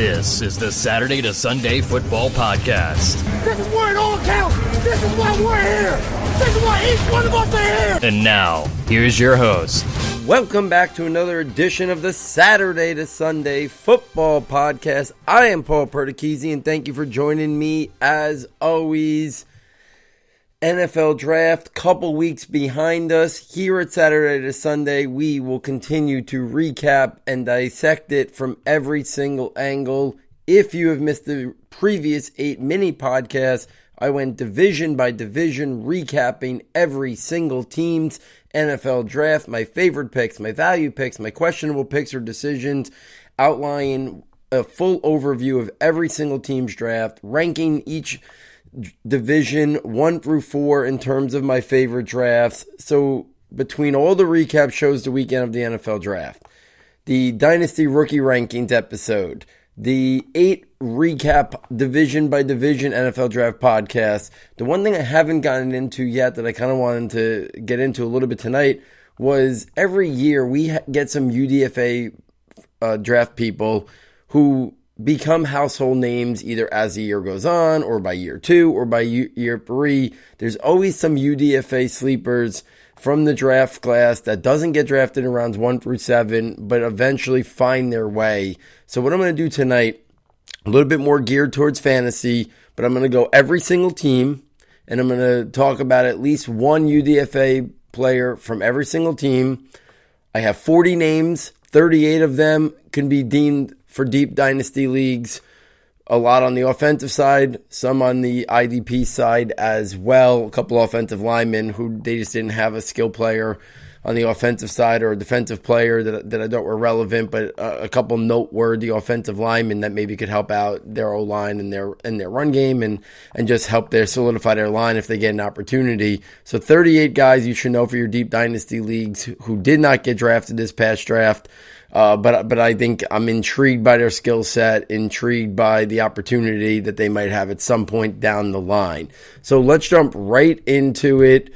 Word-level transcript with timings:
This 0.00 0.40
is 0.40 0.56
the 0.56 0.72
Saturday 0.72 1.20
to 1.20 1.34
Sunday 1.34 1.82
Football 1.82 2.30
Podcast. 2.30 3.22
This 3.44 3.58
is 3.58 3.66
where 3.74 3.90
it 3.90 3.98
all 3.98 4.18
counts. 4.20 4.56
This 4.82 5.02
is 5.02 5.12
why 5.18 5.38
we're 5.42 5.60
here. 5.60 5.96
This 6.38 6.56
is 6.56 6.62
why 6.62 6.90
each 6.90 7.12
one 7.12 7.26
of 7.26 7.34
us 7.34 7.54
are 7.54 7.58
here. 7.58 7.98
And 8.02 8.24
now, 8.24 8.64
here's 8.88 9.20
your 9.20 9.36
host. 9.36 9.84
Welcome 10.26 10.70
back 10.70 10.94
to 10.94 11.04
another 11.04 11.40
edition 11.40 11.90
of 11.90 12.00
the 12.00 12.14
Saturday 12.14 12.94
to 12.94 13.04
Sunday 13.04 13.68
Football 13.68 14.40
Podcast. 14.40 15.12
I 15.28 15.48
am 15.48 15.62
Paul 15.62 15.86
Perdichizzi, 15.86 16.50
and 16.50 16.64
thank 16.64 16.88
you 16.88 16.94
for 16.94 17.04
joining 17.04 17.58
me 17.58 17.90
as 18.00 18.46
always. 18.58 19.44
NFL 20.62 21.16
draft, 21.16 21.72
couple 21.72 22.14
weeks 22.14 22.44
behind 22.44 23.10
us. 23.10 23.54
Here 23.54 23.80
at 23.80 23.94
Saturday 23.94 24.44
to 24.44 24.52
Sunday, 24.52 25.06
we 25.06 25.40
will 25.40 25.58
continue 25.58 26.20
to 26.24 26.46
recap 26.46 27.16
and 27.26 27.46
dissect 27.46 28.12
it 28.12 28.30
from 28.30 28.58
every 28.66 29.02
single 29.02 29.54
angle. 29.56 30.16
If 30.46 30.74
you 30.74 30.90
have 30.90 31.00
missed 31.00 31.24
the 31.24 31.54
previous 31.70 32.30
eight 32.36 32.60
mini 32.60 32.92
podcasts, 32.92 33.68
I 33.98 34.10
went 34.10 34.36
division 34.36 34.96
by 34.96 35.12
division, 35.12 35.82
recapping 35.82 36.60
every 36.74 37.14
single 37.14 37.64
team's 37.64 38.20
NFL 38.54 39.08
draft, 39.08 39.48
my 39.48 39.64
favorite 39.64 40.12
picks, 40.12 40.38
my 40.38 40.52
value 40.52 40.90
picks, 40.90 41.18
my 41.18 41.30
questionable 41.30 41.86
picks 41.86 42.12
or 42.12 42.20
decisions, 42.20 42.90
outlining 43.38 44.24
a 44.52 44.62
full 44.62 45.00
overview 45.00 45.58
of 45.58 45.70
every 45.80 46.10
single 46.10 46.38
team's 46.38 46.74
draft, 46.74 47.18
ranking 47.22 47.82
each 47.86 48.20
division 49.06 49.76
one 49.76 50.20
through 50.20 50.42
four 50.42 50.84
in 50.84 50.98
terms 50.98 51.34
of 51.34 51.42
my 51.42 51.60
favorite 51.60 52.06
drafts. 52.06 52.64
So 52.78 53.26
between 53.54 53.94
all 53.94 54.14
the 54.14 54.24
recap 54.24 54.72
shows 54.72 55.02
the 55.02 55.10
weekend 55.10 55.44
of 55.44 55.52
the 55.52 55.60
NFL 55.60 56.00
draft, 56.02 56.44
the 57.06 57.32
Dynasty 57.32 57.86
Rookie 57.86 58.18
Rankings 58.18 58.70
episode, 58.70 59.44
the 59.76 60.24
eight 60.34 60.66
recap 60.78 61.54
division 61.74 62.28
by 62.28 62.42
division 62.42 62.92
NFL 62.92 63.30
draft 63.30 63.60
podcast, 63.60 64.30
the 64.56 64.64
one 64.64 64.84
thing 64.84 64.94
I 64.94 65.02
haven't 65.02 65.40
gotten 65.40 65.74
into 65.74 66.04
yet 66.04 66.36
that 66.36 66.46
I 66.46 66.52
kind 66.52 66.70
of 66.70 66.78
wanted 66.78 67.10
to 67.10 67.60
get 67.62 67.80
into 67.80 68.04
a 68.04 68.06
little 68.06 68.28
bit 68.28 68.38
tonight 68.38 68.82
was 69.18 69.66
every 69.76 70.08
year 70.08 70.46
we 70.46 70.76
get 70.90 71.10
some 71.10 71.30
UDFA 71.30 72.14
uh, 72.80 72.96
draft 72.96 73.36
people 73.36 73.88
who 74.28 74.74
become 75.04 75.44
household 75.44 75.98
names 75.98 76.44
either 76.44 76.72
as 76.72 76.94
the 76.94 77.02
year 77.02 77.20
goes 77.20 77.46
on 77.46 77.82
or 77.82 78.00
by 78.00 78.12
year 78.12 78.38
two 78.38 78.72
or 78.72 78.84
by 78.84 79.00
year 79.00 79.58
three. 79.58 80.14
There's 80.38 80.56
always 80.56 80.98
some 80.98 81.16
UDFA 81.16 81.88
sleepers 81.88 82.64
from 82.96 83.24
the 83.24 83.34
draft 83.34 83.80
class 83.80 84.20
that 84.20 84.42
doesn't 84.42 84.72
get 84.72 84.86
drafted 84.86 85.24
in 85.24 85.32
rounds 85.32 85.56
one 85.56 85.80
through 85.80 85.98
seven, 85.98 86.54
but 86.58 86.82
eventually 86.82 87.42
find 87.42 87.92
their 87.92 88.08
way. 88.08 88.56
So 88.86 89.00
what 89.00 89.12
I'm 89.12 89.20
going 89.20 89.34
to 89.34 89.42
do 89.42 89.48
tonight, 89.48 90.04
a 90.66 90.70
little 90.70 90.88
bit 90.88 91.00
more 91.00 91.20
geared 91.20 91.52
towards 91.52 91.80
fantasy, 91.80 92.52
but 92.76 92.84
I'm 92.84 92.92
going 92.92 93.02
to 93.02 93.08
go 93.08 93.28
every 93.32 93.60
single 93.60 93.90
team 93.90 94.42
and 94.86 95.00
I'm 95.00 95.08
going 95.08 95.20
to 95.20 95.50
talk 95.50 95.80
about 95.80 96.04
at 96.04 96.20
least 96.20 96.48
one 96.48 96.88
UDFA 96.88 97.70
player 97.92 98.36
from 98.36 98.60
every 98.60 98.84
single 98.84 99.14
team. 99.14 99.68
I 100.34 100.40
have 100.40 100.56
40 100.58 100.96
names. 100.96 101.52
38 101.68 102.22
of 102.22 102.36
them 102.36 102.74
can 102.90 103.08
be 103.08 103.22
deemed 103.22 103.74
for 103.90 104.04
deep 104.04 104.34
dynasty 104.34 104.86
leagues. 104.86 105.42
A 106.06 106.16
lot 106.16 106.42
on 106.42 106.54
the 106.54 106.62
offensive 106.62 107.12
side, 107.12 107.60
some 107.68 108.02
on 108.02 108.20
the 108.20 108.44
IDP 108.48 109.06
side 109.06 109.52
as 109.52 109.96
well. 109.96 110.46
A 110.46 110.50
couple 110.50 110.82
offensive 110.82 111.20
linemen 111.20 111.68
who 111.68 112.00
they 112.00 112.18
just 112.18 112.32
didn't 112.32 112.50
have 112.50 112.74
a 112.74 112.80
skill 112.80 113.10
player 113.10 113.58
on 114.04 114.14
the 114.14 114.22
offensive 114.22 114.70
side 114.70 115.02
or 115.02 115.12
a 115.12 115.16
defensive 115.16 115.62
player 115.62 116.02
that, 116.02 116.30
that 116.30 116.40
I 116.40 116.48
thought 116.48 116.64
were 116.64 116.76
relevant, 116.76 117.30
but 117.30 117.50
a, 117.58 117.82
a 117.82 117.88
couple 117.88 118.16
noteworthy 118.16 118.88
offensive 118.88 119.38
linemen 119.38 119.80
that 119.80 119.92
maybe 119.92 120.16
could 120.16 120.30
help 120.30 120.50
out 120.50 120.80
their 120.84 121.12
O 121.12 121.22
line 121.22 121.60
and 121.60 121.72
their 121.72 121.92
and 122.02 122.18
their 122.18 122.30
run 122.30 122.50
game 122.50 122.82
and 122.82 123.00
and 123.34 123.46
just 123.46 123.66
help 123.66 123.90
their 123.90 124.06
solidify 124.06 124.54
their 124.54 124.70
line 124.70 124.96
if 124.96 125.06
they 125.06 125.18
get 125.18 125.30
an 125.30 125.40
opportunity. 125.40 126.22
So 126.44 126.58
38 126.58 127.12
guys 127.12 127.46
you 127.46 127.52
should 127.52 127.72
know 127.72 127.86
for 127.86 127.96
your 127.96 128.08
deep 128.08 128.30
dynasty 128.30 128.80
leagues 128.80 129.28
who 129.42 129.60
did 129.60 129.80
not 129.80 130.02
get 130.02 130.16
drafted 130.16 130.56
this 130.56 130.72
past 130.72 131.06
draft. 131.06 131.48
Uh, 131.92 132.16
but 132.16 132.48
but 132.48 132.58
I 132.58 132.74
think 132.74 133.02
I'm 133.10 133.28
intrigued 133.28 133.82
by 133.82 133.96
their 133.96 134.10
skill 134.10 134.44
set, 134.44 134.90
intrigued 134.90 135.56
by 135.56 135.86
the 135.86 136.02
opportunity 136.02 136.80
that 136.80 136.96
they 136.96 137.08
might 137.08 137.30
have 137.30 137.50
at 137.50 137.60
some 137.60 137.86
point 137.86 138.20
down 138.20 138.52
the 138.52 138.60
line. 138.60 139.10
So 139.42 139.60
let's 139.60 139.88
jump 139.88 140.12
right 140.14 140.62
into 140.66 141.22
it. 141.22 141.52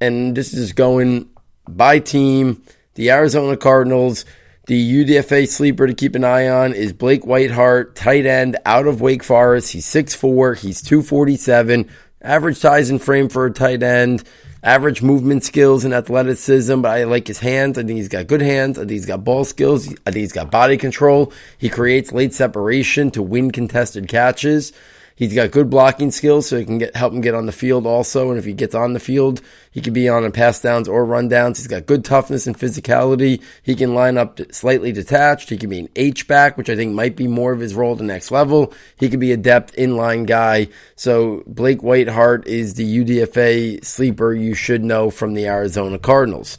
And 0.00 0.34
this 0.34 0.54
is 0.54 0.72
going 0.72 1.28
by 1.68 1.98
team. 1.98 2.62
The 2.94 3.10
Arizona 3.10 3.56
Cardinals, 3.56 4.24
the 4.66 5.04
UDFA 5.04 5.48
sleeper 5.48 5.86
to 5.86 5.94
keep 5.94 6.14
an 6.14 6.24
eye 6.24 6.48
on 6.48 6.72
is 6.72 6.92
Blake 6.92 7.22
Whiteheart, 7.22 7.94
tight 7.94 8.24
end 8.24 8.56
out 8.64 8.86
of 8.86 9.00
Wake 9.00 9.22
Forest. 9.22 9.72
He's 9.72 9.86
6'4, 9.86 10.58
he's 10.58 10.80
247, 10.80 11.90
average 12.22 12.56
size 12.56 12.90
and 12.90 13.02
frame 13.02 13.28
for 13.28 13.46
a 13.46 13.52
tight 13.52 13.82
end 13.82 14.24
average 14.64 15.02
movement 15.02 15.44
skills 15.44 15.84
and 15.84 15.92
athleticism, 15.92 16.80
but 16.80 16.90
I 16.90 17.04
like 17.04 17.28
his 17.28 17.38
hands. 17.38 17.78
I 17.78 17.84
think 17.84 17.98
he's 17.98 18.08
got 18.08 18.26
good 18.26 18.40
hands. 18.40 18.78
I 18.78 18.82
think 18.82 18.92
he's 18.92 19.06
got 19.06 19.22
ball 19.22 19.44
skills. 19.44 19.88
I 20.06 20.10
think 20.10 20.16
he's 20.16 20.32
got 20.32 20.50
body 20.50 20.78
control. 20.78 21.32
He 21.58 21.68
creates 21.68 22.12
late 22.12 22.32
separation 22.32 23.10
to 23.12 23.22
win 23.22 23.50
contested 23.50 24.08
catches. 24.08 24.72
He's 25.16 25.34
got 25.34 25.52
good 25.52 25.70
blocking 25.70 26.10
skills, 26.10 26.48
so 26.48 26.58
he 26.58 26.64
can 26.64 26.78
get 26.78 26.96
help 26.96 27.12
him 27.12 27.20
get 27.20 27.34
on 27.34 27.46
the 27.46 27.52
field 27.52 27.86
also. 27.86 28.30
And 28.30 28.38
if 28.38 28.44
he 28.44 28.52
gets 28.52 28.74
on 28.74 28.94
the 28.94 29.00
field, 29.00 29.40
he 29.70 29.80
can 29.80 29.92
be 29.92 30.08
on 30.08 30.24
a 30.24 30.30
pass 30.30 30.60
downs 30.60 30.88
or 30.88 31.04
run 31.04 31.28
downs. 31.28 31.58
He's 31.58 31.68
got 31.68 31.86
good 31.86 32.04
toughness 32.04 32.48
and 32.48 32.58
physicality. 32.58 33.40
He 33.62 33.76
can 33.76 33.94
line 33.94 34.18
up 34.18 34.40
slightly 34.52 34.90
detached. 34.90 35.50
He 35.50 35.56
can 35.56 35.70
be 35.70 35.78
an 35.78 35.88
H 35.94 36.26
back, 36.26 36.58
which 36.58 36.68
I 36.68 36.74
think 36.74 36.94
might 36.94 37.14
be 37.14 37.28
more 37.28 37.52
of 37.52 37.60
his 37.60 37.74
role 37.74 37.94
the 37.94 38.02
next 38.02 38.32
level. 38.32 38.72
He 38.98 39.08
could 39.08 39.20
be 39.20 39.30
a 39.30 39.36
depth 39.36 39.76
inline 39.76 40.26
guy. 40.26 40.68
So 40.96 41.44
Blake 41.46 41.80
Whiteheart 41.80 42.46
is 42.46 42.74
the 42.74 43.04
UDFA 43.04 43.84
sleeper 43.84 44.34
you 44.34 44.54
should 44.54 44.82
know 44.82 45.10
from 45.10 45.34
the 45.34 45.46
Arizona 45.46 45.98
Cardinals. 45.98 46.58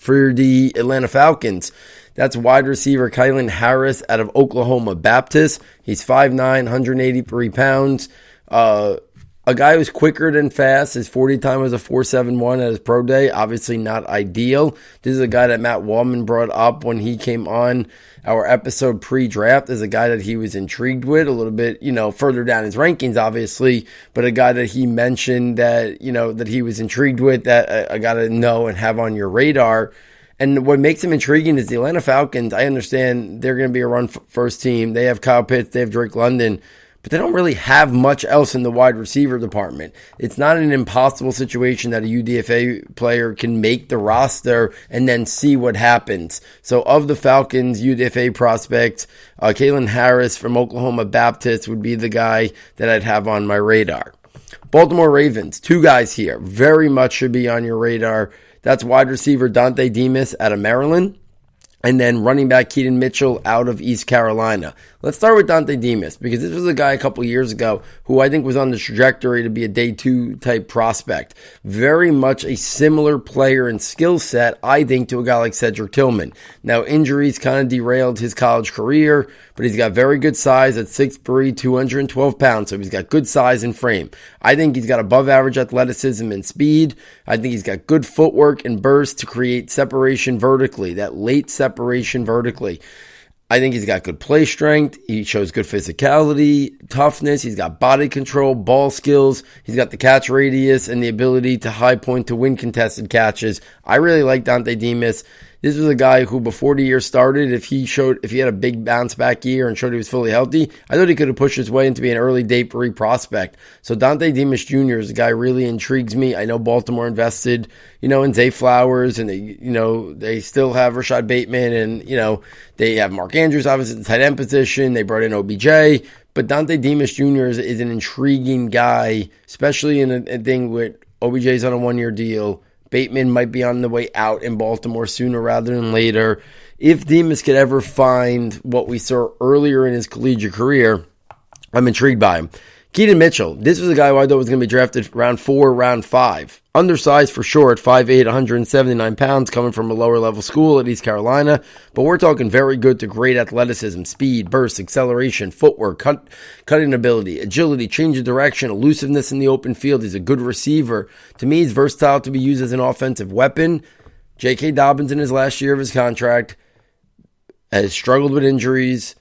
For 0.00 0.32
the 0.32 0.72
Atlanta 0.76 1.08
Falcons, 1.08 1.72
that's 2.18 2.36
wide 2.36 2.66
receiver 2.66 3.10
Keilahn 3.10 3.48
Harris 3.48 4.02
out 4.08 4.18
of 4.18 4.34
Oklahoma 4.34 4.96
Baptist. 4.96 5.62
He's 5.84 6.04
5'9, 6.04 6.36
183 6.64 7.50
pounds. 7.50 8.08
Uh, 8.48 8.96
a 9.46 9.54
guy 9.54 9.76
who's 9.76 9.88
quicker 9.88 10.32
than 10.32 10.50
fast. 10.50 10.94
His 10.94 11.08
40 11.08 11.38
time 11.38 11.60
was 11.60 11.72
a 11.72 11.76
4.71 11.76 12.60
at 12.60 12.70
his 12.70 12.80
pro 12.80 13.04
day. 13.04 13.30
Obviously 13.30 13.76
not 13.76 14.04
ideal. 14.08 14.76
This 15.02 15.12
is 15.12 15.20
a 15.20 15.28
guy 15.28 15.46
that 15.46 15.60
Matt 15.60 15.82
Waldman 15.82 16.24
brought 16.24 16.50
up 16.50 16.82
when 16.82 16.98
he 16.98 17.16
came 17.16 17.46
on 17.46 17.86
our 18.24 18.44
episode 18.44 19.00
pre-draft 19.00 19.70
as 19.70 19.80
a 19.80 19.86
guy 19.86 20.08
that 20.08 20.22
he 20.22 20.36
was 20.36 20.56
intrigued 20.56 21.04
with 21.04 21.28
a 21.28 21.30
little 21.30 21.52
bit, 21.52 21.80
you 21.80 21.92
know, 21.92 22.10
further 22.10 22.42
down 22.42 22.64
his 22.64 22.74
rankings, 22.74 23.16
obviously, 23.16 23.86
but 24.12 24.24
a 24.24 24.32
guy 24.32 24.52
that 24.52 24.66
he 24.66 24.86
mentioned 24.86 25.56
that, 25.58 26.02
you 26.02 26.10
know, 26.10 26.32
that 26.32 26.48
he 26.48 26.62
was 26.62 26.80
intrigued 26.80 27.20
with 27.20 27.44
that 27.44 27.92
I, 27.92 27.94
I 27.94 27.98
got 27.98 28.14
to 28.14 28.28
know 28.28 28.66
and 28.66 28.76
have 28.76 28.98
on 28.98 29.14
your 29.14 29.28
radar. 29.28 29.92
And 30.40 30.64
what 30.66 30.78
makes 30.78 31.02
them 31.02 31.12
intriguing 31.12 31.58
is 31.58 31.66
the 31.66 31.76
Atlanta 31.76 32.00
Falcons. 32.00 32.52
I 32.52 32.66
understand 32.66 33.42
they're 33.42 33.56
going 33.56 33.70
to 33.70 33.72
be 33.72 33.80
a 33.80 33.88
run 33.88 34.08
first 34.08 34.62
team. 34.62 34.92
They 34.92 35.04
have 35.04 35.20
Kyle 35.20 35.42
Pitts, 35.42 35.70
they 35.70 35.80
have 35.80 35.90
Drake 35.90 36.14
London, 36.14 36.60
but 37.02 37.10
they 37.10 37.18
don't 37.18 37.32
really 37.32 37.54
have 37.54 37.92
much 37.92 38.24
else 38.24 38.54
in 38.54 38.62
the 38.62 38.70
wide 38.70 38.96
receiver 38.96 39.38
department. 39.38 39.94
It's 40.18 40.38
not 40.38 40.56
an 40.56 40.70
impossible 40.70 41.32
situation 41.32 41.90
that 41.90 42.04
a 42.04 42.06
UDFA 42.06 42.94
player 42.94 43.34
can 43.34 43.60
make 43.60 43.88
the 43.88 43.98
roster 43.98 44.72
and 44.90 45.08
then 45.08 45.26
see 45.26 45.56
what 45.56 45.76
happens. 45.76 46.40
So, 46.62 46.82
of 46.82 47.08
the 47.08 47.16
Falcons 47.16 47.82
UDFA 47.82 48.34
prospects, 48.34 49.08
uh, 49.40 49.48
Keilahn 49.48 49.88
Harris 49.88 50.36
from 50.36 50.56
Oklahoma 50.56 51.04
Baptist 51.04 51.66
would 51.66 51.82
be 51.82 51.96
the 51.96 52.08
guy 52.08 52.50
that 52.76 52.88
I'd 52.88 53.04
have 53.04 53.26
on 53.26 53.46
my 53.46 53.56
radar. 53.56 54.12
Baltimore 54.70 55.10
Ravens, 55.10 55.60
two 55.60 55.82
guys 55.82 56.14
here, 56.14 56.38
very 56.38 56.88
much 56.88 57.14
should 57.14 57.32
be 57.32 57.48
on 57.48 57.64
your 57.64 57.78
radar. 57.78 58.30
That's 58.68 58.84
wide 58.84 59.08
receiver 59.08 59.48
Dontay 59.48 59.90
Demus 59.94 60.34
out 60.38 60.52
of 60.52 60.58
Maryland. 60.58 61.17
And 61.84 62.00
then 62.00 62.24
running 62.24 62.48
back 62.48 62.70
Keaton 62.70 62.98
Mitchell 62.98 63.40
out 63.44 63.68
of 63.68 63.80
East 63.80 64.08
Carolina. 64.08 64.74
Let's 65.00 65.16
start 65.16 65.36
with 65.36 65.46
Dontay 65.46 65.80
Demus 65.80 66.16
because 66.16 66.40
this 66.40 66.52
was 66.52 66.66
a 66.66 66.74
guy 66.74 66.92
a 66.92 66.98
couple 66.98 67.22
years 67.22 67.52
ago 67.52 67.82
who 68.04 68.18
I 68.18 68.28
think 68.28 68.44
was 68.44 68.56
on 68.56 68.72
the 68.72 68.78
trajectory 68.78 69.44
to 69.44 69.48
be 69.48 69.62
a 69.62 69.68
day 69.68 69.92
two 69.92 70.34
type 70.38 70.66
prospect. 70.66 71.34
Very 71.62 72.10
much 72.10 72.44
a 72.44 72.56
similar 72.56 73.20
player 73.20 73.68
and 73.68 73.80
skill 73.80 74.18
set, 74.18 74.58
I 74.60 74.82
think, 74.82 75.08
to 75.10 75.20
a 75.20 75.24
guy 75.24 75.36
like 75.36 75.54
Cedric 75.54 75.92
Tillman. 75.92 76.32
Now, 76.64 76.84
injuries 76.84 77.38
kind 77.38 77.60
of 77.60 77.68
derailed 77.68 78.18
his 78.18 78.34
college 78.34 78.72
career, 78.72 79.30
but 79.54 79.64
he's 79.64 79.76
got 79.76 79.92
very 79.92 80.18
good 80.18 80.36
size 80.36 80.76
at 80.76 80.86
6'3, 80.86 81.56
212 81.56 82.38
pounds. 82.40 82.70
So 82.70 82.78
he's 82.78 82.90
got 82.90 83.08
good 83.08 83.28
size 83.28 83.62
and 83.62 83.78
frame. 83.78 84.10
I 84.42 84.56
think 84.56 84.74
he's 84.74 84.86
got 84.86 84.98
above 84.98 85.28
average 85.28 85.58
athleticism 85.58 86.32
and 86.32 86.44
speed. 86.44 86.96
I 87.24 87.36
think 87.36 87.52
he's 87.52 87.62
got 87.62 87.86
good 87.86 88.04
footwork 88.04 88.64
and 88.64 88.82
burst 88.82 89.20
to 89.20 89.26
create 89.26 89.70
separation 89.70 90.40
vertically, 90.40 90.94
that 90.94 91.14
late 91.14 91.50
separation 91.50 91.67
vertically. 92.24 92.80
I 93.50 93.60
think 93.60 93.72
he's 93.72 93.86
got 93.86 94.04
good 94.04 94.20
play 94.20 94.44
strength. 94.44 94.98
He 95.06 95.24
shows 95.24 95.52
good 95.52 95.64
physicality, 95.64 96.76
toughness. 96.90 97.40
He's 97.40 97.54
got 97.54 97.80
body 97.80 98.10
control, 98.10 98.54
ball 98.54 98.90
skills. 98.90 99.42
He's 99.64 99.76
got 99.76 99.90
the 99.90 99.96
catch 99.96 100.28
radius 100.28 100.86
and 100.86 101.02
the 101.02 101.08
ability 101.08 101.56
to 101.58 101.70
high 101.70 101.96
point 101.96 102.26
to 102.26 102.36
win 102.36 102.58
contested 102.58 103.08
catches. 103.08 103.62
I 103.84 103.96
really 103.96 104.22
like 104.22 104.44
Dontay 104.44 104.78
Demus. 104.78 105.24
This 105.60 105.76
was 105.76 105.88
a 105.88 105.94
guy 105.96 106.24
who, 106.24 106.38
before 106.38 106.76
the 106.76 106.84
year 106.84 107.00
started, 107.00 107.52
if 107.52 107.64
he 107.64 107.84
showed, 107.84 108.20
if 108.22 108.30
he 108.30 108.38
had 108.38 108.48
a 108.48 108.52
big 108.52 108.84
bounce 108.84 109.16
back 109.16 109.44
year 109.44 109.66
and 109.66 109.76
showed 109.76 109.90
he 109.90 109.96
was 109.96 110.08
fully 110.08 110.30
healthy, 110.30 110.70
I 110.88 110.94
thought 110.94 111.08
he 111.08 111.16
could 111.16 111.26
have 111.26 111.36
pushed 111.36 111.56
his 111.56 111.68
way 111.68 111.88
into 111.88 112.00
being 112.00 112.12
an 112.12 112.22
early 112.22 112.44
day 112.44 112.62
free 112.62 112.90
prospect. 112.90 113.56
So 113.82 113.96
Dontay 113.96 114.34
Demus 114.34 114.64
Jr. 114.64 114.98
is 114.98 115.10
a 115.10 115.14
guy 115.14 115.28
really 115.28 115.64
intrigues 115.64 116.14
me. 116.14 116.36
I 116.36 116.44
know 116.44 116.60
Baltimore 116.60 117.08
invested, 117.08 117.66
you 118.00 118.08
know, 118.08 118.22
in 118.22 118.34
Zay 118.34 118.50
Flowers 118.50 119.18
and 119.18 119.28
they, 119.28 119.34
you 119.34 119.72
know, 119.72 120.14
they 120.14 120.38
still 120.38 120.74
have 120.74 120.94
Rashod 120.94 121.26
Bateman 121.26 121.72
and, 121.72 122.08
you 122.08 122.16
know, 122.16 122.42
they 122.76 122.94
have 122.96 123.10
Mark 123.10 123.34
Andrews 123.34 123.66
obviously 123.66 123.96
in 123.96 124.02
the 124.02 124.08
tight 124.08 124.20
end 124.20 124.36
position. 124.36 124.92
They 124.92 125.02
brought 125.02 125.24
in 125.24 125.34
OBJ, 125.34 126.06
but 126.34 126.46
Dontay 126.46 126.80
Demus 126.80 127.14
Jr. 127.14 127.46
is, 127.46 127.58
is 127.58 127.80
an 127.80 127.90
intriguing 127.90 128.66
guy, 128.68 129.28
especially 129.48 130.00
in 130.00 130.12
a, 130.12 130.34
a 130.34 130.38
thing 130.38 130.70
with 130.70 130.94
OBJ's 131.20 131.64
on 131.64 131.72
a 131.72 131.78
one 131.78 131.98
year 131.98 132.12
deal. 132.12 132.62
Bateman 132.90 133.30
might 133.30 133.52
be 133.52 133.62
on 133.62 133.82
the 133.82 133.88
way 133.88 134.08
out 134.14 134.42
in 134.42 134.56
Baltimore 134.56 135.06
sooner 135.06 135.40
rather 135.40 135.74
than 135.74 135.92
later. 135.92 136.42
If 136.78 137.04
Demus 137.04 137.42
could 137.42 137.56
ever 137.56 137.80
find 137.80 138.54
what 138.56 138.88
we 138.88 138.98
saw 138.98 139.30
earlier 139.40 139.86
in 139.86 139.94
his 139.94 140.06
collegiate 140.06 140.52
career, 140.54 141.04
I'm 141.72 141.88
intrigued 141.88 142.20
by 142.20 142.38
him. 142.38 142.50
Keaton 142.92 143.18
Mitchell, 143.18 143.54
this 143.54 143.78
was 143.78 143.90
a 143.90 143.94
guy 143.94 144.08
who 144.08 144.16
I 144.16 144.26
thought 144.26 144.38
was 144.38 144.48
going 144.48 144.58
to 144.58 144.66
be 144.66 144.70
drafted 144.70 145.14
round 145.14 145.38
four, 145.40 145.72
round 145.72 146.04
five. 146.04 146.60
Undersized 146.74 147.32
for 147.32 147.42
sure 147.42 147.70
at 147.70 147.78
5'8, 147.78 148.24
179 148.24 149.14
pounds, 149.14 149.50
coming 149.50 149.72
from 149.72 149.90
a 149.90 149.94
lower 149.94 150.18
level 150.18 150.42
school 150.42 150.80
at 150.80 150.88
East 150.88 151.02
Carolina. 151.02 151.62
But 151.92 152.02
we're 152.02 152.18
talking 152.18 152.48
very 152.48 152.76
good 152.76 152.98
to 153.00 153.06
great 153.06 153.36
athleticism, 153.36 154.04
speed, 154.04 154.50
burst, 154.50 154.80
acceleration, 154.80 155.50
footwork, 155.50 155.98
cut, 155.98 156.28
cutting 156.64 156.94
ability, 156.94 157.40
agility, 157.40 157.88
change 157.88 158.16
of 158.16 158.24
direction, 158.24 158.70
elusiveness 158.70 159.32
in 159.32 159.38
the 159.38 159.48
open 159.48 159.74
field. 159.74 160.02
He's 160.02 160.14
a 160.14 160.20
good 160.20 160.40
receiver. 160.40 161.08
To 161.38 161.46
me, 161.46 161.58
he's 161.58 161.72
versatile 161.72 162.20
to 162.22 162.30
be 162.30 162.40
used 162.40 162.62
as 162.62 162.72
an 162.72 162.80
offensive 162.80 163.30
weapon. 163.30 163.82
J.K. 164.38 164.72
Dobbins 164.72 165.12
in 165.12 165.18
his 165.18 165.30
last 165.30 165.60
year 165.60 165.72
of 165.72 165.78
his 165.78 165.92
contract 165.92 166.56
has 167.70 167.92
struggled 167.92 168.32
with 168.32 168.44
injuries 168.44 169.14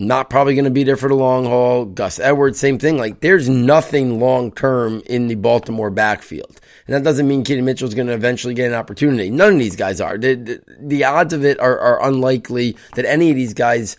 not 0.00 0.30
probably 0.30 0.54
going 0.54 0.64
to 0.64 0.70
be 0.70 0.82
there 0.82 0.96
for 0.96 1.10
the 1.10 1.14
long 1.14 1.44
haul. 1.44 1.84
Gus 1.84 2.18
Edwards, 2.18 2.58
same 2.58 2.78
thing. 2.78 2.96
Like 2.96 3.20
there's 3.20 3.48
nothing 3.48 4.18
long 4.18 4.50
term 4.50 5.02
in 5.06 5.28
the 5.28 5.34
Baltimore 5.34 5.90
backfield. 5.90 6.58
And 6.86 6.96
that 6.96 7.04
doesn't 7.04 7.28
mean 7.28 7.44
Keaton 7.44 7.66
Mitchell 7.66 7.86
is 7.86 7.94
going 7.94 8.06
to 8.06 8.14
eventually 8.14 8.54
get 8.54 8.68
an 8.68 8.74
opportunity. 8.74 9.30
None 9.30 9.52
of 9.52 9.58
these 9.58 9.76
guys 9.76 10.00
are. 10.00 10.16
The, 10.16 10.34
the, 10.34 10.62
the 10.80 11.04
odds 11.04 11.34
of 11.34 11.44
it 11.44 11.60
are, 11.60 11.78
are 11.78 12.02
unlikely 12.02 12.76
that 12.94 13.04
any 13.04 13.30
of 13.30 13.36
these 13.36 13.54
guys 13.54 13.98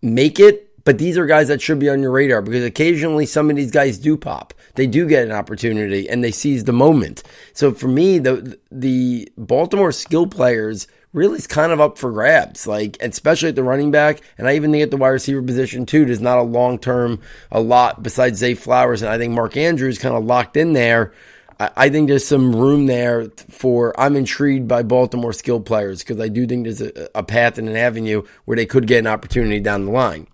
make 0.00 0.38
it. 0.38 0.68
But 0.84 0.98
these 0.98 1.16
are 1.18 1.26
guys 1.26 1.48
that 1.48 1.62
should 1.62 1.78
be 1.78 1.88
on 1.88 2.02
your 2.02 2.10
radar 2.10 2.42
because 2.42 2.64
occasionally 2.64 3.26
some 3.26 3.50
of 3.50 3.56
these 3.56 3.70
guys 3.70 3.98
do 3.98 4.16
pop. 4.16 4.54
They 4.74 4.86
do 4.86 5.06
get 5.06 5.24
an 5.24 5.32
opportunity 5.32 6.08
and 6.08 6.24
they 6.24 6.32
seize 6.32 6.64
the 6.64 6.72
moment. 6.72 7.22
So 7.52 7.72
for 7.72 7.88
me, 7.88 8.18
the 8.18 8.58
the 8.70 9.30
Baltimore 9.36 9.92
skill 9.92 10.26
players 10.26 10.88
really 11.12 11.36
is 11.36 11.46
kind 11.46 11.72
of 11.72 11.80
up 11.80 11.98
for 11.98 12.10
grabs, 12.10 12.66
like 12.66 12.96
especially 13.00 13.50
at 13.50 13.56
the 13.56 13.62
running 13.62 13.90
back, 13.90 14.20
and 14.38 14.48
I 14.48 14.56
even 14.56 14.72
think 14.72 14.82
at 14.82 14.90
the 14.90 14.96
wide 14.96 15.10
receiver 15.10 15.42
position 15.42 15.86
too. 15.86 16.04
There's 16.04 16.20
not 16.20 16.38
a 16.38 16.42
long 16.42 16.78
term 16.78 17.20
a 17.50 17.60
lot 17.60 18.02
besides 18.02 18.38
Zay 18.38 18.54
Flowers, 18.54 19.02
and 19.02 19.10
I 19.10 19.18
think 19.18 19.32
Mark 19.34 19.56
Andrews 19.56 19.98
kind 19.98 20.14
of 20.14 20.24
locked 20.24 20.56
in 20.56 20.72
there. 20.72 21.12
I, 21.60 21.70
I 21.76 21.88
think 21.88 22.08
there's 22.08 22.26
some 22.26 22.54
room 22.54 22.86
there 22.86 23.28
for. 23.48 23.98
I'm 24.00 24.16
intrigued 24.16 24.68
by 24.68 24.82
Baltimore 24.82 25.32
skill 25.32 25.60
players 25.60 26.00
because 26.00 26.20
I 26.20 26.28
do 26.28 26.46
think 26.46 26.64
there's 26.64 26.80
a, 26.80 27.08
a 27.14 27.22
path 27.22 27.58
and 27.58 27.68
an 27.68 27.76
avenue 27.76 28.22
where 28.44 28.56
they 28.56 28.66
could 28.66 28.86
get 28.86 28.98
an 29.00 29.06
opportunity 29.06 29.60
down 29.60 29.84
the 29.84 29.92
line. 29.92 30.26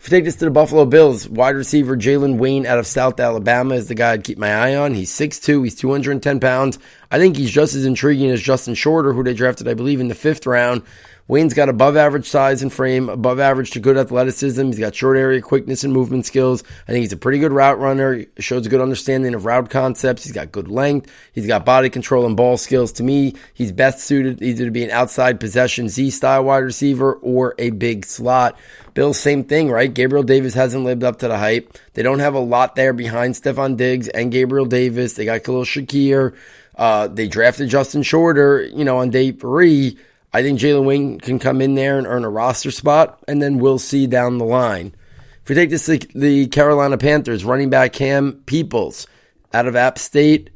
If 0.00 0.06
you 0.10 0.16
take 0.16 0.24
this 0.24 0.36
to 0.36 0.46
the 0.46 0.50
Buffalo 0.50 0.86
Bills, 0.86 1.28
wide 1.28 1.56
receiver 1.56 1.94
Jalen 1.94 2.38
Wayne 2.38 2.64
out 2.64 2.78
of 2.78 2.86
South 2.86 3.20
Alabama 3.20 3.74
is 3.74 3.88
the 3.88 3.94
guy 3.94 4.12
I'd 4.12 4.24
keep 4.24 4.38
my 4.38 4.50
eye 4.50 4.74
on. 4.74 4.94
He's 4.94 5.12
6'2, 5.12 5.62
he's 5.62 5.74
210 5.74 6.40
pounds. 6.40 6.78
I 7.10 7.18
think 7.18 7.36
he's 7.36 7.50
just 7.50 7.74
as 7.74 7.84
intriguing 7.84 8.30
as 8.30 8.40
Justin 8.40 8.72
Shorter, 8.72 9.12
who 9.12 9.22
they 9.22 9.34
drafted, 9.34 9.68
I 9.68 9.74
believe, 9.74 10.00
in 10.00 10.08
the 10.08 10.14
fifth 10.14 10.46
round. 10.46 10.84
Wayne's 11.30 11.54
got 11.54 11.68
above 11.68 11.96
average 11.96 12.28
size 12.28 12.60
and 12.60 12.72
frame, 12.72 13.08
above 13.08 13.38
average 13.38 13.70
to 13.70 13.78
good 13.78 13.96
athleticism. 13.96 14.66
He's 14.66 14.80
got 14.80 14.96
short 14.96 15.16
area 15.16 15.40
quickness 15.40 15.84
and 15.84 15.92
movement 15.92 16.26
skills. 16.26 16.64
I 16.88 16.90
think 16.90 17.02
he's 17.02 17.12
a 17.12 17.16
pretty 17.16 17.38
good 17.38 17.52
route 17.52 17.78
runner. 17.78 18.14
He 18.14 18.26
shows 18.40 18.66
a 18.66 18.68
good 18.68 18.80
understanding 18.80 19.32
of 19.34 19.44
route 19.44 19.70
concepts. 19.70 20.24
He's 20.24 20.32
got 20.32 20.50
good 20.50 20.66
length. 20.66 21.08
He's 21.32 21.46
got 21.46 21.64
body 21.64 21.88
control 21.88 22.26
and 22.26 22.36
ball 22.36 22.56
skills. 22.56 22.90
To 22.94 23.04
me, 23.04 23.36
he's 23.54 23.70
best 23.70 24.00
suited 24.00 24.42
either 24.42 24.64
to 24.64 24.72
be 24.72 24.82
an 24.82 24.90
outside 24.90 25.38
possession 25.38 25.88
Z 25.88 26.10
style 26.10 26.42
wide 26.42 26.64
receiver 26.64 27.12
or 27.12 27.54
a 27.60 27.70
big 27.70 28.06
slot. 28.06 28.58
Bill, 28.94 29.14
same 29.14 29.44
thing, 29.44 29.70
right? 29.70 29.94
Gabriel 29.94 30.24
Davis 30.24 30.54
hasn't 30.54 30.82
lived 30.82 31.04
up 31.04 31.20
to 31.20 31.28
the 31.28 31.38
hype. 31.38 31.78
They 31.94 32.02
don't 32.02 32.18
have 32.18 32.34
a 32.34 32.40
lot 32.40 32.74
there 32.74 32.92
behind 32.92 33.36
Stefon 33.36 33.76
Diggs 33.76 34.08
and 34.08 34.32
Gabriel 34.32 34.66
Davis. 34.66 35.14
They 35.14 35.26
got 35.26 35.44
Khalil 35.44 35.62
Shakir. 35.62 36.34
Uh, 36.74 37.06
they 37.06 37.28
drafted 37.28 37.68
Justin 37.68 38.02
Shorter, 38.02 38.62
you 38.64 38.84
know, 38.84 38.98
on 38.98 39.10
day 39.10 39.30
three. 39.30 39.96
I 40.32 40.42
think 40.42 40.60
Jalen 40.60 40.84
Wayne 40.84 41.18
can 41.18 41.38
come 41.38 41.60
in 41.60 41.74
there 41.74 41.98
and 41.98 42.06
earn 42.06 42.24
a 42.24 42.30
roster 42.30 42.70
spot, 42.70 43.22
and 43.26 43.42
then 43.42 43.58
we'll 43.58 43.78
see 43.78 44.06
down 44.06 44.38
the 44.38 44.44
line. 44.44 44.94
If 45.42 45.48
we 45.48 45.54
take 45.54 45.70
this 45.70 45.86
the 45.86 46.46
Carolina 46.48 46.98
Panthers, 46.98 47.44
running 47.44 47.70
back 47.70 47.92
Cam 47.92 48.42
Peoples 48.46 49.06
out 49.52 49.66
of 49.66 49.74
App 49.74 49.98
State, 49.98 50.50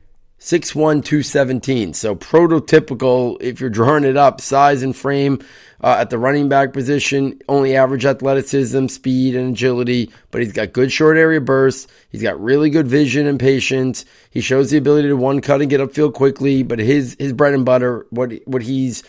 6'1, 0.45 1.03
217. 1.03 1.95
So 1.95 2.15
prototypical, 2.15 3.39
if 3.41 3.61
you're 3.61 3.71
drawing 3.71 4.05
it 4.05 4.19
up, 4.19 4.43
size 4.43 4.83
and 4.83 4.95
frame 4.95 5.43
uh, 5.83 5.97
at 5.99 6.11
the 6.11 6.19
running 6.19 6.51
back 6.51 6.75
position, 6.75 7.41
only 7.49 7.75
average 7.75 8.05
athleticism, 8.05 8.89
speed, 8.89 9.37
and 9.37 9.53
agility, 9.53 10.11
but 10.31 10.43
he's 10.43 10.53
got 10.53 10.75
good 10.75 10.93
short 10.93 11.17
area 11.17 11.41
bursts. 11.41 11.87
He's 12.11 12.23
got 12.23 12.39
really 12.39 12.69
good 12.69 12.87
vision 12.87 13.27
and 13.27 13.41
patience. 13.41 14.05
He 14.31 14.43
shows 14.43 14.71
the 14.71 14.77
ability 14.77 15.09
to 15.09 15.17
one 15.17 15.41
cut 15.41 15.63
and 15.63 15.71
get 15.71 15.81
upfield 15.81 16.13
quickly, 16.13 16.63
but 16.63 16.79
his, 16.79 17.17
his 17.19 17.33
bread 17.33 17.55
and 17.55 17.65
butter, 17.65 18.07
what, 18.11 18.33
what 18.45 18.63
he's 18.63 19.03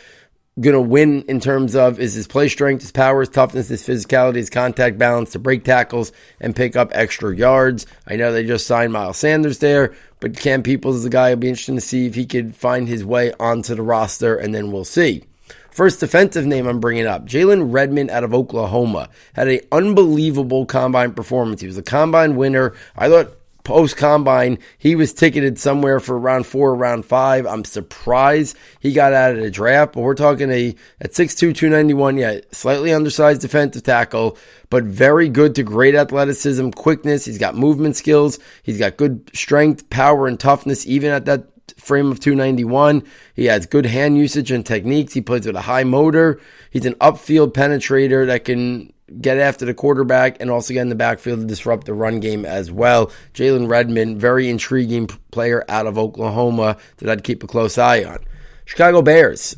going 0.59 0.73
to 0.73 0.81
win 0.81 1.23
in 1.23 1.41
terms 1.41 1.75
of 1.75 1.99
is 1.99 2.13
his 2.13 2.27
play 2.27 2.47
strength, 2.47 2.81
his 2.81 2.91
power, 2.91 3.19
his 3.19 3.29
toughness, 3.29 3.67
his 3.67 3.85
physicality, 3.85 4.37
his 4.37 4.49
contact 4.49 4.97
balance 4.97 5.33
to 5.33 5.39
break 5.39 5.65
tackles 5.65 6.13
and 6.39 6.55
pick 6.55 6.77
up 6.77 6.91
extra 6.93 7.35
yards. 7.35 7.85
I 8.07 8.15
know 8.15 8.31
they 8.31 8.45
just 8.45 8.65
signed 8.65 8.93
Miles 8.93 9.17
Sanders 9.17 9.59
there, 9.59 9.93
but 10.21 10.37
Cam 10.37 10.63
Peoples 10.63 10.95
is 10.97 11.03
the 11.03 11.09
guy. 11.09 11.31
It'll 11.31 11.41
be 11.41 11.49
interesting 11.49 11.75
to 11.75 11.81
see 11.81 12.05
if 12.05 12.15
he 12.15 12.25
could 12.25 12.55
find 12.55 12.87
his 12.87 13.03
way 13.03 13.33
onto 13.39 13.75
the 13.75 13.81
roster, 13.81 14.37
and 14.37 14.55
then 14.55 14.71
we'll 14.71 14.85
see. 14.85 15.23
First 15.71 15.99
defensive 15.99 16.45
name 16.45 16.67
I'm 16.67 16.79
bringing 16.79 17.05
up, 17.05 17.25
Jalen 17.25 17.73
Redmond 17.73 18.09
out 18.09 18.23
of 18.23 18.33
Oklahoma, 18.33 19.09
had 19.33 19.49
an 19.49 19.59
unbelievable 19.73 20.65
combine 20.65 21.11
performance. 21.11 21.59
He 21.59 21.67
was 21.67 21.77
a 21.77 21.83
combine 21.83 22.37
winner. 22.37 22.73
I 22.95 23.09
thought 23.09 23.35
post 23.65 23.97
combine, 23.97 24.59
he 24.77 24.95
was 24.95 25.11
ticketed 25.11 25.59
somewhere 25.59 25.99
for 25.99 26.17
round 26.17 26.45
four, 26.45 26.73
round 26.73 27.05
five. 27.05 27.45
I'm 27.45 27.65
surprised 27.65 28.55
he 28.79 28.93
got 28.93 29.11
out 29.11 29.35
of 29.35 29.43
the 29.43 29.51
draft, 29.51 29.93
but 29.93 30.01
we're 30.01 30.15
talking 30.15 30.49
a 30.49 30.73
at 31.01 31.11
6'2, 31.11 31.53
291, 31.53 32.17
yeah, 32.17 32.39
slightly 32.53 32.93
undersized 32.93 33.41
defensive 33.41 33.83
tackle, 33.83 34.37
but 34.69 34.85
very 34.85 35.27
good 35.27 35.55
to 35.55 35.63
great 35.63 35.95
athleticism, 35.95 36.69
quickness. 36.69 37.25
He's 37.25 37.37
got 37.37 37.55
movement 37.55 37.97
skills. 37.97 38.39
He's 38.63 38.77
got 38.77 38.95
good 38.95 39.29
strength, 39.33 39.89
power, 39.89 40.27
and 40.27 40.39
toughness, 40.39 40.85
even 40.87 41.11
at 41.11 41.25
that 41.25 41.49
frame 41.77 42.11
of 42.11 42.19
291. 42.19 43.03
He 43.35 43.45
has 43.45 43.65
good 43.65 43.85
hand 43.85 44.17
usage 44.17 44.51
and 44.51 44.65
techniques. 44.65 45.13
He 45.13 45.21
plays 45.21 45.45
with 45.45 45.55
a 45.55 45.61
high 45.61 45.83
motor. 45.83 46.39
He's 46.69 46.85
an 46.85 46.93
upfield 46.95 47.53
penetrator 47.53 48.27
that 48.27 48.45
can 48.45 48.93
get 49.21 49.37
after 49.37 49.65
the 49.65 49.73
quarterback 49.73 50.37
and 50.39 50.49
also 50.49 50.73
get 50.73 50.81
in 50.81 50.89
the 50.89 50.95
backfield 50.95 51.39
to 51.39 51.45
disrupt 51.45 51.85
the 51.85 51.93
run 51.93 52.19
game 52.19 52.45
as 52.45 52.71
well. 52.71 53.11
Jalen 53.33 53.69
Redmond, 53.69 54.19
very 54.19 54.49
intriguing 54.49 55.07
player 55.31 55.63
out 55.69 55.87
of 55.87 55.97
Oklahoma 55.97 56.77
that 56.97 57.09
I'd 57.09 57.23
keep 57.23 57.43
a 57.43 57.47
close 57.47 57.77
eye 57.77 58.03
on. 58.03 58.19
Chicago 58.65 59.01
Bears. 59.01 59.55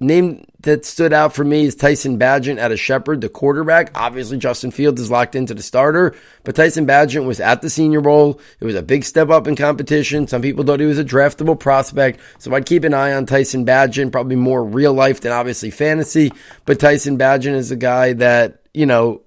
Name 0.00 0.44
that 0.60 0.84
stood 0.84 1.12
out 1.12 1.34
for 1.34 1.44
me 1.44 1.66
is 1.66 1.76
Tyson 1.76 2.18
Bagent 2.18 2.58
out 2.58 2.72
of 2.72 2.80
Shepherd, 2.80 3.20
the 3.20 3.28
quarterback. 3.28 3.96
Obviously, 3.96 4.38
Justin 4.38 4.72
Fields 4.72 5.00
is 5.00 5.10
locked 5.10 5.36
into 5.36 5.54
the 5.54 5.62
starter, 5.62 6.16
but 6.42 6.56
Tyson 6.56 6.84
Bagent 6.84 7.26
was 7.26 7.38
at 7.38 7.62
the 7.62 7.70
Senior 7.70 8.00
Bowl. 8.00 8.40
It 8.58 8.64
was 8.64 8.74
a 8.74 8.82
big 8.82 9.04
step 9.04 9.30
up 9.30 9.46
in 9.46 9.54
competition. 9.54 10.26
Some 10.26 10.42
people 10.42 10.64
thought 10.64 10.80
he 10.80 10.86
was 10.86 10.98
a 10.98 11.04
draftable 11.04 11.58
prospect, 11.58 12.18
so 12.38 12.52
I'd 12.54 12.66
keep 12.66 12.82
an 12.82 12.92
eye 12.92 13.12
on 13.12 13.26
Tyson 13.26 13.64
Bagent, 13.64 14.10
probably 14.10 14.36
more 14.36 14.64
real 14.64 14.92
life 14.92 15.20
than 15.20 15.30
obviously 15.30 15.70
fantasy. 15.70 16.32
But 16.64 16.80
Tyson 16.80 17.18
Bagent 17.18 17.54
is 17.54 17.70
a 17.70 17.76
guy 17.76 18.14
that, 18.14 18.62
you 18.74 18.86
know, 18.86 19.22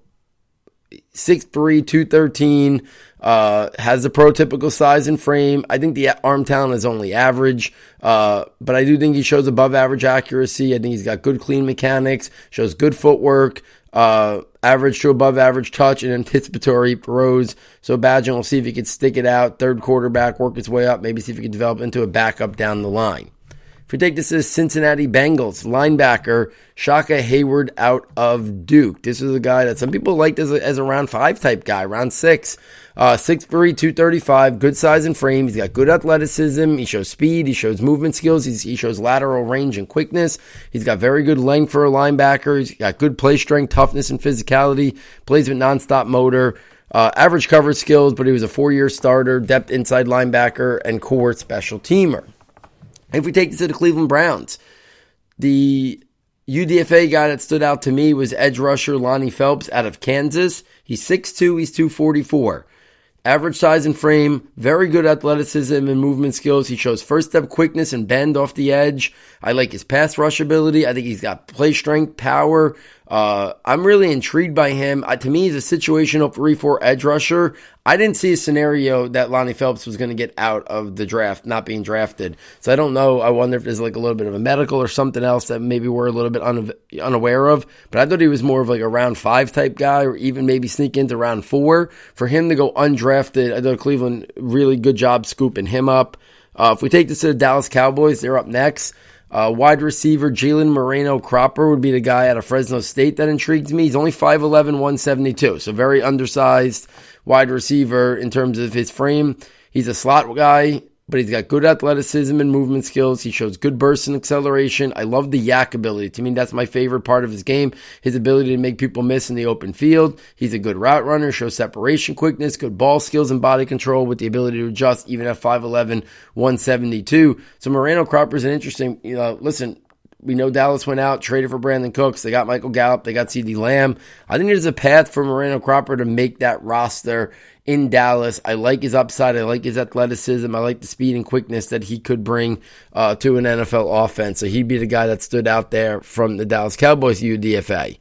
6'3, 1.14 1.86
213, 1.86 2.88
uh, 3.20 3.68
has 3.78 4.02
the 4.02 4.10
prototypical 4.10 4.72
size 4.72 5.06
and 5.06 5.20
frame. 5.20 5.64
I 5.68 5.78
think 5.78 5.94
the 5.94 6.10
arm 6.24 6.44
talent 6.44 6.74
is 6.74 6.86
only 6.86 7.12
average, 7.12 7.72
uh, 8.02 8.46
but 8.60 8.74
I 8.74 8.84
do 8.84 8.96
think 8.98 9.14
he 9.14 9.22
shows 9.22 9.46
above 9.46 9.74
average 9.74 10.04
accuracy. 10.04 10.74
I 10.74 10.78
think 10.78 10.92
he's 10.92 11.04
got 11.04 11.22
good 11.22 11.40
clean 11.40 11.66
mechanics, 11.66 12.30
shows 12.50 12.74
good 12.74 12.96
footwork, 12.96 13.62
uh, 13.92 14.40
average 14.62 15.00
to 15.00 15.10
above 15.10 15.36
average 15.36 15.70
touch 15.70 16.02
and 16.02 16.12
anticipatory 16.12 16.94
throws. 16.94 17.56
So 17.82 17.98
Bagent 17.98 18.34
will 18.34 18.42
see 18.42 18.58
if 18.58 18.64
he 18.64 18.72
can 18.72 18.86
stick 18.86 19.16
it 19.16 19.26
out, 19.26 19.58
third 19.58 19.82
quarterback, 19.82 20.40
work 20.40 20.56
his 20.56 20.68
way 20.68 20.86
up, 20.86 21.02
maybe 21.02 21.20
see 21.20 21.32
if 21.32 21.38
he 21.38 21.42
can 21.42 21.52
develop 21.52 21.80
into 21.80 22.02
a 22.02 22.06
backup 22.06 22.56
down 22.56 22.82
the 22.82 22.88
line. 22.88 23.30
We 23.92 23.98
take 23.98 24.16
this 24.16 24.32
as 24.32 24.48
Cincinnati 24.48 25.06
Bengals 25.06 25.66
linebacker 25.66 26.50
Shaka 26.74 27.22
Heyward 27.22 27.70
out 27.76 28.08
of 28.16 28.64
Duke. 28.64 29.02
This 29.02 29.20
is 29.20 29.34
a 29.34 29.38
guy 29.38 29.66
that 29.66 29.76
some 29.76 29.90
people 29.90 30.16
liked 30.16 30.38
as 30.38 30.50
a, 30.50 30.64
as 30.64 30.78
a 30.78 30.82
round 30.82 31.10
five 31.10 31.38
type 31.40 31.64
guy, 31.64 31.84
round 31.84 32.14
six. 32.14 32.56
Uh, 32.94 33.16
6'3", 33.16 33.48
235, 33.48 34.58
good 34.58 34.76
size 34.76 35.06
and 35.06 35.16
frame. 35.16 35.46
He's 35.46 35.56
got 35.56 35.72
good 35.72 35.88
athleticism. 35.88 36.76
He 36.76 36.84
shows 36.84 37.08
speed. 37.08 37.46
He 37.46 37.54
shows 37.54 37.80
movement 37.80 38.14
skills. 38.14 38.44
He's, 38.44 38.62
he 38.62 38.76
shows 38.76 39.00
lateral 39.00 39.44
range 39.44 39.78
and 39.78 39.88
quickness. 39.88 40.36
He's 40.70 40.84
got 40.84 40.98
very 40.98 41.22
good 41.22 41.38
length 41.38 41.72
for 41.72 41.86
a 41.86 41.90
linebacker. 41.90 42.58
He's 42.58 42.74
got 42.74 42.98
good 42.98 43.16
play 43.16 43.38
strength, 43.38 43.70
toughness, 43.70 44.10
and 44.10 44.20
physicality. 44.20 44.98
Plays 45.24 45.48
with 45.48 45.56
nonstop 45.56 46.06
motor. 46.06 46.58
Uh, 46.90 47.10
average 47.16 47.48
coverage 47.48 47.78
skills, 47.78 48.12
but 48.12 48.26
he 48.26 48.32
was 48.32 48.42
a 48.42 48.48
four-year 48.48 48.90
starter, 48.90 49.40
depth 49.40 49.70
inside 49.70 50.06
linebacker, 50.06 50.78
and 50.84 51.00
core 51.00 51.32
special 51.32 51.78
teamer. 51.80 52.24
If 53.12 53.24
we 53.24 53.32
take 53.32 53.50
this 53.50 53.58
to 53.58 53.68
the 53.68 53.74
Cleveland 53.74 54.08
Browns, 54.08 54.58
the 55.38 56.02
UDFA 56.48 57.10
guy 57.10 57.28
that 57.28 57.40
stood 57.40 57.62
out 57.62 57.82
to 57.82 57.92
me 57.92 58.14
was 58.14 58.32
edge 58.32 58.58
rusher 58.58 58.96
Lonnie 58.96 59.30
Phelps 59.30 59.70
out 59.70 59.86
of 59.86 60.00
Kansas. 60.00 60.64
He's 60.82 61.02
6'2", 61.02 61.58
he's 61.58 61.72
244. 61.72 62.66
Average 63.24 63.56
size 63.56 63.86
and 63.86 63.96
frame, 63.96 64.48
very 64.56 64.88
good 64.88 65.06
athleticism 65.06 65.74
and 65.74 66.00
movement 66.00 66.34
skills. 66.34 66.66
He 66.66 66.74
shows 66.74 67.04
first 67.04 67.30
step 67.30 67.48
quickness 67.48 67.92
and 67.92 68.08
bend 68.08 68.36
off 68.36 68.54
the 68.54 68.72
edge. 68.72 69.14
I 69.40 69.52
like 69.52 69.70
his 69.70 69.84
pass 69.84 70.18
rush 70.18 70.40
ability. 70.40 70.88
I 70.88 70.92
think 70.92 71.06
he's 71.06 71.20
got 71.20 71.46
play 71.46 71.72
strength, 71.72 72.16
power, 72.16 72.74
uh, 73.12 73.52
I'm 73.62 73.86
really 73.86 74.10
intrigued 74.10 74.54
by 74.54 74.70
him. 74.70 75.04
Uh, 75.06 75.16
to 75.16 75.28
me, 75.28 75.42
he's 75.42 75.54
a 75.54 75.76
situational 75.78 76.32
3 76.32 76.54
4 76.54 76.82
edge 76.82 77.04
rusher. 77.04 77.54
I 77.84 77.98
didn't 77.98 78.16
see 78.16 78.32
a 78.32 78.38
scenario 78.38 79.06
that 79.08 79.30
Lonnie 79.30 79.52
Phelps 79.52 79.84
was 79.84 79.98
going 79.98 80.08
to 80.08 80.14
get 80.14 80.32
out 80.38 80.66
of 80.68 80.96
the 80.96 81.04
draft, 81.04 81.44
not 81.44 81.66
being 81.66 81.82
drafted. 81.82 82.38
So 82.60 82.72
I 82.72 82.76
don't 82.76 82.94
know. 82.94 83.20
I 83.20 83.28
wonder 83.28 83.58
if 83.58 83.64
there's 83.64 83.82
like 83.82 83.96
a 83.96 83.98
little 83.98 84.14
bit 84.14 84.28
of 84.28 84.34
a 84.34 84.38
medical 84.38 84.80
or 84.80 84.88
something 84.88 85.22
else 85.22 85.48
that 85.48 85.60
maybe 85.60 85.88
we're 85.88 86.06
a 86.06 86.10
little 86.10 86.30
bit 86.30 86.40
un- 86.40 86.72
unaware 87.02 87.48
of. 87.48 87.66
But 87.90 88.00
I 88.00 88.06
thought 88.06 88.22
he 88.22 88.28
was 88.28 88.42
more 88.42 88.62
of 88.62 88.70
like 88.70 88.80
a 88.80 88.88
round 88.88 89.18
five 89.18 89.52
type 89.52 89.76
guy 89.76 90.04
or 90.04 90.16
even 90.16 90.46
maybe 90.46 90.66
sneak 90.66 90.96
into 90.96 91.14
round 91.14 91.44
four. 91.44 91.90
For 92.14 92.26
him 92.26 92.48
to 92.48 92.54
go 92.54 92.72
undrafted, 92.72 93.52
I 93.52 93.60
thought 93.60 93.78
Cleveland 93.78 94.32
really 94.38 94.78
good 94.78 94.96
job 94.96 95.26
scooping 95.26 95.66
him 95.66 95.90
up. 95.90 96.16
Uh, 96.56 96.72
if 96.74 96.80
we 96.80 96.88
take 96.88 97.08
this 97.08 97.20
to 97.20 97.26
the 97.26 97.34
Dallas 97.34 97.68
Cowboys, 97.68 98.22
they're 98.22 98.38
up 98.38 98.46
next. 98.46 98.94
Uh, 99.32 99.50
wide 99.50 99.80
receiver 99.80 100.30
Jalen 100.30 100.72
Moreno 100.72 101.18
Cropper 101.18 101.70
would 101.70 101.80
be 101.80 101.90
the 101.90 102.00
guy 102.00 102.28
out 102.28 102.36
of 102.36 102.44
Fresno 102.44 102.80
State 102.80 103.16
that 103.16 103.30
intrigues 103.30 103.72
me. 103.72 103.84
He's 103.84 103.96
only 103.96 104.12
5'11, 104.12 104.72
172, 104.72 105.58
so 105.58 105.72
very 105.72 106.02
undersized 106.02 106.86
wide 107.24 107.50
receiver 107.50 108.14
in 108.14 108.30
terms 108.30 108.58
of 108.58 108.74
his 108.74 108.90
frame. 108.90 109.38
He's 109.70 109.88
a 109.88 109.94
slot 109.94 110.36
guy 110.36 110.82
but 111.08 111.20
he's 111.20 111.30
got 111.30 111.48
good 111.48 111.64
athleticism 111.64 112.40
and 112.40 112.50
movement 112.50 112.84
skills. 112.84 113.22
He 113.22 113.30
shows 113.30 113.56
good 113.56 113.78
burst 113.78 114.06
and 114.06 114.16
acceleration. 114.16 114.92
I 114.96 115.02
love 115.02 115.30
the 115.30 115.38
yak 115.38 115.74
ability. 115.74 116.10
To 116.10 116.22
me, 116.22 116.30
that's 116.30 116.52
my 116.52 116.64
favorite 116.64 117.02
part 117.02 117.24
of 117.24 117.30
his 117.30 117.42
game. 117.42 117.72
His 118.00 118.14
ability 118.14 118.50
to 118.50 118.56
make 118.56 118.78
people 118.78 119.02
miss 119.02 119.28
in 119.28 119.36
the 119.36 119.46
open 119.46 119.72
field. 119.72 120.20
He's 120.36 120.54
a 120.54 120.58
good 120.58 120.76
route 120.76 121.04
runner, 121.04 121.32
shows 121.32 121.56
separation 121.56 122.14
quickness, 122.14 122.56
good 122.56 122.78
ball 122.78 123.00
skills 123.00 123.30
and 123.30 123.42
body 123.42 123.66
control 123.66 124.06
with 124.06 124.18
the 124.18 124.26
ability 124.26 124.58
to 124.58 124.68
adjust 124.68 125.08
even 125.08 125.26
at 125.26 125.40
5'11, 125.40 126.04
172. 126.34 127.40
So 127.58 127.70
Moreno 127.70 128.04
Cropper's 128.04 128.44
an 128.44 128.52
interesting, 128.52 129.00
you 129.02 129.16
know, 129.16 129.36
listen, 129.40 129.82
we 130.22 130.36
know 130.36 130.50
Dallas 130.50 130.86
went 130.86 131.00
out, 131.00 131.20
traded 131.20 131.50
for 131.50 131.58
Brandin 131.58 131.92
Cooks. 131.92 132.22
They 132.22 132.30
got 132.30 132.46
Michael 132.46 132.70
Gallup. 132.70 133.02
They 133.02 133.12
got 133.12 133.26
CeeDee 133.26 133.56
Lamb. 133.56 133.96
I 134.28 134.38
think 134.38 134.48
there's 134.48 134.66
a 134.66 134.72
path 134.72 135.12
for 135.12 135.24
Moreno 135.24 135.58
Cropper 135.58 135.96
to 135.96 136.04
make 136.04 136.38
that 136.38 136.62
roster 136.62 137.32
in 137.64 137.90
Dallas. 137.90 138.40
I 138.44 138.54
like 138.54 138.82
his 138.82 138.94
upside. 138.94 139.36
I 139.36 139.44
like 139.44 139.64
his 139.64 139.78
athleticism. 139.78 140.54
I 140.54 140.58
like 140.58 140.80
the 140.80 140.86
speed 140.86 141.14
and 141.14 141.24
quickness 141.24 141.66
that 141.66 141.84
he 141.84 141.98
could 141.98 142.24
bring 142.24 142.60
uh, 142.92 143.14
to 143.16 143.36
an 143.36 143.44
NFL 143.44 144.04
offense. 144.04 144.40
So 144.40 144.46
he'd 144.46 144.68
be 144.68 144.78
the 144.78 144.86
guy 144.86 145.06
that 145.06 145.22
stood 145.22 145.46
out 145.46 145.70
there 145.70 146.00
from 146.00 146.36
the 146.36 146.44
Dallas 146.44 146.76
Cowboys 146.76 147.20
UDFA. 147.20 147.98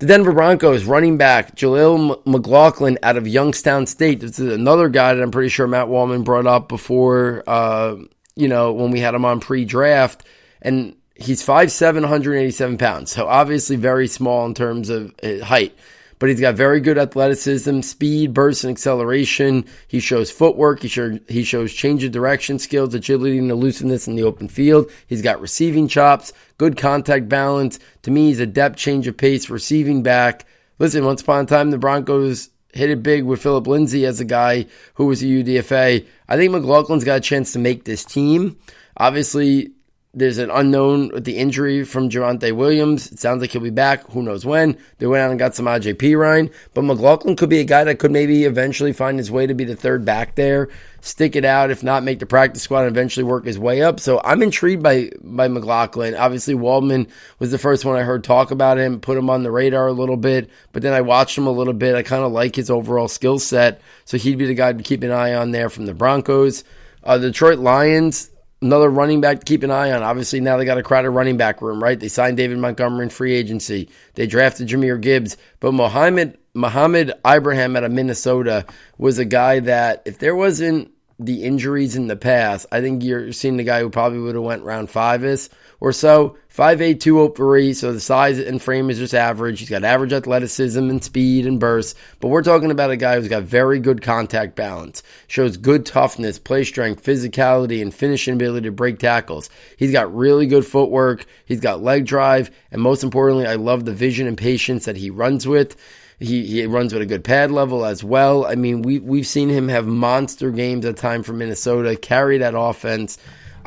The 0.00 0.06
Denver 0.06 0.32
Broncos 0.32 0.84
running 0.84 1.18
back 1.18 1.56
Jaleel 1.56 2.24
McLaughlin 2.24 2.98
out 3.02 3.16
of 3.16 3.26
Youngstown 3.26 3.86
State. 3.86 4.20
This 4.20 4.38
is 4.38 4.52
another 4.52 4.88
guy 4.88 5.14
that 5.14 5.22
I'm 5.22 5.32
pretty 5.32 5.48
sure 5.48 5.66
Matt 5.66 5.88
Waldman 5.88 6.22
brought 6.22 6.46
up 6.46 6.68
before, 6.68 7.42
uh, 7.48 7.96
you 8.36 8.46
know, 8.46 8.72
when 8.72 8.92
we 8.92 9.00
had 9.00 9.14
him 9.14 9.24
on 9.24 9.40
pre-draft. 9.40 10.24
And 10.62 10.96
he's 11.16 11.44
5'7", 11.44 11.94
187 12.02 12.78
pounds. 12.78 13.10
So 13.10 13.26
obviously 13.26 13.74
very 13.74 14.06
small 14.06 14.46
in 14.46 14.54
terms 14.54 14.88
of 14.88 15.12
uh, 15.22 15.44
height 15.44 15.76
but 16.18 16.28
he's 16.28 16.40
got 16.40 16.54
very 16.54 16.80
good 16.80 16.98
athleticism, 16.98 17.80
speed, 17.82 18.34
burst, 18.34 18.64
and 18.64 18.70
acceleration. 18.70 19.64
He 19.86 20.00
shows 20.00 20.30
footwork. 20.30 20.82
He, 20.82 21.20
he 21.28 21.44
shows 21.44 21.72
change 21.72 22.04
of 22.04 22.12
direction 22.12 22.58
skills, 22.58 22.94
agility, 22.94 23.38
and 23.38 23.50
elusiveness 23.50 24.08
in 24.08 24.16
the 24.16 24.24
open 24.24 24.48
field. 24.48 24.90
He's 25.06 25.22
got 25.22 25.40
receiving 25.40 25.88
chops, 25.88 26.32
good 26.58 26.76
contact 26.76 27.28
balance. 27.28 27.78
To 28.02 28.10
me, 28.10 28.28
he's 28.28 28.40
a 28.40 28.46
depth 28.46 28.76
change 28.76 29.06
of 29.06 29.16
pace, 29.16 29.50
receiving 29.50 30.02
back. 30.02 30.46
Listen, 30.78 31.04
once 31.04 31.22
upon 31.22 31.44
a 31.44 31.46
time, 31.46 31.70
the 31.70 31.78
Broncos 31.78 32.50
hit 32.72 32.90
it 32.90 33.02
big 33.02 33.24
with 33.24 33.42
Philip 33.42 33.66
Lindsay 33.66 34.06
as 34.06 34.20
a 34.20 34.24
guy 34.24 34.66
who 34.94 35.06
was 35.06 35.22
a 35.22 35.26
UDFA. 35.26 36.06
I 36.28 36.36
think 36.36 36.52
McLaughlin's 36.52 37.04
got 37.04 37.18
a 37.18 37.20
chance 37.20 37.52
to 37.52 37.58
make 37.58 37.84
this 37.84 38.04
team. 38.04 38.58
Obviously, 38.96 39.72
there's 40.18 40.38
an 40.38 40.50
unknown 40.50 41.08
with 41.08 41.24
the 41.24 41.36
injury 41.36 41.84
from 41.84 42.10
Javonte 42.10 42.52
Williams. 42.52 43.10
It 43.12 43.18
sounds 43.18 43.40
like 43.40 43.50
he'll 43.50 43.62
be 43.62 43.70
back. 43.70 44.10
Who 44.10 44.22
knows 44.22 44.44
when? 44.44 44.76
They 44.98 45.06
went 45.06 45.22
out 45.22 45.30
and 45.30 45.38
got 45.38 45.52
Samaje 45.52 45.94
Perine, 45.94 46.52
But 46.74 46.82
McLaughlin 46.82 47.36
could 47.36 47.48
be 47.48 47.60
a 47.60 47.64
guy 47.64 47.84
that 47.84 47.98
could 47.98 48.10
maybe 48.10 48.44
eventually 48.44 48.92
find 48.92 49.18
his 49.18 49.30
way 49.30 49.46
to 49.46 49.54
be 49.54 49.64
the 49.64 49.76
third 49.76 50.04
back 50.04 50.34
there. 50.34 50.68
Stick 51.00 51.36
it 51.36 51.44
out, 51.44 51.70
if 51.70 51.84
not 51.84 52.02
make 52.02 52.18
the 52.18 52.26
practice 52.26 52.62
squad 52.62 52.80
and 52.80 52.90
eventually 52.90 53.22
work 53.22 53.46
his 53.46 53.58
way 53.58 53.82
up. 53.82 54.00
So 54.00 54.20
I'm 54.24 54.42
intrigued 54.42 54.82
by 54.82 55.10
by 55.22 55.46
McLaughlin. 55.46 56.16
Obviously, 56.16 56.54
Waldman 56.54 57.06
was 57.38 57.52
the 57.52 57.58
first 57.58 57.84
one 57.84 57.96
I 57.96 58.02
heard 58.02 58.24
talk 58.24 58.50
about 58.50 58.78
him, 58.78 59.00
put 59.00 59.16
him 59.16 59.30
on 59.30 59.44
the 59.44 59.52
radar 59.52 59.86
a 59.86 59.92
little 59.92 60.16
bit. 60.16 60.50
But 60.72 60.82
then 60.82 60.92
I 60.92 61.02
watched 61.02 61.38
him 61.38 61.46
a 61.46 61.52
little 61.52 61.72
bit. 61.72 61.94
I 61.94 62.02
kind 62.02 62.24
of 62.24 62.32
like 62.32 62.56
his 62.56 62.70
overall 62.70 63.08
skill 63.08 63.38
set. 63.38 63.80
So 64.04 64.18
he'd 64.18 64.38
be 64.38 64.46
the 64.46 64.54
guy 64.54 64.72
to 64.72 64.82
keep 64.82 65.02
an 65.04 65.12
eye 65.12 65.34
on 65.34 65.52
there 65.52 65.70
from 65.70 65.86
the 65.86 65.94
Broncos. 65.94 66.64
Uh, 67.04 67.18
the 67.18 67.28
Detroit 67.28 67.58
Lions, 67.58 68.28
another 68.60 68.90
running 68.90 69.20
back 69.20 69.40
to 69.40 69.44
keep 69.44 69.62
an 69.62 69.70
eye 69.70 69.92
on. 69.92 70.02
Obviously, 70.02 70.40
now 70.40 70.56
they 70.56 70.64
got 70.64 70.78
a 70.78 70.82
crowded 70.82 71.10
running 71.10 71.36
back 71.36 71.62
room, 71.62 71.82
right? 71.82 71.98
They 71.98 72.08
signed 72.08 72.36
David 72.36 72.58
Montgomery 72.58 73.04
in 73.04 73.10
free 73.10 73.34
agency. 73.34 73.88
They 74.14 74.26
drafted 74.26 74.68
Jahmyr 74.68 75.00
Gibbs, 75.00 75.36
but 75.60 75.72
Mohammed 75.72 76.38
Mohammed 76.54 77.12
Ibrahim 77.26 77.76
out 77.76 77.84
of 77.84 77.92
Minnesota 77.92 78.66
was 78.96 79.18
a 79.18 79.24
guy 79.24 79.60
that 79.60 80.02
if 80.06 80.18
there 80.18 80.34
wasn't 80.34 80.90
the 81.20 81.44
injuries 81.44 81.94
in 81.94 82.08
the 82.08 82.16
past, 82.16 82.66
I 82.72 82.80
think 82.80 83.04
you're 83.04 83.32
seeing 83.32 83.56
the 83.56 83.64
guy 83.64 83.80
who 83.80 83.90
probably 83.90 84.18
would 84.18 84.34
have 84.34 84.44
went 84.44 84.64
round 84.64 84.90
five 84.90 85.24
is 85.24 85.50
or 85.80 85.92
so. 85.92 86.36
5'8", 86.54 86.98
203, 86.98 87.72
so 87.72 87.92
the 87.92 88.00
size 88.00 88.38
and 88.40 88.60
frame 88.60 88.90
is 88.90 88.98
just 88.98 89.14
average. 89.14 89.60
He's 89.60 89.70
got 89.70 89.84
average 89.84 90.12
athleticism 90.12 90.90
and 90.90 91.02
speed 91.04 91.46
and 91.46 91.60
burst, 91.60 91.96
but 92.18 92.28
we're 92.28 92.42
talking 92.42 92.72
about 92.72 92.90
a 92.90 92.96
guy 92.96 93.14
who's 93.14 93.28
got 93.28 93.44
very 93.44 93.78
good 93.78 94.02
contact 94.02 94.56
balance, 94.56 95.04
shows 95.28 95.56
good 95.56 95.86
toughness, 95.86 96.38
play 96.40 96.64
strength, 96.64 97.04
physicality, 97.04 97.80
and 97.80 97.94
finishing 97.94 98.34
ability 98.34 98.66
to 98.66 98.72
break 98.72 98.98
tackles. 98.98 99.50
He's 99.76 99.92
got 99.92 100.12
really 100.12 100.46
good 100.46 100.66
footwork, 100.66 101.26
he's 101.44 101.60
got 101.60 101.80
leg 101.80 102.06
drive, 102.06 102.50
and 102.72 102.82
most 102.82 103.04
importantly, 103.04 103.46
I 103.46 103.54
love 103.54 103.84
the 103.84 103.94
vision 103.94 104.26
and 104.26 104.36
patience 104.36 104.84
that 104.86 104.96
he 104.96 105.10
runs 105.10 105.46
with. 105.46 105.76
He, 106.18 106.44
he 106.44 106.66
runs 106.66 106.92
with 106.92 107.02
a 107.02 107.06
good 107.06 107.22
pad 107.22 107.52
level 107.52 107.84
as 107.84 108.02
well. 108.02 108.44
I 108.44 108.56
mean, 108.56 108.82
we, 108.82 108.98
we've 108.98 109.28
seen 109.28 109.48
him 109.48 109.68
have 109.68 109.86
monster 109.86 110.50
games 110.50 110.84
at 110.84 110.96
time 110.96 111.22
for 111.22 111.32
Minnesota, 111.32 111.94
carry 111.94 112.38
that 112.38 112.58
offense. 112.58 113.18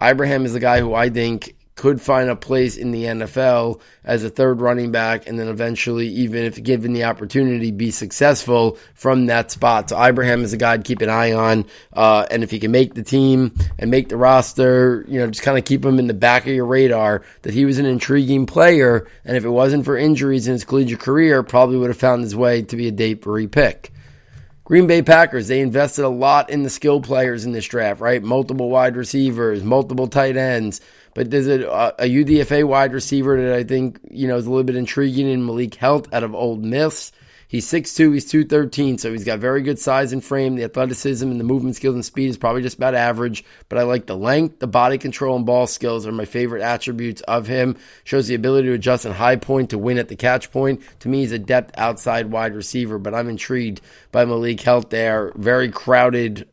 Ibrahim 0.01 0.45
is 0.45 0.55
a 0.55 0.59
guy 0.59 0.81
who 0.81 0.93
I 0.93 1.09
think 1.09 1.55
could 1.75 2.01
find 2.01 2.29
a 2.29 2.35
place 2.35 2.77
in 2.77 2.91
the 2.91 3.05
NFL 3.05 3.81
as 4.03 4.23
a 4.23 4.29
third 4.29 4.61
running 4.61 4.91
back 4.91 5.27
and 5.27 5.39
then 5.39 5.47
eventually, 5.47 6.07
even 6.07 6.43
if 6.43 6.61
given 6.61 6.93
the 6.93 7.05
opportunity, 7.05 7.71
be 7.71 7.91
successful 7.91 8.77
from 8.93 9.27
that 9.27 9.51
spot. 9.51 9.89
So 9.89 10.01
Ibrahim 10.01 10.43
is 10.43 10.53
a 10.53 10.57
guy 10.57 10.77
to 10.77 10.83
keep 10.83 11.01
an 11.01 11.09
eye 11.09 11.31
on. 11.31 11.65
Uh, 11.93 12.25
and 12.29 12.43
if 12.43 12.51
he 12.51 12.59
can 12.59 12.71
make 12.71 12.93
the 12.93 13.03
team 13.03 13.55
and 13.79 13.89
make 13.89 14.09
the 14.09 14.17
roster, 14.17 15.05
you 15.07 15.19
know, 15.19 15.27
just 15.27 15.43
kind 15.43 15.57
of 15.57 15.65
keep 15.65 15.83
him 15.83 15.97
in 15.97 16.07
the 16.07 16.13
back 16.13 16.43
of 16.43 16.53
your 16.53 16.65
radar 16.65 17.23
that 17.43 17.53
he 17.53 17.65
was 17.65 17.79
an 17.79 17.85
intriguing 17.85 18.45
player. 18.45 19.07
And 19.23 19.37
if 19.37 19.45
it 19.45 19.49
wasn't 19.49 19.85
for 19.85 19.97
injuries 19.97 20.47
in 20.47 20.53
his 20.53 20.65
collegiate 20.65 20.99
career, 20.99 21.41
probably 21.41 21.77
would 21.77 21.89
have 21.89 21.97
found 21.97 22.23
his 22.23 22.35
way 22.35 22.61
to 22.63 22.75
be 22.75 22.87
a 22.87 22.91
day 22.91 23.15
three 23.15 23.47
pick. 23.47 23.91
Green 24.71 24.87
Bay 24.87 25.01
Packers, 25.01 25.49
they 25.49 25.59
invested 25.59 26.05
a 26.05 26.07
lot 26.07 26.49
in 26.49 26.63
the 26.63 26.69
skill 26.69 27.01
players 27.01 27.43
in 27.43 27.51
this 27.51 27.65
draft, 27.65 27.99
right? 27.99 28.23
Multiple 28.23 28.69
wide 28.69 28.95
receivers, 28.95 29.63
multiple 29.63 30.07
tight 30.07 30.37
ends. 30.37 30.79
But 31.13 31.29
there's 31.29 31.47
a, 31.47 31.67
a 31.99 32.05
UDFA 32.05 32.65
wide 32.65 32.93
receiver 32.93 33.41
that 33.41 33.53
I 33.53 33.63
think, 33.63 33.99
you 34.09 34.27
know, 34.27 34.37
is 34.37 34.45
a 34.45 34.49
little 34.49 34.63
bit 34.63 34.75
intriguing 34.75 35.27
in 35.27 35.45
Malik 35.45 35.75
Heath 35.75 36.07
out 36.13 36.23
of 36.23 36.33
Ole 36.33 36.57
Miss. 36.57 37.11
He's 37.51 37.69
6'2, 37.69 38.13
he's 38.13 38.23
213, 38.31 38.97
so 38.97 39.11
he's 39.11 39.25
got 39.25 39.39
very 39.39 39.61
good 39.61 39.77
size 39.77 40.13
and 40.13 40.23
frame. 40.23 40.55
The 40.55 40.63
athleticism 40.63 41.29
and 41.29 41.37
the 41.37 41.43
movement 41.43 41.75
skills 41.75 41.95
and 41.95 42.05
speed 42.05 42.29
is 42.29 42.37
probably 42.37 42.61
just 42.61 42.77
about 42.77 42.95
average, 42.95 43.43
but 43.67 43.77
I 43.77 43.83
like 43.83 44.05
the 44.05 44.15
length, 44.15 44.59
the 44.59 44.67
body 44.67 44.97
control, 44.97 45.35
and 45.35 45.45
ball 45.45 45.67
skills 45.67 46.07
are 46.07 46.13
my 46.13 46.23
favorite 46.23 46.61
attributes 46.61 47.19
of 47.23 47.47
him. 47.47 47.75
Shows 48.05 48.27
the 48.27 48.35
ability 48.35 48.69
to 48.69 48.73
adjust 48.75 49.05
in 49.05 49.11
high 49.11 49.35
point 49.35 49.71
to 49.71 49.77
win 49.77 49.97
at 49.97 50.07
the 50.07 50.15
catch 50.15 50.49
point. 50.49 50.81
To 51.01 51.09
me, 51.09 51.19
he's 51.19 51.33
a 51.33 51.39
depth 51.39 51.77
outside 51.77 52.31
wide 52.31 52.55
receiver, 52.55 52.97
but 52.97 53.13
I'm 53.13 53.27
intrigued 53.27 53.81
by 54.13 54.23
Malik 54.23 54.61
Heath 54.61 54.89
there. 54.89 55.33
Very 55.35 55.69
crowded 55.69 56.47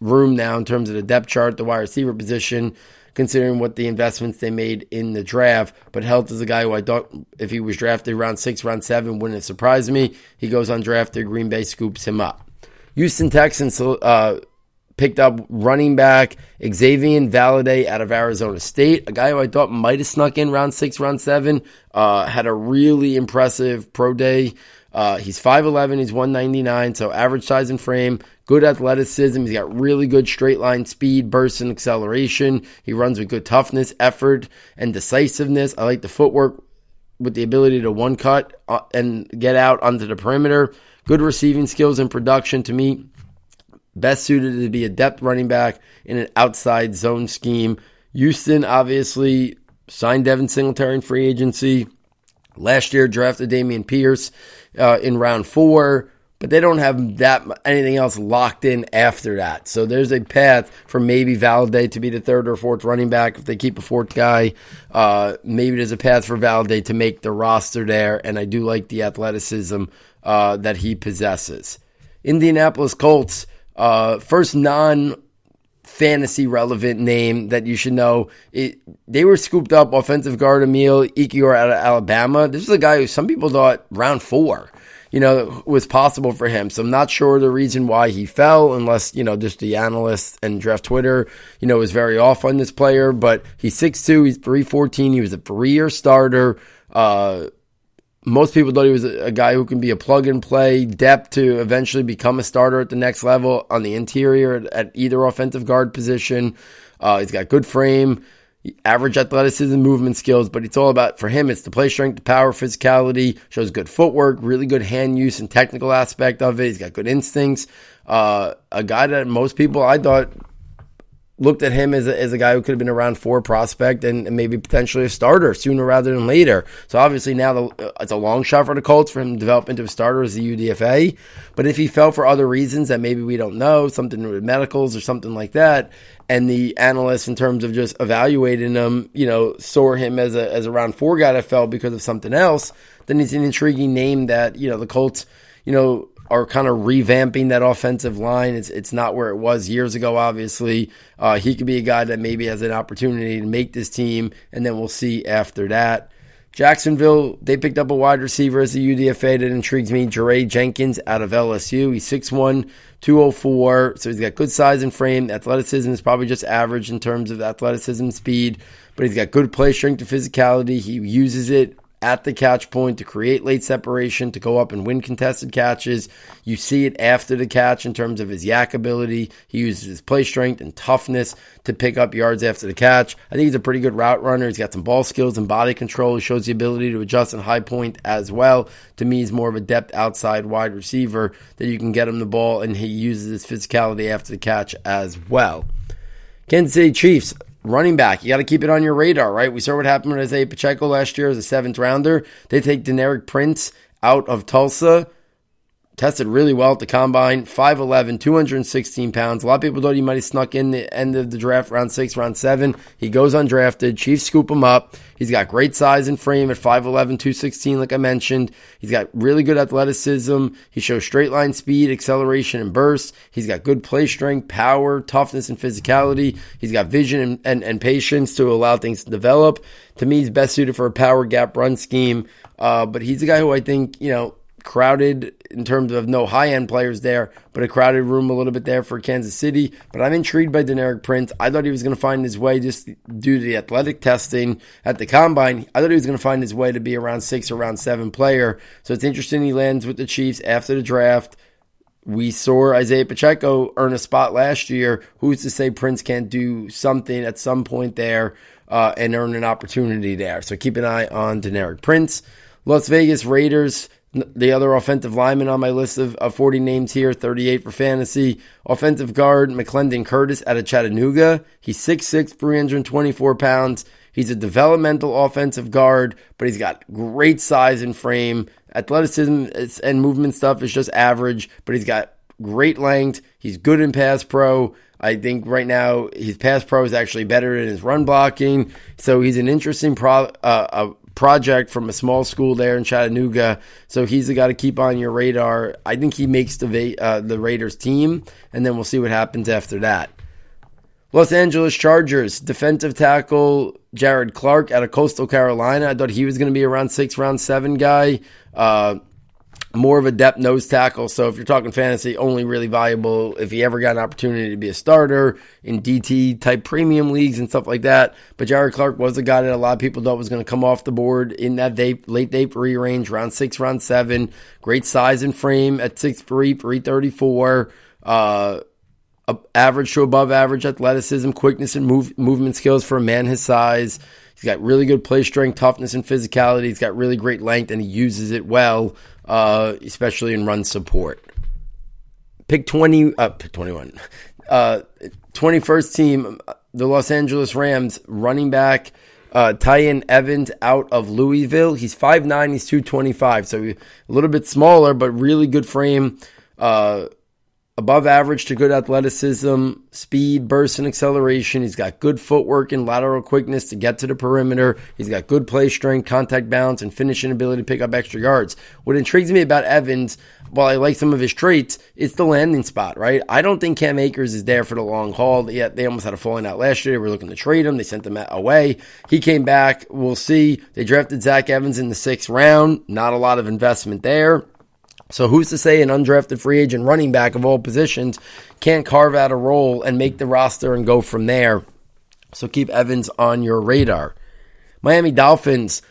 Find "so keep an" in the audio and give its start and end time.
260.42-260.84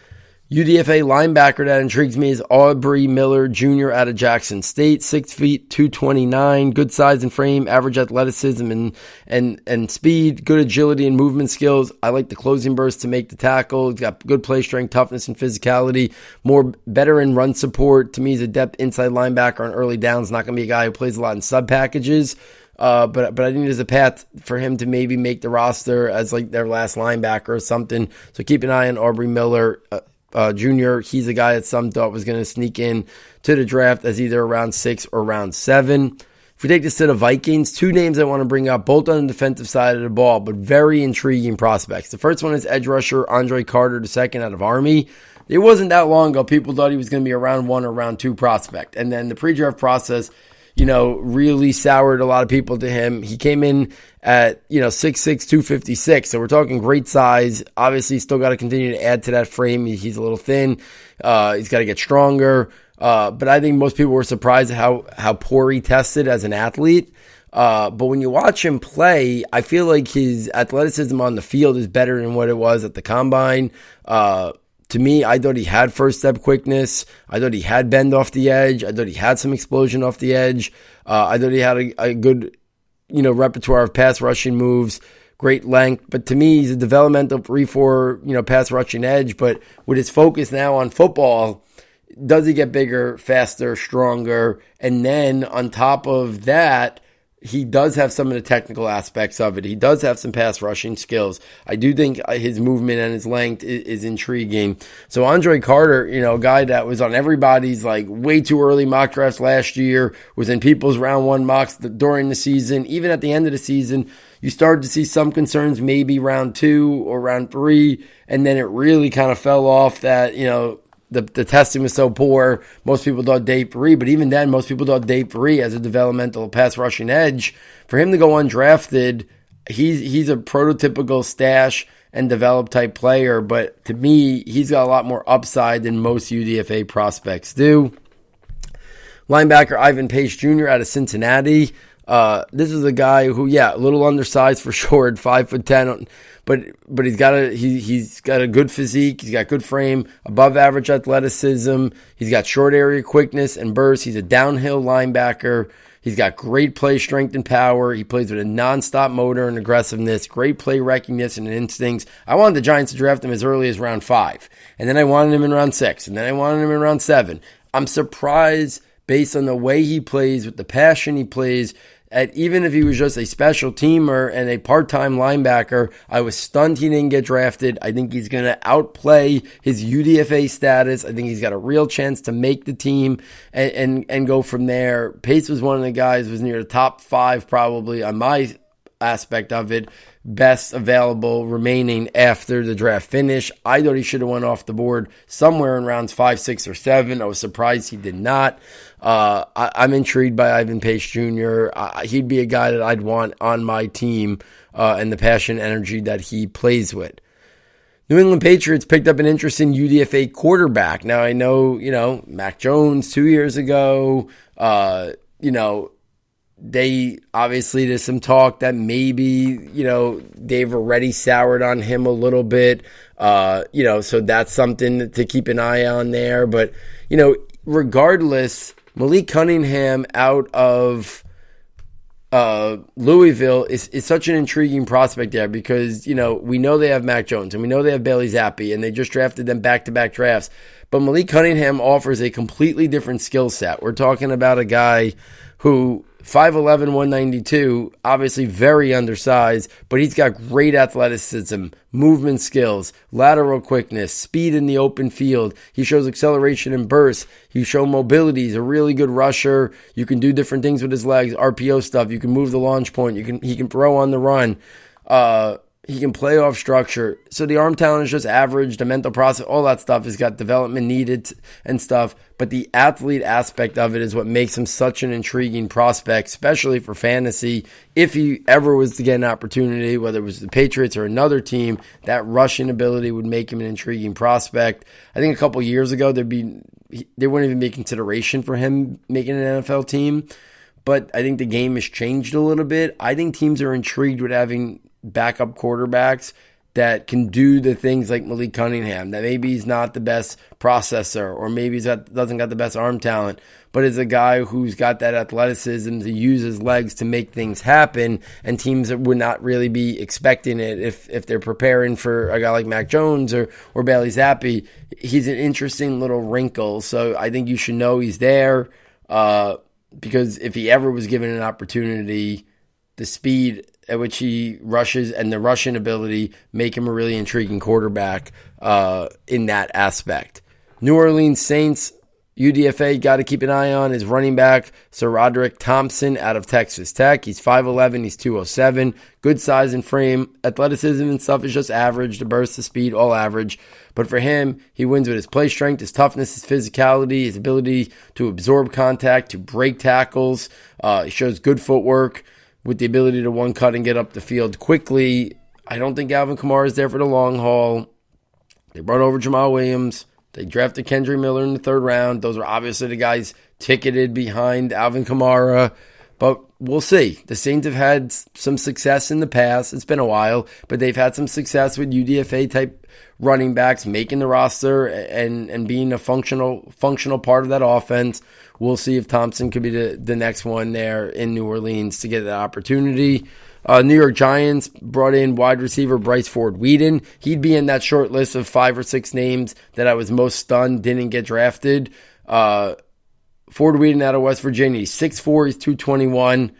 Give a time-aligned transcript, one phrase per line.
[0.52, 3.92] UDFA linebacker that intrigues me is Aubrey Miller Jr.
[3.92, 8.96] out of Jackson State, six feet, 229, good size and frame, average athleticism and,
[9.28, 11.92] and, and speed, good agility and movement skills.
[12.02, 13.92] I like the closing burst to make the tackle.
[13.92, 16.12] He's got good play strength, toughness and physicality,
[16.44, 18.14] more better in run support.
[18.14, 20.68] To me, he's a depth inside linebacker on early downs, not going to be a
[20.68, 22.36] guy who plays a lot in sub packages.
[22.80, 26.10] Uh, but but I think there's a path for him to maybe make the roster
[26.10, 28.10] as like their last linebacker or something.
[28.34, 29.84] So keep an eye on Aubrey Miller.
[29.92, 30.00] Uh,
[30.34, 31.00] uh, Jr.
[31.00, 33.06] He's a guy that some thought was going to sneak in
[33.44, 36.18] to the draft as either around six or around seven.
[36.56, 39.08] If we take this to the Vikings, two names I want to bring up, both
[39.08, 42.12] on the defensive side of the ball, but very intriguing prospects.
[42.12, 45.08] The first one is edge rusher Andre Carter, the second out of Army.
[45.48, 47.86] It wasn't that long ago people thought he was going to be a round one
[47.86, 48.96] or round two prospect.
[48.96, 50.32] And then the pre draft process
[50.80, 53.22] you know, really soured a lot of people to him.
[53.22, 53.92] He came in
[54.24, 56.30] at, you know, 6'6, 256.
[56.30, 57.64] So we're talking great size.
[57.76, 59.86] Obviously, still got to continue to add to that frame.
[59.86, 60.80] He's a little thin.
[61.24, 62.72] Uh, he's got to get stronger.
[62.98, 66.44] Uh, but I think most people were surprised at how, how poor he tested as
[66.44, 67.14] an athlete.
[67.52, 71.78] Uh, but when you watch him play, I feel like his athleticism on the field
[71.78, 73.72] is better than what it was at the combine.
[74.06, 74.54] Uh,
[74.90, 77.06] to me, I thought he had first step quickness.
[77.30, 78.84] I thought he had bend off the edge.
[78.84, 80.72] I thought he had some explosion off the edge.
[81.06, 82.58] Uh, I thought he had a, a, good,
[83.08, 85.00] you know, repertoire of pass rushing moves,
[85.38, 86.06] great length.
[86.10, 89.38] But to me, he's a developmental three, four, you know, pass rushing edge.
[89.38, 91.64] But with his focus now on football,
[92.26, 94.60] does he get bigger, faster, stronger?
[94.80, 97.00] And then on top of that,
[97.42, 99.64] he does have some of the technical aspects of it.
[99.64, 101.40] He does have some pass rushing skills.
[101.66, 104.78] I do think uh, his movement and his length is, is, intriguing.
[105.08, 108.86] So Andre Carter, you know, a guy that was on everybody's like way too early
[108.86, 113.22] mock drafts last year, was in people's round one mocks during the season, even at
[113.22, 114.10] the end of the season.
[114.42, 118.64] You started to see some concerns, maybe round two or round three, and then it
[118.64, 120.80] really kind of fell off that, you know,
[121.12, 122.64] the, the testing was so poor.
[122.86, 125.80] Most people thought Dave Free, but even then, most people thought Dave Free as a
[125.80, 127.56] developmental pass rushing edge.
[127.88, 129.28] For him to go undrafted,
[129.70, 133.42] he's he's a prototypical stash and develop type player.
[133.42, 137.92] But to me, he's got a lot more upside than most UDFA prospects do.
[139.28, 140.68] Linebacker Ivan Pace Jr.
[140.68, 141.74] out of Cincinnati.
[142.08, 146.08] Uh, this is a guy who, yeah, a little undersized for sure, five foot ten
[146.46, 149.22] but but he's got a he he's got a good physique.
[149.22, 151.90] He's got good frame, above average athleticism.
[152.16, 154.04] He's got short area quickness and burst.
[154.04, 155.70] He's a downhill linebacker.
[156.02, 157.94] He's got great play strength and power.
[157.94, 162.06] He plays with a nonstop motor and aggressiveness, great play recognition and instincts.
[162.26, 165.04] I wanted the Giants to draft him as early as round five, and then I
[165.04, 167.42] wanted him in round six, and then I wanted him in round seven.
[167.74, 171.74] I'm surprised based on the way he plays, with the passion he plays,
[172.12, 176.36] at even if he was just a special teamer and a part-time linebacker, I was
[176.36, 177.78] stunned he didn't get drafted.
[177.82, 181.06] I think he's going to outplay his UDFA status.
[181.06, 183.20] I think he's got a real chance to make the team
[183.54, 185.12] and, and, and go from there.
[185.12, 188.56] Pace was one of the guys was near the top five probably on my
[189.02, 189.90] aspect of it.
[190.26, 193.52] best available remaining after the draft finish.
[193.66, 196.76] I thought he should have went off the board somewhere in rounds five, six, or
[196.76, 197.22] seven.
[197.22, 198.60] I was surprised he did not.
[199.02, 201.70] Uh, I, am intrigued by Ivan Pace Jr.
[201.74, 204.40] Uh, he'd be a guy that I'd want on my team
[204.74, 207.14] uh, and the passion energy that he plays with.
[208.10, 211.06] New England Patriots picked up an interesting UDFA quarterback.
[211.06, 215.92] Now I know, you know, Mac Jones two years ago, uh, you know,
[216.62, 219.24] they obviously there's some talk that maybe
[219.74, 222.84] you know they've already soured on him a little bit
[223.18, 226.74] uh you know so that's something to keep an eye on there but
[227.10, 227.36] you know
[227.66, 231.24] regardless malik cunningham out of
[232.32, 236.90] uh, Louisville is, is such an intriguing prospect there because, you know, we know they
[236.90, 239.62] have Mac Jones and we know they have Bailey Zappe and they just drafted them
[239.62, 240.52] back to back drafts.
[240.92, 243.82] But Malik Cunningham offers a completely different skill set.
[243.82, 245.14] We're talking about a guy
[245.60, 254.14] who 5'11, 192, obviously very undersized, but he's got great athleticism, movement skills, lateral quickness,
[254.14, 255.56] speed in the open field.
[255.74, 257.28] He shows acceleration and burst.
[257.50, 258.44] He shows mobility.
[258.44, 259.72] He's a really good rusher.
[259.96, 262.12] You can do different things with his legs, RPO stuff.
[262.12, 263.18] You can move the launch point.
[263.18, 264.58] You can he can throw on the run.
[265.08, 265.58] Uh,
[265.90, 267.18] he can play off structure.
[267.32, 268.78] So the arm talent is just average.
[268.78, 271.34] The mental process, all that stuff He's got development needed
[271.66, 272.16] and stuff.
[272.38, 276.78] But the athlete aspect of it is what makes him such an intriguing prospect, especially
[276.78, 277.66] for fantasy.
[277.96, 281.42] If he ever was to get an opportunity, whether it was the Patriots or another
[281.42, 284.86] team, that rushing ability would make him an intriguing prospect.
[285.16, 286.62] I think a couple years ago there'd be
[287.18, 290.28] there wouldn't even be consideration for him making an NFL team.
[290.86, 292.96] But I think the game has changed a little bit.
[293.00, 296.34] I think teams are intrigued with having backup quarterbacks
[296.76, 299.12] that can do the things like Malik Cunningham.
[299.12, 303.00] That maybe he's not the best processor, or maybe he doesn't got the best arm
[303.00, 303.40] talent,
[303.72, 307.62] but is a guy who's got that athleticism to use his legs to make things
[307.62, 308.22] happen.
[308.44, 312.52] And teams would not really be expecting it if if they're preparing for a guy
[312.52, 314.68] like Mac Jones or or Bailey Zappe.
[314.98, 316.82] He's an interesting little wrinkle.
[316.82, 318.70] So I think you should know he's there.
[319.10, 319.58] Uh,
[320.00, 322.46] because if he ever was given an opportunity,
[322.98, 327.60] the speed at which he rushes and the rushing ability make him a really intriguing
[327.60, 330.42] quarterback uh, in that aspect.
[330.82, 331.92] New Orleans Saints
[332.40, 336.94] UDFA got to keep an eye on is running back SaRodorick Thompson out of Texas
[336.94, 337.26] Tech.
[337.26, 338.96] He's 5'11, he's 207.
[339.22, 340.34] Good size and frame.
[340.46, 342.20] Athleticism and stuff is just average.
[342.20, 343.60] The burst, the speed, all average.
[343.94, 347.92] But for him, he wins with his play strength, his toughness, his physicality, his ability
[348.16, 350.48] to absorb contact, to break tackles.
[350.82, 352.24] Uh, he shows good footwork
[352.70, 355.36] with the ability to one cut and get up the field quickly.
[355.68, 357.90] I don't think Alvin Kamara is there for the long haul.
[358.74, 360.06] They brought over Jamaal Williams.
[360.34, 362.22] They drafted Kendre Miller in the third round.
[362.22, 365.74] Those are obviously the guys ticketed behind Alvin Kamara.
[366.20, 367.20] But we'll see.
[367.26, 369.74] The Saints have had some success in the past.
[369.74, 372.88] It's been a while, but they've had some success with UDFA type
[373.20, 378.22] running backs making the roster and and being a functional functional part of that offense.
[378.60, 382.10] We'll see if Thompson could be the, the next one there in New Orleans to
[382.10, 383.26] get that opportunity.
[383.66, 387.02] Uh, New York Giants brought in wide receiver Bryce Ford Wheaton.
[387.20, 390.40] He'd be in that short list of five or six names that I was most
[390.40, 391.92] stunned didn't get drafted.
[392.26, 392.76] Uh,
[393.50, 394.80] Ford Wheaton out of West Virginia.
[394.80, 396.52] He's 6'4, he's 221.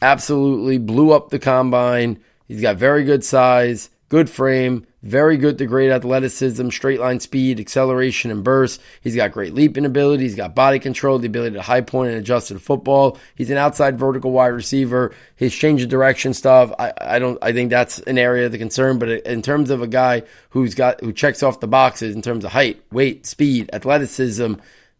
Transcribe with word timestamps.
Absolutely 0.00 0.78
blew 0.78 1.12
up 1.12 1.30
the 1.30 1.38
combine. 1.38 2.20
He's 2.46 2.60
got 2.60 2.76
very 2.76 3.04
good 3.04 3.24
size, 3.24 3.90
good 4.08 4.30
frame, 4.30 4.86
very 5.02 5.36
good 5.36 5.58
to 5.58 5.66
great 5.66 5.90
athleticism, 5.90 6.70
straight 6.70 6.98
line 6.98 7.20
speed, 7.20 7.60
acceleration, 7.60 8.30
and 8.30 8.42
burst. 8.42 8.80
He's 9.00 9.14
got 9.14 9.30
great 9.30 9.54
leaping 9.54 9.84
ability. 9.84 10.24
He's 10.24 10.34
got 10.34 10.54
body 10.54 10.78
control, 10.78 11.18
the 11.18 11.28
ability 11.28 11.54
to 11.54 11.62
high 11.62 11.82
point 11.82 12.10
and 12.10 12.18
adjust 12.18 12.48
to 12.48 12.54
the 12.54 12.60
football. 12.60 13.16
He's 13.36 13.50
an 13.50 13.58
outside 13.58 13.98
vertical 13.98 14.32
wide 14.32 14.48
receiver. 14.48 15.14
His 15.36 15.54
change 15.54 15.82
of 15.82 15.88
direction 15.88 16.34
stuff, 16.34 16.72
I, 16.78 16.92
I 17.00 17.18
don't, 17.18 17.38
I 17.42 17.52
think 17.52 17.70
that's 17.70 18.00
an 18.00 18.18
area 18.18 18.46
of 18.46 18.52
the 18.52 18.58
concern. 18.58 18.98
But 18.98 19.08
in 19.08 19.42
terms 19.42 19.70
of 19.70 19.82
a 19.82 19.86
guy 19.86 20.22
who's 20.50 20.74
got, 20.74 21.00
who 21.00 21.12
checks 21.12 21.42
off 21.42 21.60
the 21.60 21.68
boxes 21.68 22.14
in 22.14 22.22
terms 22.22 22.44
of 22.44 22.52
height, 22.52 22.82
weight, 22.90 23.24
speed, 23.24 23.70
athleticism, 23.72 24.54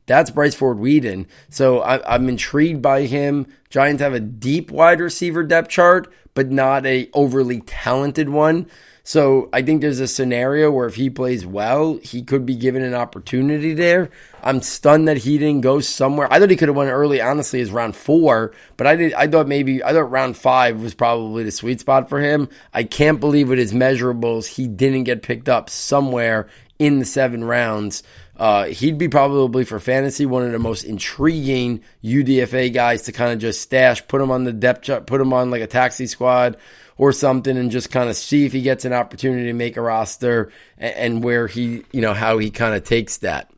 that's 0.09 0.31
Bryce 0.31 0.55
Ford 0.55 0.81
Wheaton. 0.81 1.27
So 1.51 1.81
I, 1.81 2.17
am 2.17 2.29
intrigued 2.29 2.83
by 2.83 3.03
him. 3.03 3.47
Giants 3.71 4.03
have 4.03 4.15
a 4.15 4.21
deep 4.21 4.71
wide 4.71 5.01
receiver 5.01 5.45
depth 5.45 5.69
chart, 5.69 6.13
but 6.35 6.51
not 6.51 6.85
a 6.87 7.11
overly 7.13 7.61
talented 7.61 8.31
one. 8.31 8.67
So 9.05 9.49
I 9.55 9.63
think 9.63 9.81
there's 9.81 10.01
a 10.01 10.07
scenario 10.07 10.71
where 10.71 10.87
if 10.87 10.97
he 10.97 11.09
plays 11.09 11.47
well, 11.47 11.99
he 12.03 12.23
could 12.23 12.45
be 12.45 12.57
given 12.57 12.83
an 12.83 12.93
opportunity 12.93 13.73
there. 13.73 14.11
I'm 14.43 14.61
stunned 14.61 15.09
that 15.09 15.17
he 15.19 15.39
didn't 15.39 15.63
go 15.63 15.81
somewhere. 15.81 16.29
I 16.31 16.39
thought 16.39 16.51
he 16.51 16.57
could 16.57 16.69
have 16.69 16.77
went 16.77 16.91
early, 16.91 17.19
honestly, 17.21 17.63
as 17.63 17.71
round 17.71 17.97
four, 17.97 18.53
but 18.77 18.87
I 18.87 18.97
did. 18.97 19.15
I 19.15 19.27
thought 19.27 19.49
maybe 19.49 19.83
I 19.83 19.93
thought 19.93 20.11
round 20.11 20.37
five 20.37 20.83
was 20.83 20.95
probably 20.95 21.43
the 21.43 21.51
sweet 21.51 21.81
spot 21.81 22.11
for 22.11 22.21
him. 22.21 22.51
I 22.75 22.85
can't 22.85 23.19
believe 23.19 23.49
with 23.49 23.59
his 23.59 23.73
measurables 23.73 24.47
he 24.47 24.69
didn't 24.69 25.05
get 25.05 25.23
picked 25.23 25.49
up 25.49 25.71
somewhere 25.71 26.47
in 26.79 26.99
the 26.99 27.05
seven 27.05 27.45
rounds. 27.45 28.03
Uh, 28.39 28.67
he'd 28.67 28.99
be 28.99 29.09
probably 29.09 29.65
for 29.65 29.81
fantasy 29.81 30.25
one 30.25 30.45
of 30.45 30.53
the 30.53 30.59
most 30.61 30.85
intriguing 30.85 31.83
UDFA 32.05 32.73
guys 32.73 33.03
to 33.03 33.13
kind 33.13 33.33
of 33.33 33.41
just 33.41 33.61
stash, 33.61 34.07
put 34.07 34.21
him 34.21 34.31
on 34.31 34.45
the 34.45 34.53
depth 34.53 34.83
chart, 34.83 35.07
put 35.07 35.21
him 35.21 35.33
on 35.33 35.51
like 35.51 35.63
a 35.63 35.67
taxi 35.67 36.07
squad 36.07 36.57
or 36.97 37.13
something, 37.13 37.57
and 37.57 37.73
just 37.73 37.91
kind 37.91 38.09
of 38.09 38.17
see 38.17 38.45
if 38.45 38.53
he 38.53 38.63
gets 38.63 38.85
an 38.85 38.93
opportunity 38.93 39.47
to 39.47 39.53
make 39.53 39.77
a 39.77 39.81
roster 39.81 40.53
and, 40.77 40.95
and 40.95 41.25
where 41.25 41.49
he, 41.49 41.85
you 41.91 42.01
know, 42.01 42.15
how 42.15 42.39
he 42.39 42.51
kind 42.51 42.77
of 42.77 42.85
takes 42.85 43.19
that. 43.19 43.51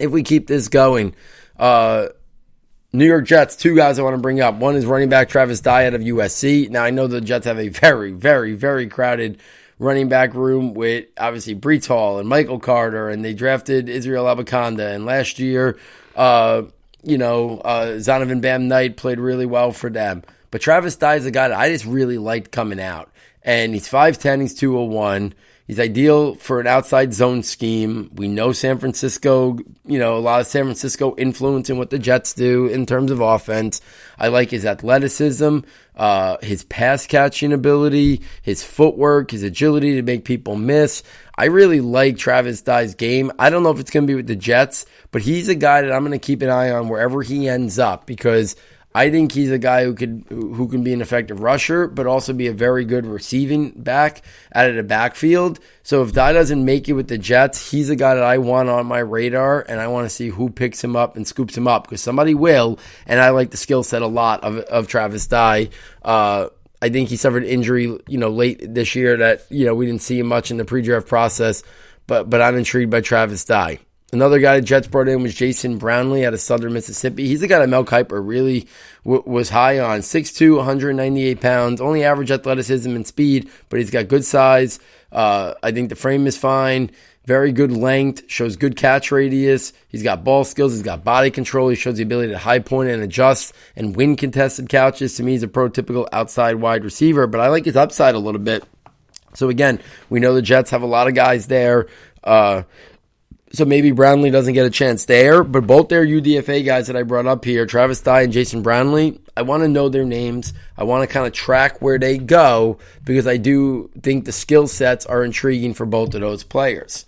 If 0.00 0.10
we 0.10 0.24
keep 0.24 0.48
this 0.48 0.66
going, 0.66 1.14
uh, 1.56 2.08
New 2.92 3.06
York 3.06 3.26
Jets, 3.26 3.54
two 3.54 3.76
guys 3.76 4.00
I 4.00 4.02
want 4.02 4.14
to 4.14 4.22
bring 4.22 4.40
up. 4.40 4.56
One 4.56 4.74
is 4.74 4.86
running 4.86 5.08
back 5.08 5.28
Travis 5.28 5.60
Dye 5.60 5.86
out 5.86 5.94
of 5.94 6.00
USC. 6.00 6.68
Now 6.68 6.82
I 6.82 6.90
know 6.90 7.06
the 7.06 7.20
Jets 7.20 7.46
have 7.46 7.60
a 7.60 7.68
very, 7.68 8.10
very, 8.10 8.54
very 8.54 8.88
crowded 8.88 9.38
running 9.80 10.08
back 10.08 10.34
room 10.34 10.74
with 10.74 11.06
obviously 11.18 11.56
Breece 11.56 11.88
Hall 11.88 12.18
and 12.20 12.28
Michael 12.28 12.60
Carter, 12.60 13.08
and 13.08 13.24
they 13.24 13.34
drafted 13.34 13.88
Israel 13.88 14.26
Abanikanda. 14.26 14.94
And 14.94 15.06
last 15.06 15.40
year, 15.40 15.78
uh, 16.14 16.62
you 17.02 17.18
know, 17.18 17.58
uh, 17.58 17.96
Zonovan 17.96 18.42
Bam 18.42 18.68
Knight 18.68 18.96
played 18.96 19.18
really 19.18 19.46
well 19.46 19.72
for 19.72 19.90
them. 19.90 20.22
But 20.50 20.60
Travis 20.60 20.96
Dye 20.96 21.16
is 21.16 21.26
a 21.26 21.30
guy 21.30 21.48
that 21.48 21.58
I 21.58 21.70
just 21.70 21.86
really 21.86 22.18
liked 22.18 22.52
coming 22.52 22.80
out. 22.80 23.10
and 23.42 23.72
he's 23.72 23.88
5'10, 23.88 24.42
he's 24.42 24.54
201. 24.54 25.32
He's 25.70 25.78
ideal 25.78 26.34
for 26.34 26.58
an 26.58 26.66
outside 26.66 27.14
zone 27.14 27.44
scheme. 27.44 28.10
We 28.16 28.26
know 28.26 28.50
San 28.50 28.78
Francisco, 28.78 29.56
you 29.86 30.00
know, 30.00 30.16
a 30.16 30.18
lot 30.18 30.40
of 30.40 30.48
San 30.48 30.64
Francisco 30.64 31.14
influence 31.16 31.70
in 31.70 31.78
what 31.78 31.90
the 31.90 31.98
Jets 32.00 32.34
do 32.34 32.66
in 32.66 32.86
terms 32.86 33.12
of 33.12 33.20
offense. 33.20 33.80
I 34.18 34.26
like 34.26 34.50
his 34.50 34.64
athleticism, 34.64 35.60
uh, 35.94 36.38
his 36.42 36.64
pass 36.64 37.06
catching 37.06 37.52
ability, 37.52 38.22
his 38.42 38.64
footwork, 38.64 39.30
his 39.30 39.44
agility 39.44 39.94
to 39.94 40.02
make 40.02 40.24
people 40.24 40.56
miss. 40.56 41.04
I 41.38 41.44
really 41.44 41.80
like 41.80 42.16
Travis 42.16 42.62
Dye's 42.62 42.96
game. 42.96 43.30
I 43.38 43.48
don't 43.48 43.62
know 43.62 43.70
if 43.70 43.78
it's 43.78 43.92
going 43.92 44.08
to 44.08 44.10
be 44.10 44.16
with 44.16 44.26
the 44.26 44.34
Jets, 44.34 44.86
but 45.12 45.22
he's 45.22 45.48
a 45.48 45.54
guy 45.54 45.82
that 45.82 45.92
I'm 45.92 46.04
going 46.04 46.18
to 46.18 46.26
keep 46.26 46.42
an 46.42 46.50
eye 46.50 46.72
on 46.72 46.88
wherever 46.88 47.22
he 47.22 47.48
ends 47.48 47.78
up 47.78 48.06
because 48.06 48.56
I 48.92 49.10
think 49.10 49.30
he's 49.30 49.52
a 49.52 49.58
guy 49.58 49.84
who 49.84 49.94
could 49.94 50.24
who 50.28 50.66
can 50.66 50.82
be 50.82 50.92
an 50.92 51.00
effective 51.00 51.40
rusher, 51.40 51.86
but 51.86 52.08
also 52.08 52.32
be 52.32 52.48
a 52.48 52.52
very 52.52 52.84
good 52.84 53.06
receiving 53.06 53.70
back 53.70 54.22
out 54.52 54.68
of 54.68 54.74
the 54.74 54.82
backfield. 54.82 55.60
So 55.84 56.02
if 56.02 56.12
Dye 56.12 56.32
doesn't 56.32 56.64
make 56.64 56.88
it 56.88 56.94
with 56.94 57.06
the 57.06 57.16
Jets, 57.16 57.70
he's 57.70 57.88
a 57.88 57.94
guy 57.94 58.14
that 58.14 58.24
I 58.24 58.38
want 58.38 58.68
on 58.68 58.86
my 58.86 58.98
radar, 58.98 59.64
and 59.68 59.80
I 59.80 59.86
want 59.86 60.06
to 60.06 60.10
see 60.10 60.28
who 60.28 60.50
picks 60.50 60.82
him 60.82 60.96
up 60.96 61.16
and 61.16 61.26
scoops 61.26 61.56
him 61.56 61.68
up 61.68 61.84
because 61.84 62.00
somebody 62.00 62.34
will. 62.34 62.80
And 63.06 63.20
I 63.20 63.30
like 63.30 63.52
the 63.52 63.56
skill 63.56 63.84
set 63.84 64.02
a 64.02 64.08
lot 64.08 64.42
of 64.42 64.58
of 64.58 64.88
Travis 64.88 65.28
Dye. 65.28 65.68
Uh, 66.02 66.48
I 66.82 66.88
think 66.88 67.10
he 67.10 67.16
suffered 67.16 67.44
injury, 67.44 67.96
you 68.08 68.18
know, 68.18 68.30
late 68.30 68.74
this 68.74 68.96
year 68.96 69.18
that 69.18 69.46
you 69.50 69.66
know 69.66 69.74
we 69.74 69.86
didn't 69.86 70.02
see 70.02 70.18
him 70.18 70.26
much 70.26 70.50
in 70.50 70.56
the 70.56 70.64
pre-draft 70.64 71.06
process, 71.06 71.62
but 72.08 72.28
but 72.28 72.42
I'm 72.42 72.56
intrigued 72.56 72.90
by 72.90 73.02
Travis 73.02 73.44
Dye. 73.44 73.78
Another 74.12 74.40
guy 74.40 74.56
the 74.56 74.62
Jets 74.62 74.88
brought 74.88 75.08
in 75.08 75.22
was 75.22 75.34
Jason 75.34 75.78
Brownlee 75.78 76.24
out 76.24 76.34
of 76.34 76.40
Southern 76.40 76.72
Mississippi. 76.72 77.28
He's 77.28 77.40
the 77.40 77.46
guy 77.46 77.60
that 77.60 77.68
Mel 77.68 77.84
Kiper 77.84 78.20
really 78.26 78.66
w- 79.04 79.22
was 79.24 79.50
high 79.50 79.78
on. 79.78 80.00
6'2", 80.00 80.56
198 80.56 81.40
pounds, 81.40 81.80
only 81.80 82.02
average 82.02 82.32
athleticism 82.32 82.90
and 82.90 83.06
speed, 83.06 83.48
but 83.68 83.78
he's 83.78 83.90
got 83.90 84.08
good 84.08 84.24
size. 84.24 84.80
Uh, 85.12 85.54
I 85.62 85.70
think 85.70 85.90
the 85.90 85.96
frame 85.96 86.26
is 86.26 86.36
fine. 86.36 86.90
Very 87.24 87.52
good 87.52 87.70
length, 87.70 88.24
shows 88.28 88.56
good 88.56 88.76
catch 88.76 89.12
radius. 89.12 89.72
He's 89.88 90.02
got 90.02 90.24
ball 90.24 90.42
skills. 90.42 90.72
He's 90.72 90.82
got 90.82 91.04
body 91.04 91.30
control. 91.30 91.68
He 91.68 91.76
shows 91.76 91.98
the 91.98 92.02
ability 92.02 92.32
to 92.32 92.38
high 92.38 92.58
point 92.58 92.90
and 92.90 93.02
adjust 93.02 93.54
and 93.76 93.94
win 93.94 94.16
contested 94.16 94.68
couches. 94.68 95.14
To 95.16 95.22
me, 95.22 95.32
he's 95.32 95.44
a 95.44 95.48
prototypical 95.48 96.08
outside 96.12 96.56
wide 96.56 96.82
receiver, 96.82 97.28
but 97.28 97.40
I 97.40 97.48
like 97.48 97.66
his 97.66 97.76
upside 97.76 98.16
a 98.16 98.18
little 98.18 98.40
bit. 98.40 98.64
So 99.34 99.48
again, 99.48 99.80
we 100.08 100.18
know 100.18 100.34
the 100.34 100.42
Jets 100.42 100.70
have 100.70 100.82
a 100.82 100.86
lot 100.86 101.06
of 101.06 101.14
guys 101.14 101.46
there. 101.46 101.86
Uh, 102.24 102.64
so 103.52 103.64
maybe 103.64 103.90
Brownlee 103.90 104.30
doesn't 104.30 104.54
get 104.54 104.66
a 104.66 104.70
chance 104.70 105.06
there, 105.06 105.42
but 105.42 105.66
both 105.66 105.88
their 105.88 106.06
UDFA 106.06 106.64
guys 106.64 106.86
that 106.86 106.96
I 106.96 107.02
brought 107.02 107.26
up 107.26 107.44
here, 107.44 107.66
Travis 107.66 108.00
Dye 108.00 108.22
and 108.22 108.32
Jason 108.32 108.62
Brownlee, 108.62 109.20
I 109.36 109.42
want 109.42 109.64
to 109.64 109.68
know 109.68 109.88
their 109.88 110.04
names. 110.04 110.52
I 110.76 110.84
want 110.84 111.02
to 111.02 111.12
kind 111.12 111.26
of 111.26 111.32
track 111.32 111.82
where 111.82 111.98
they 111.98 112.16
go 112.18 112.78
because 113.04 113.26
I 113.26 113.38
do 113.38 113.90
think 114.02 114.24
the 114.24 114.32
skill 114.32 114.68
sets 114.68 115.04
are 115.04 115.24
intriguing 115.24 115.74
for 115.74 115.84
both 115.84 116.14
of 116.14 116.20
those 116.20 116.44
players. 116.44 117.06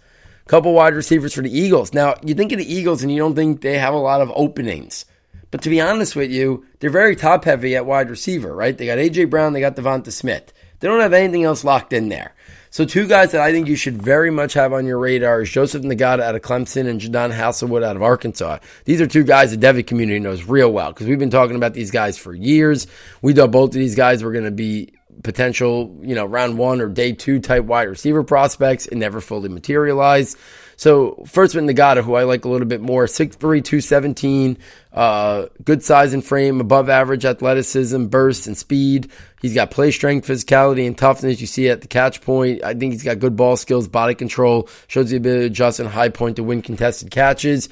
Couple 0.49 0.75
wide 0.75 0.95
receivers 0.95 1.33
for 1.33 1.43
the 1.43 1.57
Eagles. 1.57 1.95
Now, 1.95 2.17
you 2.23 2.35
think 2.35 2.51
of 2.51 2.59
the 2.59 2.75
Eagles 2.75 3.03
and 3.03 3.13
you 3.13 3.19
don't 3.19 3.37
think 3.37 3.61
they 3.61 3.79
have 3.79 3.95
a 3.95 3.99
lot 3.99 4.21
of 4.21 4.33
openings. 4.35 5.05
But 5.53 5.63
to 5.63 5.71
be 5.71 5.81
honest 5.81 6.17
with 6.17 6.33
you, 6.33 6.67
they're 6.81 6.91
very 6.91 7.15
top 7.15 7.45
heavy 7.45 7.77
at 7.77 7.87
wide 7.87 8.11
receiver, 8.11 8.55
right? 8.55 8.77
They 8.77 8.87
got 8.87 8.99
AJ 8.99 9.31
Brown, 9.31 9.53
they 9.53 9.61
got 9.61 9.77
Devonta 9.77 10.11
Smith. 10.11 10.53
They 10.81 10.89
don't 10.89 11.01
have 11.01 11.13
anything 11.13 11.45
else 11.45 11.63
locked 11.63 11.93
in 11.93 12.09
there. 12.09 12.35
So 12.73 12.87
two 12.87 13.07
guys 13.07 13.33
that 13.33 13.43
I 13.43 13.53
think 13.53 13.69
you 13.69 13.77
should 13.77 14.01
very 14.01 14.31
much 14.31 14.55
have 14.55 14.73
on 14.73 14.87
your 14.87 14.99
radar 14.99 15.43
is 15.43 15.51
Joseph 15.51 15.83
Ngata 15.83 16.21
out 16.21 16.35
of 16.35 16.41
Clemson 16.41 16.89
and 16.89 16.99
Jadon 16.99 17.31
Haselwood 17.31 17.85
out 17.85 17.97
of 17.97 18.03
Arkansas. 18.03 18.61
These 18.87 19.03
are 19.03 19.07
two 19.07 19.25
guys 19.25 19.55
the 19.55 19.59
Devy 19.59 19.87
community 19.87 20.19
knows 20.19 20.45
real 20.45 20.73
well 20.73 20.91
because 20.91 21.07
we've 21.07 21.19
been 21.19 21.29
talking 21.29 21.55
about 21.55 21.75
these 21.75 21.91
guys 21.91 22.17
for 22.17 22.33
years. 22.33 22.87
We 23.21 23.35
thought 23.35 23.51
both 23.51 23.73
of 23.73 23.75
these 23.75 23.95
guys 23.95 24.23
were 24.23 24.33
going 24.33 24.47
to 24.47 24.51
be 24.51 24.95
potential, 25.23 25.97
you 26.03 26.15
know, 26.15 26.25
round 26.25 26.59
one 26.59 26.81
or 26.81 26.89
day 26.89 27.13
two 27.13 27.41
type 27.41 27.65
wide 27.65 27.89
receiver 27.89 28.23
prospects 28.23 28.87
and 28.87 29.01
never 29.01 29.21
fully 29.21 29.49
materialized. 29.49 30.37
So 30.77 31.23
first 31.29 31.55
with 31.55 31.65
Ngata, 31.65 32.03
who 32.03 32.15
I 32.15 32.25
like 32.25 32.45
a 32.45 32.49
little 32.49 32.67
bit 32.67 32.81
more, 32.81 33.05
6'3", 33.05 33.39
217, 33.39 34.59
uh, 34.93 35.47
good 35.65 35.83
size 35.83 36.13
and 36.13 36.25
frame, 36.25 36.61
above 36.61 36.89
average 36.89 37.25
athleticism, 37.25 38.07
burst, 38.07 38.47
and 38.47 38.57
speed. 38.57 39.11
He's 39.41 39.55
got 39.55 39.71
play 39.71 39.91
strength, 39.91 40.27
physicality, 40.27 40.87
and 40.87 40.99
toughness. 40.99 41.41
You 41.41 41.47
see 41.47 41.69
at 41.69 41.83
the 41.83 41.89
catch 41.89 42.21
point. 42.21 42.65
I 42.65 42.75
think 42.75 42.93
he's 42.93 43.05
got 43.05 43.19
good 43.19 43.37
ball 43.37 43.57
skills, 43.57 43.87
body 43.87 44.15
control, 44.15 44.69
shows 44.89 45.11
the 45.11 45.19
ability 45.19 45.41
to 45.43 45.47
adjust 45.47 45.79
and 45.79 45.89
high 45.89 46.09
point 46.09 46.37
to 46.37 46.43
win 46.43 46.63
contested 46.63 47.11
catches. 47.11 47.69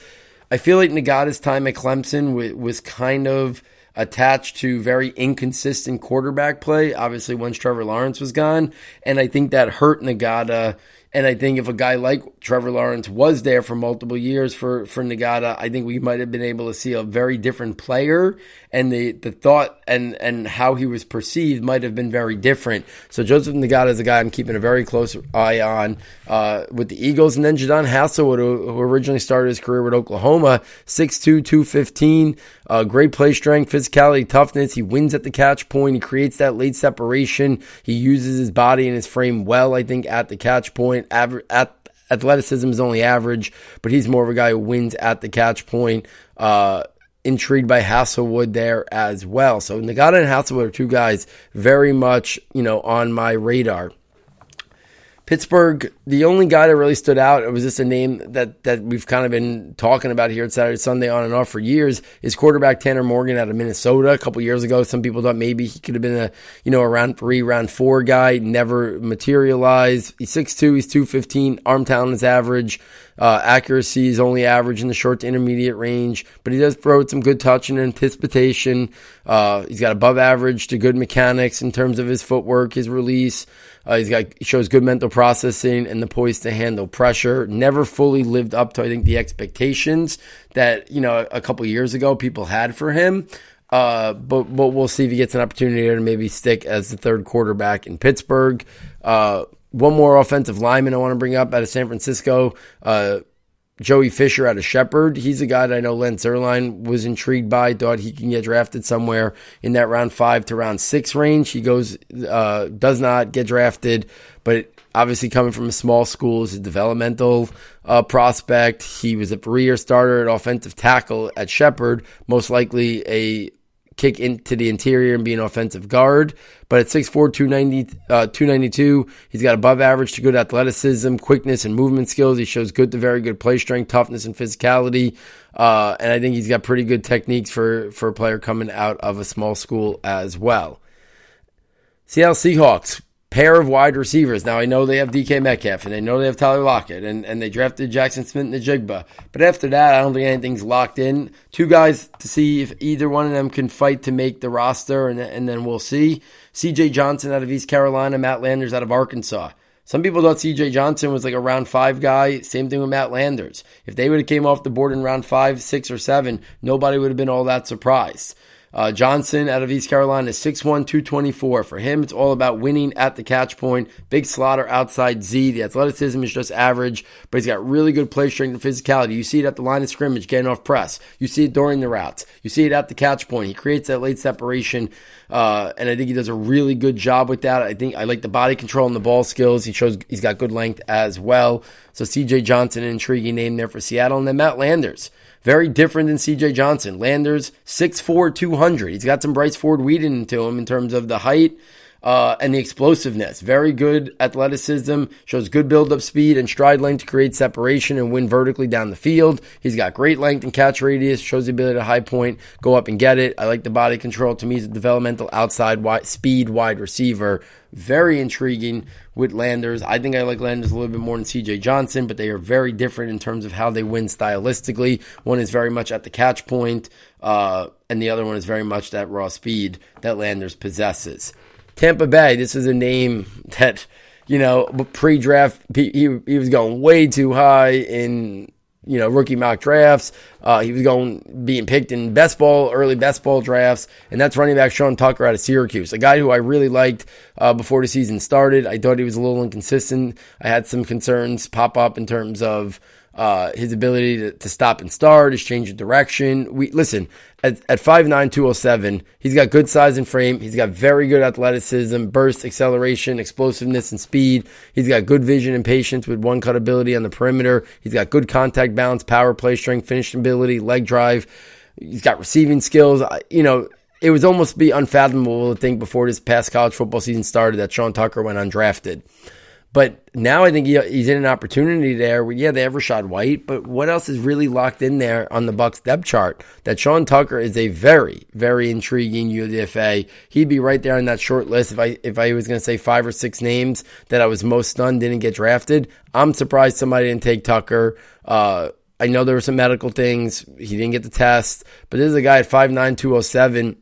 I 0.51 0.57
feel 0.57 0.77
like 0.77 0.91
Ngata's 0.91 1.41
time 1.41 1.67
at 1.67 1.75
Clemson 1.75 2.57
was 2.57 2.81
kind 2.81 3.27
of 3.27 3.63
attached 4.01 4.57
to 4.57 4.81
very 4.81 5.09
inconsistent 5.11 6.01
quarterback 6.01 6.63
play. 6.63 6.95
Obviously, 6.95 7.35
once 7.35 7.59
Trevor 7.59 7.85
Lawrence 7.85 8.19
was 8.19 8.33
gone, 8.33 8.73
and 9.03 9.21
I 9.21 9.27
think 9.27 9.51
that 9.51 9.69
hurt 9.69 10.01
Ngata 10.01 10.79
and 11.13 11.27
I 11.27 11.35
think 11.35 11.59
if 11.59 11.67
a 11.67 11.73
guy 11.73 11.97
like 11.97 12.23
Trevor 12.39 12.71
Lawrence 12.71 13.09
was 13.09 13.43
there 13.43 13.63
for 13.63 13.75
multiple 13.75 14.17
years 14.17 14.55
for, 14.55 14.87
for 14.87 15.03
Ngata, 15.03 15.57
I 15.59 15.69
think 15.69 15.85
we 15.85 15.99
might 15.99 16.21
have 16.21 16.31
been 16.31 16.43
able 16.43 16.69
to 16.69 16.75
see 16.75 16.93
a 16.93 17.03
very 17.03 17.37
different 17.37 17.79
player 17.79 18.39
and 18.73 18.93
the, 18.93 19.13
the 19.13 19.33
thought 19.33 19.81
and, 19.89 20.15
and 20.17 20.47
how 20.47 20.77
he 20.77 20.87
was 20.87 21.03
perceived 21.03 21.65
might 21.65 21.83
have 21.83 21.97
been 21.97 22.13
very 22.13 22.37
different. 22.37 22.87
So 23.09 23.25
Joseph 23.25 23.57
Ngata 23.57 23.89
is 23.89 23.99
a 23.99 24.05
guy 24.05 24.21
I'm 24.21 24.31
keeping 24.31 24.55
a 24.55 24.61
very 24.61 24.85
close 24.85 25.17
eye 25.35 25.61
on 25.61 25.99
uh, 26.29 26.67
with 26.71 26.89
the 26.89 27.05
Eagles. 27.05 27.35
And 27.35 27.45
then 27.45 27.57
Jadon 27.57 27.87
Haselwood, 27.89 28.39
who, 28.39 28.71
who 28.71 28.81
originally 28.81 29.19
started 29.19 29.49
his 29.49 29.59
career 29.59 29.83
with 29.83 29.95
Oklahoma, 29.95 30.63
6'2", 30.87 31.45
215, 31.45 32.37
uh, 32.69 32.85
great 32.85 33.11
play 33.11 33.33
strength, 33.33 33.73
physicality, 33.73 34.29
toughness. 34.29 34.75
He 34.75 34.83
wins 34.83 35.13
at 35.13 35.25
the 35.25 35.31
catch 35.33 35.69
point. 35.69 35.97
He 35.97 36.01
creates 36.01 36.37
that 36.37 36.55
late 36.55 36.77
separation. 36.77 37.65
He 37.83 37.95
uses 37.95 38.39
his 38.39 38.53
body 38.53 38.87
and 38.87 38.95
his 38.95 39.09
frame 39.09 39.45
well, 39.45 39.75
I 39.75 39.83
think, 39.83 40.07
at 40.07 40.29
the 40.29 40.37
catch 40.37 40.73
point. 40.73 41.00
Aver- 41.11 41.45
at 41.51 41.77
athleticism 42.11 42.69
is 42.69 42.81
only 42.81 43.03
average, 43.03 43.53
but 43.83 43.93
he's 43.93 44.09
more 44.09 44.25
of 44.25 44.29
a 44.29 44.35
guy 44.35 44.51
who 44.51 44.59
wins 44.59 44.95
at 44.95 45.21
the 45.21 45.29
catch 45.29 45.67
point. 45.67 46.07
Uh, 46.37 46.85
intrigued 47.23 47.69
by 47.69 47.83
Haselwood 47.83 48.53
there 48.53 48.87
as 48.93 49.27
well. 49.27 49.61
So 49.61 49.81
Ngata 49.81 50.21
and 50.21 50.27
Haselwood 50.27 50.69
are 50.69 50.71
two 50.71 50.89
guys 50.89 51.27
very 51.53 51.93
much, 51.93 52.41
you 52.55 52.63
know, 52.63 52.81
on 52.81 53.13
my 53.13 53.33
radar. 53.33 53.93
Pittsburgh, 55.31 55.93
the 56.09 56.25
only 56.25 56.47
guy 56.47 56.67
that 56.67 56.75
really 56.75 56.97
stood 56.97 57.17
out, 57.17 57.45
it 57.45 57.53
was 57.53 57.63
just 57.63 57.79
a 57.79 57.85
name 57.85 58.19
that, 58.33 58.65
that 58.65 58.83
we've 58.83 59.07
kind 59.07 59.25
of 59.25 59.31
been 59.31 59.77
talking 59.77 60.11
about 60.11 60.33
here 60.33 60.43
at 60.43 60.53
Saturday, 60.53 60.77
Sunday 60.77 61.09
on 61.09 61.23
and 61.23 61.33
off 61.33 61.49
for 61.49 61.61
years, 61.61 62.03
is 62.21 62.35
quarterback 62.35 62.81
Tanner 62.81 63.05
Morgan 63.05 63.37
out 63.37 63.49
of 63.49 63.55
Minnesota. 63.55 64.11
A 64.11 64.19
couple 64.19 64.43
years 64.43 64.65
ago, 64.65 64.83
some 64.83 65.03
people 65.03 65.23
thought 65.23 65.37
maybe 65.37 65.67
he 65.67 65.79
could 65.79 65.95
have 65.95 66.03
been 66.03 66.17
a, 66.17 66.33
you 66.65 66.73
know, 66.73 66.81
a 66.81 66.89
round 66.89 67.17
three, 67.17 67.43
round 67.43 67.71
four 67.71 68.03
guy, 68.03 68.39
never 68.39 68.99
materialized. 68.99 70.15
He's 70.19 70.33
6'2", 70.33 70.75
he's 70.75 70.89
215, 70.89 71.61
arm 71.65 71.85
talent 71.85 72.15
is 72.15 72.25
average. 72.25 72.81
Uh, 73.17 73.41
accuracy 73.45 74.09
is 74.09 74.19
only 74.19 74.47
average 74.47 74.83
in 74.83 74.89
the 74.89 74.95
short 74.95 75.21
to 75.21 75.29
intermediate 75.29 75.77
range, 75.77 76.25
but 76.43 76.53
he 76.53 76.59
does 76.59 76.75
throw 76.75 76.99
with 76.99 77.11
some 77.11 77.21
good 77.21 77.39
touch 77.39 77.69
and 77.69 77.79
anticipation. 77.79 78.89
Uh, 79.27 79.65
he's 79.67 79.79
got 79.79 79.93
above 79.93 80.19
average 80.19 80.69
to 80.69 80.79
good 80.79 80.97
mechanics 80.97 81.63
in 81.63 81.71
terms 81.71 82.01
of 82.01 82.09
his 82.09 82.23
footwork, 82.23 82.73
his 82.73 82.89
release. 82.89 83.47
Uh, 83.91 83.97
he's 83.97 84.09
got 84.09 84.27
he 84.39 84.45
shows 84.45 84.69
good 84.69 84.85
mental 84.85 85.09
processing 85.09 85.85
and 85.85 86.01
the 86.01 86.07
poise 86.07 86.39
to 86.39 86.53
handle 86.53 86.87
pressure. 86.87 87.49
Never 87.49 87.85
fully 87.85 88.23
lived 88.23 88.55
up 88.55 88.75
to 88.75 88.85
I 88.85 88.89
think 88.89 89.05
the 89.05 89.19
expectations 89.19 90.17
that 90.55 90.93
you 90.93 91.01
know 91.01 91.27
a 91.33 91.41
couple 91.41 91.67
years 91.67 91.93
ago 91.93 92.15
people 92.15 92.45
had 92.45 92.77
for 92.77 92.93
him. 92.93 93.27
Uh, 93.69 94.13
but 94.13 94.45
but 94.45 94.69
we'll 94.69 94.87
see 94.87 95.07
if 95.07 95.11
he 95.11 95.17
gets 95.17 95.35
an 95.35 95.41
opportunity 95.41 95.89
to 95.89 96.01
maybe 96.01 96.29
stick 96.29 96.65
as 96.65 96.91
the 96.91 96.97
third 96.97 97.25
quarterback 97.25 97.89
in 97.89 97.99
Pittsburgh. 97.99 98.65
Uh, 99.03 99.47
one 99.73 99.95
more 99.95 100.19
offensive 100.19 100.59
lineman 100.61 100.95
I 100.95 100.99
want 100.99 101.11
to 101.11 101.19
bring 101.19 101.35
up 101.35 101.53
out 101.53 101.63
of 101.63 101.69
San 101.69 101.89
Francisco. 101.89 102.55
Uh, 102.81 103.21
Joey 103.81 104.11
Fisher 104.11 104.47
out 104.47 104.59
of 104.59 104.65
Shepherd. 104.65 105.17
He's 105.17 105.41
a 105.41 105.47
guy 105.47 105.67
that 105.67 105.77
I 105.77 105.81
know 105.81 105.95
Len 105.95 106.17
Zierlein 106.17 106.85
was 106.85 107.05
intrigued 107.05 107.49
by, 107.49 107.75
thought 107.75 107.99
he 107.99 108.13
can 108.13 108.31
get 108.31 108.45
drafted 108.45 108.85
somewhere 108.85 109.35
in 109.63 109.73
that 109.73 109.89
round 109.89 110.13
five 110.13 110.45
to 110.47 110.57
round 110.57 110.81
six 110.81 111.15
range. 111.15 111.51
He 111.51 111.61
goes, 111.61 111.97
uh, 112.29 112.67
does 112.67 113.01
not 113.01 113.33
get 113.33 113.47
drafted, 113.47 114.11
but 114.45 114.71
obviously 114.95 115.31
coming 115.31 115.53
from 115.53 115.69
a 115.69 115.73
small 115.73 116.05
school 116.05 116.43
is 116.43 116.55
a 116.55 116.61
developmental 116.61 117.49
uh, 117.85 118.03
prospect. 118.03 118.83
He 118.83 119.17
was 119.17 119.33
a 119.33 119.37
three-year 119.37 119.77
starter 119.79 120.29
at 120.29 120.35
offensive 120.35 120.77
tackle 120.77 121.33
at 121.37 121.49
Shepherd, 121.49 122.05
most 122.27 122.51
likely 122.51 123.03
a 123.09 123.51
kick 124.01 124.19
into 124.19 124.57
the 124.57 124.71
interior 124.71 125.15
and 125.15 125.25
be 125.25 125.35
an 125.35 125.41
offensive 125.41 125.87
guard. 125.87 126.33
But 126.71 126.81
at 126.81 126.87
6'4, 126.87 127.31
290, 127.33 127.99
uh, 128.09 128.27
292, 128.29 129.07
he's 129.29 129.43
got 129.43 129.55
above 129.55 129.83
average 129.83 130.13
to 130.13 130.23
good 130.23 130.35
athleticism, 130.35 131.17
quickness, 131.17 131.67
and 131.67 131.75
movement 131.75 132.09
skills. 132.09 132.39
He 132.39 132.47
shows 132.47 132.73
good 132.73 132.93
to 132.93 132.99
very 132.99 133.21
good 133.21 133.39
play 133.39 133.59
strength, 133.59 133.89
toughness, 133.89 134.25
and 134.25 134.35
physicality. 134.35 135.19
Uh, 135.55 135.97
and 136.01 136.11
I 136.11 136.19
think 136.19 136.35
he's 136.35 136.49
got 136.49 136.63
pretty 136.63 136.85
good 136.85 137.05
techniques 137.05 137.51
for, 137.51 137.91
for 137.91 138.09
a 138.09 138.13
player 138.15 138.39
coming 138.39 138.71
out 138.71 138.97
of 138.99 139.19
a 139.19 139.25
small 139.25 139.55
school 139.55 140.01
as 140.03 140.39
well. 140.39 140.81
Seattle 142.07 142.35
Seahawks. 142.35 143.03
Pair 143.31 143.61
of 143.61 143.69
wide 143.69 143.97
receivers. 143.97 144.45
Now 144.45 144.59
I 144.59 144.67
know 144.67 144.85
they 144.85 144.97
have 144.97 145.13
DK 145.13 145.41
Metcalf 145.41 145.85
and 145.85 145.95
they 145.95 146.01
know 146.01 146.19
they 146.19 146.27
have 146.27 146.37
Tyler 146.37 146.63
Lockett 146.63 147.05
and, 147.05 147.25
and 147.25 147.41
they 147.41 147.49
drafted 147.49 147.93
Jaxon 147.93 148.27
Smith-Njigba. 148.27 149.05
But 149.31 149.43
after 149.43 149.69
that, 149.69 149.95
I 149.95 150.01
don't 150.01 150.15
think 150.15 150.27
anything's 150.27 150.65
locked 150.65 150.99
in. 150.99 151.31
Two 151.53 151.69
guys 151.69 152.11
to 152.19 152.27
see 152.27 152.61
if 152.61 152.73
either 152.81 153.09
one 153.09 153.27
of 153.27 153.33
them 153.33 153.49
can 153.49 153.69
fight 153.69 154.03
to 154.03 154.13
make 154.13 154.41
the 154.41 154.51
roster 154.51 155.07
and, 155.07 155.21
and 155.21 155.49
then 155.49 155.65
we'll 155.65 155.79
see. 155.79 156.23
CJ 156.55 156.91
Johnson 156.91 157.31
out 157.31 157.45
of 157.45 157.53
East 157.53 157.69
Carolina, 157.69 158.19
Matt 158.19 158.43
Landers 158.43 158.75
out 158.75 158.83
of 158.83 158.91
Arkansas. 158.91 159.53
Some 159.85 160.03
people 160.03 160.23
thought 160.23 160.37
CJ 160.37 160.73
Johnson 160.73 161.13
was 161.13 161.25
like 161.25 161.35
a 161.35 161.41
round 161.41 161.69
five 161.69 162.01
guy. 162.01 162.41
Same 162.41 162.69
thing 162.69 162.81
with 162.81 162.91
Matt 162.91 163.13
Landers. 163.13 163.65
If 163.87 163.97
they 163.97 164.09
would 164.09 164.21
have 164.21 164.29
came 164.29 164.47
off 164.47 164.65
the 164.65 164.71
board 164.71 164.93
in 164.93 165.03
round 165.03 165.25
five, 165.25 165.63
six, 165.63 165.91
or 165.91 165.99
seven, 165.99 166.43
nobody 166.63 166.99
would 166.99 167.11
have 167.11 167.17
been 167.17 167.29
all 167.29 167.45
that 167.45 167.67
surprised. 167.67 168.37
Uh, 168.73 168.93
Johnson 168.93 169.49
out 169.49 169.65
of 169.65 169.71
East 169.71 169.91
Carolina 169.91 170.31
is 170.31 170.39
6'1, 170.39 170.87
224. 170.87 171.65
For 171.65 171.79
him, 171.79 172.05
it's 172.05 172.13
all 172.13 172.31
about 172.31 172.61
winning 172.61 172.93
at 172.95 173.17
the 173.17 173.25
catch 173.25 173.57
point. 173.57 173.91
Big 174.11 174.27
slaughter 174.27 174.69
outside 174.69 175.25
Z. 175.25 175.51
The 175.51 175.65
athleticism 175.65 176.23
is 176.23 176.33
just 176.33 176.53
average, 176.53 177.05
but 177.31 177.39
he's 177.39 177.47
got 177.47 177.67
really 177.67 177.91
good 177.91 178.13
play 178.13 178.31
strength 178.31 178.53
and 178.53 178.63
physicality. 178.63 179.15
You 179.15 179.25
see 179.25 179.41
it 179.41 179.45
at 179.45 179.57
the 179.57 179.63
line 179.63 179.83
of 179.83 179.89
scrimmage, 179.89 180.29
getting 180.29 180.49
off 180.49 180.63
press. 180.63 181.01
You 181.19 181.27
see 181.27 181.45
it 181.45 181.53
during 181.53 181.81
the 181.81 181.89
routes. 181.89 182.27
You 182.43 182.51
see 182.51 182.65
it 182.65 182.73
at 182.73 182.89
the 182.89 182.95
catch 182.95 183.27
point. 183.27 183.49
He 183.49 183.55
creates 183.55 183.89
that 183.89 183.99
late 183.99 184.21
separation, 184.21 184.91
uh, 185.29 185.73
and 185.77 185.89
I 185.89 185.97
think 185.97 186.07
he 186.07 186.15
does 186.15 186.29
a 186.29 186.35
really 186.35 186.77
good 186.77 186.97
job 186.97 187.29
with 187.29 187.43
that. 187.43 187.63
I 187.63 187.75
think 187.75 187.97
I 187.97 188.05
like 188.05 188.23
the 188.23 188.29
body 188.29 188.55
control 188.55 188.87
and 188.87 188.95
the 188.95 189.01
ball 189.01 189.25
skills. 189.25 189.65
He 189.65 189.73
shows 189.73 189.99
he's 190.09 190.21
got 190.21 190.39
good 190.39 190.53
length 190.53 190.81
as 190.87 191.19
well. 191.19 191.65
So 191.93 192.05
CJ 192.05 192.45
Johnson, 192.45 192.85
an 192.85 192.91
intriguing 192.91 193.35
name 193.35 193.57
there 193.57 193.69
for 193.69 193.81
Seattle. 193.81 194.19
And 194.19 194.29
then 194.29 194.37
Matt 194.37 194.59
Landers. 194.59 195.11
Very 195.43 195.69
different 195.69 196.09
than 196.09 196.17
CJ 196.17 196.55
Johnson. 196.55 196.99
Landers, 196.99 197.53
6'4, 197.65 198.35
200. 198.35 198.93
He's 198.93 199.05
got 199.05 199.23
some 199.23 199.33
Bryce 199.33 199.57
Ford 199.57 199.81
Wheaton 199.81 200.27
to 200.27 200.47
him 200.47 200.59
in 200.59 200.67
terms 200.67 200.93
of 200.93 201.09
the 201.09 201.19
height 201.19 201.57
uh, 202.03 202.37
and 202.41 202.55
the 202.55 202.59
explosiveness. 202.59 203.41
Very 203.41 203.73
good 203.73 204.15
athleticism, 204.21 205.05
shows 205.25 205.49
good 205.49 205.69
build 205.69 205.93
up 205.93 206.01
speed 206.01 206.39
and 206.39 206.49
stride 206.49 206.81
length 206.81 207.01
to 207.01 207.07
create 207.07 207.35
separation 207.35 207.99
and 207.99 208.13
win 208.13 208.29
vertically 208.29 208.67
down 208.67 208.91
the 208.91 208.97
field. 208.97 209.41
He's 209.61 209.77
got 209.77 209.95
great 209.95 210.19
length 210.19 210.45
and 210.45 210.53
catch 210.53 210.83
radius, 210.83 211.21
shows 211.21 211.47
the 211.47 211.53
ability 211.53 211.79
to 211.79 211.85
high 211.85 212.01
point, 212.01 212.39
go 212.63 212.75
up 212.75 212.89
and 212.89 212.99
get 212.99 213.19
it. 213.19 213.35
I 213.39 213.47
like 213.47 213.65
the 213.65 213.71
body 213.71 213.99
control. 213.99 214.35
To 214.37 214.47
me, 214.47 214.57
he's 214.57 214.65
a 214.65 214.69
developmental 214.69 215.29
outside 215.33 215.83
wide, 215.83 216.07
speed 216.07 216.49
wide 216.49 216.81
receiver. 216.81 217.43
Very 217.73 218.21
intriguing 218.21 218.87
with 219.21 219.33
Landers. 219.33 219.83
I 219.83 219.99
think 219.99 220.17
I 220.17 220.23
like 220.23 220.41
Landers 220.41 220.73
a 220.73 220.75
little 220.75 220.89
bit 220.89 220.99
more 220.99 221.17
than 221.17 221.25
CJ 221.25 221.61
Johnson, 221.61 222.07
but 222.07 222.17
they 222.17 222.31
are 222.31 222.39
very 222.39 222.73
different 222.73 223.11
in 223.11 223.19
terms 223.19 223.45
of 223.45 223.53
how 223.53 223.71
they 223.71 223.83
win 223.83 224.07
stylistically. 224.07 225.03
One 225.23 225.39
is 225.39 225.51
very 225.51 225.71
much 225.71 225.93
at 225.93 226.03
the 226.03 226.11
catch 226.11 226.47
point, 226.47 226.89
uh, 227.23 227.69
and 227.89 228.03
the 228.03 228.11
other 228.11 228.25
one 228.25 228.37
is 228.37 228.47
very 228.47 228.65
much 228.65 228.91
that 228.91 229.11
raw 229.11 229.29
speed 229.29 229.79
that 230.01 230.17
Landers 230.17 230.57
possesses. 230.57 231.33
Tampa 231.77 232.07
Bay, 232.07 232.35
this 232.35 232.55
is 232.57 232.67
a 232.67 232.75
name 232.75 233.27
that, 233.59 233.87
you 234.27 234.39
know, 234.39 234.67
pre 234.93 235.19
draft, 235.19 235.61
he, 235.75 236.21
he 236.27 236.39
was 236.39 236.49
going 236.49 236.81
way 236.81 237.07
too 237.07 237.33
high 237.33 237.75
in, 237.75 238.51
you 238.87 238.99
know, 238.99 239.09
rookie 239.09 239.37
mock 239.37 239.61
drafts. 239.61 240.13
Uh, 240.43 240.61
he 240.61 240.73
was 240.73 240.83
going, 240.83 241.43
being 241.45 241.67
picked 241.67 241.93
in 241.93 242.15
best 242.15 242.39
ball, 242.39 242.71
early 242.73 242.95
best 242.95 243.23
ball 243.23 243.41
drafts. 243.41 243.89
And 244.11 244.21
that's 244.21 244.37
running 244.37 244.57
back 244.57 244.73
Sean 244.73 244.97
Tucker 244.97 245.27
out 245.27 245.35
of 245.35 245.41
Syracuse, 245.41 245.93
a 245.93 245.99
guy 245.99 246.19
who 246.19 246.31
I 246.31 246.37
really 246.37 246.69
liked 246.69 247.07
uh, 247.37 247.53
before 247.53 247.83
the 247.83 247.89
season 247.89 248.21
started. 248.21 248.67
I 248.67 248.79
thought 248.79 248.99
he 248.99 249.05
was 249.05 249.17
a 249.17 249.21
little 249.21 249.43
inconsistent. 249.43 250.17
I 250.41 250.49
had 250.49 250.67
some 250.67 250.85
concerns 250.85 251.47
pop 251.47 251.77
up 251.77 251.99
in 251.99 252.07
terms 252.07 252.41
of, 252.43 252.81
uh, 253.15 253.51
his 253.55 253.73
ability 253.73 254.19
to, 254.19 254.33
to, 254.33 254.49
stop 254.49 254.81
and 254.81 254.91
start, 254.91 255.33
his 255.33 255.43
change 255.43 255.69
of 255.69 255.77
direction. 255.77 256.55
We 256.55 256.71
listen 256.71 257.09
at, 257.43 257.61
at 257.69 257.81
5'9", 257.81 258.31
207, 258.31 259.03
he's 259.19 259.35
got 259.35 259.51
good 259.51 259.69
size 259.69 259.99
and 259.99 260.07
frame. 260.07 260.41
He's 260.41 260.55
got 260.55 260.69
very 260.69 261.09
good 261.09 261.23
athleticism, 261.23 262.07
burst, 262.07 262.45
acceleration, 262.45 263.19
explosiveness, 263.19 263.91
and 263.91 264.01
speed. 264.01 264.49
He's 264.75 264.87
got 264.87 265.07
good 265.07 265.25
vision 265.25 265.55
and 265.55 265.65
patience 265.65 266.07
with 266.07 266.21
one 266.21 266.41
cut 266.41 266.55
ability 266.55 266.95
on 266.95 267.03
the 267.03 267.11
perimeter. 267.11 267.65
He's 267.81 267.95
got 267.95 268.11
good 268.11 268.29
contact 268.29 268.75
balance, 268.75 269.03
power 269.03 269.35
play 269.35 269.57
strength, 269.57 269.89
finishing 269.89 270.21
ability, 270.21 270.61
leg 270.61 270.87
drive. 270.87 271.27
He's 271.77 272.03
got 272.03 272.19
receiving 272.19 272.61
skills. 272.61 273.03
You 273.29 273.43
know, 273.43 273.69
it 274.01 274.11
was 274.11 274.25
almost 274.25 274.57
be 274.57 274.71
unfathomable 274.71 275.55
to 275.55 275.61
think 275.61 275.79
before 275.79 276.07
this 276.07 276.21
past 276.21 276.53
college 276.53 276.75
football 276.75 277.01
season 277.01 277.25
started 277.25 277.57
that 277.57 277.73
Sean 277.73 277.93
Tucker 277.93 278.23
went 278.23 278.39
undrafted. 278.39 279.03
But 279.73 280.03
now 280.17 280.43
I 280.43 280.51
think 280.51 280.67
he, 280.67 280.81
he's 280.89 281.09
in 281.09 281.17
an 281.17 281.27
opportunity 281.27 281.95
there. 281.95 282.25
Where, 282.25 282.35
yeah, 282.35 282.51
they 282.51 282.63
have 282.63 282.73
Rachaad 282.73 283.07
White, 283.07 283.47
but 283.47 283.67
what 283.67 283.89
else 283.89 284.09
is 284.09 284.19
really 284.19 284.49
locked 284.49 284.83
in 284.83 284.99
there 284.99 285.33
on 285.33 285.47
the 285.47 285.53
Bucks 285.53 285.81
depth 285.81 286.05
chart? 286.05 286.43
That 286.65 286.81
Sean 286.81 287.05
Tucker 287.05 287.39
is 287.39 287.57
a 287.57 287.69
very, 287.69 288.27
very 288.33 288.71
intriguing 288.71 289.31
UDFA. 289.31 290.09
He'd 290.29 290.49
be 290.49 290.59
right 290.59 290.83
there 290.83 290.97
on 290.97 291.05
that 291.05 291.21
short 291.21 291.47
list. 291.47 291.71
If 291.71 291.79
I 291.79 291.99
if 292.03 292.19
I 292.19 292.33
was 292.33 292.49
going 292.49 292.59
to 292.59 292.65
say 292.65 292.77
five 292.77 293.07
or 293.07 293.13
six 293.13 293.41
names 293.41 293.85
that 294.09 294.21
I 294.21 294.27
was 294.27 294.43
most 294.43 294.71
stunned 294.71 295.01
didn't 295.01 295.21
get 295.21 295.35
drafted, 295.35 295.89
I'm 296.15 296.35
surprised 296.35 296.77
somebody 296.77 297.07
didn't 297.07 297.23
take 297.23 297.45
Tucker. 297.45 297.97
Uh, 298.25 298.71
I 298.99 299.07
know 299.07 299.23
there 299.23 299.37
were 299.37 299.41
some 299.41 299.57
medical 299.57 299.91
things. 299.91 300.45
He 300.59 300.77
didn't 300.77 300.91
get 300.91 301.05
the 301.05 301.11
test, 301.11 301.65
but 301.89 301.99
this 301.99 302.09
is 302.09 302.15
a 302.15 302.23
guy 302.23 302.41
at 302.41 302.51
5'9", 302.51 302.97
207 302.97 303.77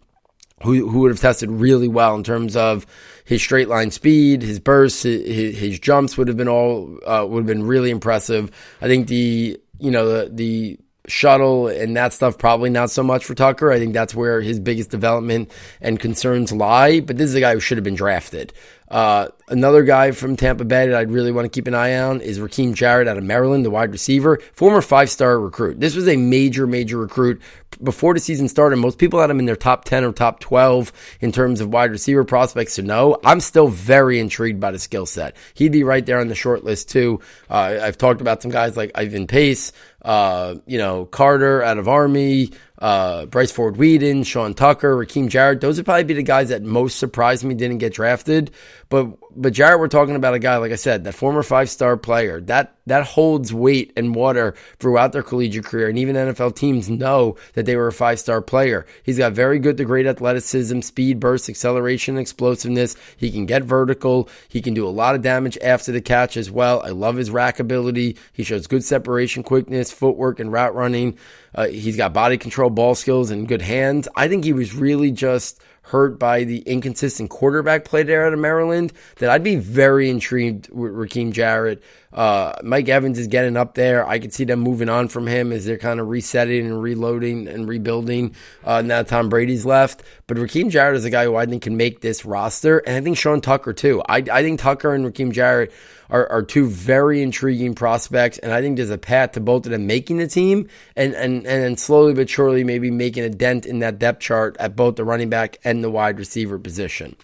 who 0.62 0.88
who 0.88 1.00
would 1.00 1.10
have 1.10 1.20
tested 1.20 1.50
really 1.50 1.88
well 1.88 2.14
in 2.14 2.24
terms 2.24 2.56
of 2.56 2.86
his 3.28 3.42
straight 3.42 3.68
line 3.68 3.90
speed, 3.90 4.40
his 4.40 4.58
bursts, 4.58 5.02
his, 5.02 5.54
his 5.58 5.78
jumps 5.78 6.16
would 6.16 6.28
have 6.28 6.38
been 6.38 6.48
all 6.48 6.98
uh, 7.04 7.26
would 7.28 7.40
have 7.40 7.46
been 7.46 7.66
really 7.66 7.90
impressive. 7.90 8.50
I 8.80 8.86
think 8.86 9.06
the 9.08 9.60
you 9.78 9.90
know 9.90 10.08
the 10.08 10.30
the 10.30 10.78
shuttle 11.08 11.68
and 11.68 11.94
that 11.94 12.14
stuff 12.14 12.38
probably 12.38 12.70
not 12.70 12.90
so 12.90 13.02
much 13.02 13.26
for 13.26 13.34
Tucker. 13.34 13.70
I 13.70 13.78
think 13.78 13.92
that's 13.92 14.14
where 14.14 14.40
his 14.40 14.58
biggest 14.58 14.88
development 14.88 15.50
and 15.82 16.00
concerns 16.00 16.52
lie. 16.52 17.00
But 17.00 17.18
this 17.18 17.28
is 17.28 17.34
a 17.34 17.40
guy 17.40 17.52
who 17.52 17.60
should 17.60 17.76
have 17.76 17.84
been 17.84 17.94
drafted. 17.94 18.54
Uh, 18.90 19.28
another 19.48 19.82
guy 19.82 20.12
from 20.12 20.36
Tampa 20.36 20.64
Bay 20.64 20.88
that 20.88 20.96
I'd 20.96 21.10
really 21.10 21.32
want 21.32 21.44
to 21.44 21.50
keep 21.50 21.66
an 21.66 21.74
eye 21.74 21.98
on 21.98 22.20
is 22.20 22.38
Rakim 22.38 22.74
Jarrett 22.74 23.06
out 23.06 23.18
of 23.18 23.24
Maryland, 23.24 23.64
the 23.64 23.70
wide 23.70 23.92
receiver, 23.92 24.40
former 24.54 24.80
five 24.80 25.10
star 25.10 25.38
recruit. 25.38 25.78
This 25.78 25.94
was 25.94 26.08
a 26.08 26.16
major, 26.16 26.66
major 26.66 26.96
recruit 26.96 27.40
before 27.82 28.14
the 28.14 28.20
season 28.20 28.48
started. 28.48 28.76
Most 28.76 28.98
people 28.98 29.20
had 29.20 29.30
him 29.30 29.38
in 29.38 29.44
their 29.44 29.56
top 29.56 29.84
10 29.84 30.04
or 30.04 30.12
top 30.12 30.40
12 30.40 30.92
in 31.20 31.32
terms 31.32 31.60
of 31.60 31.68
wide 31.68 31.90
receiver 31.90 32.24
prospects 32.24 32.76
to 32.76 32.82
know. 32.82 33.18
I'm 33.24 33.40
still 33.40 33.68
very 33.68 34.18
intrigued 34.18 34.60
by 34.60 34.70
the 34.70 34.78
skill 34.78 35.06
set. 35.06 35.36
He'd 35.54 35.72
be 35.72 35.84
right 35.84 36.04
there 36.04 36.20
on 36.20 36.28
the 36.28 36.34
short 36.34 36.64
list 36.64 36.88
too. 36.88 37.20
Uh, 37.50 37.78
I've 37.82 37.98
talked 37.98 38.20
about 38.20 38.42
some 38.42 38.50
guys 38.50 38.76
like 38.76 38.92
Ivan 38.94 39.26
Pace, 39.26 39.72
uh, 40.02 40.56
you 40.66 40.78
know, 40.78 41.04
Carter 41.04 41.62
out 41.62 41.78
of 41.78 41.88
Army, 41.88 42.52
uh, 42.78 43.26
Bryce 43.26 43.50
Ford 43.50 43.76
Wheaton, 43.76 44.22
Sean 44.22 44.54
Tucker, 44.54 44.96
Rakim 44.96 45.28
Jarrett. 45.28 45.60
Those 45.60 45.76
would 45.76 45.84
probably 45.84 46.04
be 46.04 46.14
the 46.14 46.22
guys 46.22 46.50
that 46.50 46.62
most 46.62 46.98
surprised 46.98 47.44
me 47.44 47.54
didn't 47.54 47.78
get 47.78 47.92
drafted. 47.92 48.50
But 48.88 49.18
but 49.36 49.52
Jarrett, 49.52 49.80
we're 49.80 49.88
talking 49.88 50.16
about 50.16 50.34
a 50.34 50.38
guy 50.38 50.56
like 50.56 50.72
I 50.72 50.76
said, 50.76 51.04
that 51.04 51.12
former 51.12 51.42
five 51.42 51.68
star 51.68 51.96
player 51.96 52.40
that 52.42 52.74
that 52.86 53.04
holds 53.04 53.52
weight 53.52 53.92
and 53.96 54.14
water 54.14 54.54
throughout 54.78 55.12
their 55.12 55.22
collegiate 55.22 55.66
career, 55.66 55.88
and 55.88 55.98
even 55.98 56.16
NFL 56.16 56.56
teams 56.56 56.88
know 56.88 57.36
that 57.52 57.66
they 57.66 57.76
were 57.76 57.88
a 57.88 57.92
five 57.92 58.18
star 58.18 58.40
player. 58.40 58.86
He's 59.02 59.18
got 59.18 59.32
very 59.32 59.58
good 59.58 59.76
to 59.76 59.84
great 59.84 60.06
athleticism, 60.06 60.80
speed, 60.80 61.20
burst, 61.20 61.50
acceleration, 61.50 62.16
explosiveness. 62.16 62.96
He 63.16 63.30
can 63.30 63.44
get 63.44 63.62
vertical. 63.62 64.28
He 64.48 64.62
can 64.62 64.72
do 64.72 64.88
a 64.88 64.90
lot 64.90 65.14
of 65.14 65.20
damage 65.20 65.58
after 65.58 65.92
the 65.92 66.00
catch 66.00 66.38
as 66.38 66.50
well. 66.50 66.80
I 66.82 66.88
love 66.88 67.16
his 67.16 67.30
rack 67.30 67.60
ability. 67.60 68.16
He 68.32 68.42
shows 68.42 68.66
good 68.66 68.84
separation, 68.84 69.42
quickness, 69.42 69.92
footwork, 69.92 70.40
and 70.40 70.50
route 70.50 70.74
running. 70.74 71.18
Uh, 71.54 71.66
he's 71.66 71.96
got 71.96 72.14
body 72.14 72.38
control, 72.38 72.70
ball 72.70 72.94
skills, 72.94 73.30
and 73.30 73.48
good 73.48 73.62
hands. 73.62 74.08
I 74.16 74.28
think 74.28 74.44
he 74.44 74.52
was 74.54 74.74
really 74.74 75.10
just 75.10 75.60
hurt 75.88 76.18
by 76.18 76.44
the 76.44 76.58
inconsistent 76.60 77.30
quarterback 77.30 77.84
play 77.84 78.02
there 78.02 78.26
out 78.26 78.32
of 78.32 78.38
Maryland 78.38 78.92
that 79.16 79.30
I'd 79.30 79.42
be 79.42 79.56
very 79.56 80.08
intrigued 80.10 80.70
with 80.70 80.92
Rakim 80.92 81.32
Jarrett. 81.32 81.82
Uh, 82.12 82.54
Mike 82.62 82.88
Evans 82.88 83.18
is 83.18 83.26
getting 83.26 83.56
up 83.56 83.74
there. 83.74 84.06
I 84.06 84.18
could 84.18 84.32
see 84.32 84.44
them 84.44 84.60
moving 84.60 84.88
on 84.88 85.08
from 85.08 85.26
him 85.26 85.52
as 85.52 85.64
they're 85.64 85.78
kind 85.78 86.00
of 86.00 86.08
resetting 86.08 86.66
and 86.66 86.82
reloading 86.82 87.48
and 87.48 87.68
rebuilding. 87.68 88.34
Uh, 88.64 88.80
now 88.80 89.02
Tom 89.02 89.28
Brady's 89.28 89.66
left, 89.66 90.02
but 90.26 90.38
Rakim 90.38 90.70
Jarrett 90.70 90.96
is 90.96 91.04
a 91.04 91.10
guy 91.10 91.24
who 91.24 91.36
I 91.36 91.46
think 91.46 91.62
can 91.62 91.76
make 91.76 92.00
this 92.00 92.24
roster, 92.24 92.78
and 92.78 92.96
I 92.96 93.00
think 93.02 93.18
Sean 93.18 93.40
Tucker 93.40 93.72
too. 93.72 94.02
I, 94.08 94.18
I 94.32 94.42
think 94.42 94.60
Tucker 94.60 94.94
and 94.94 95.04
Rakim 95.04 95.32
Jarrett 95.32 95.72
are, 96.10 96.26
are 96.30 96.42
two 96.42 96.66
very 96.66 97.22
intriguing 97.22 97.74
prospects, 97.74 98.38
and 98.38 98.52
I 98.52 98.62
think 98.62 98.76
there's 98.76 98.90
a 98.90 98.98
path 98.98 99.32
to 99.32 99.40
both 99.40 99.66
of 99.66 99.72
them 99.72 99.86
making 99.86 100.16
the 100.16 100.26
team 100.26 100.68
and 100.96 101.12
and 101.14 101.46
and 101.46 101.62
then 101.62 101.76
slowly 101.76 102.14
but 102.14 102.30
surely 102.30 102.64
maybe 102.64 102.90
making 102.90 103.24
a 103.24 103.30
dent 103.30 103.66
in 103.66 103.80
that 103.80 103.98
depth 103.98 104.20
chart 104.20 104.56
at 104.58 104.76
both 104.76 104.96
the 104.96 105.04
running 105.04 105.28
back 105.28 105.58
and 105.64 105.84
the 105.84 105.90
wide 105.90 106.18
receiver 106.18 106.58
position. 106.58 107.16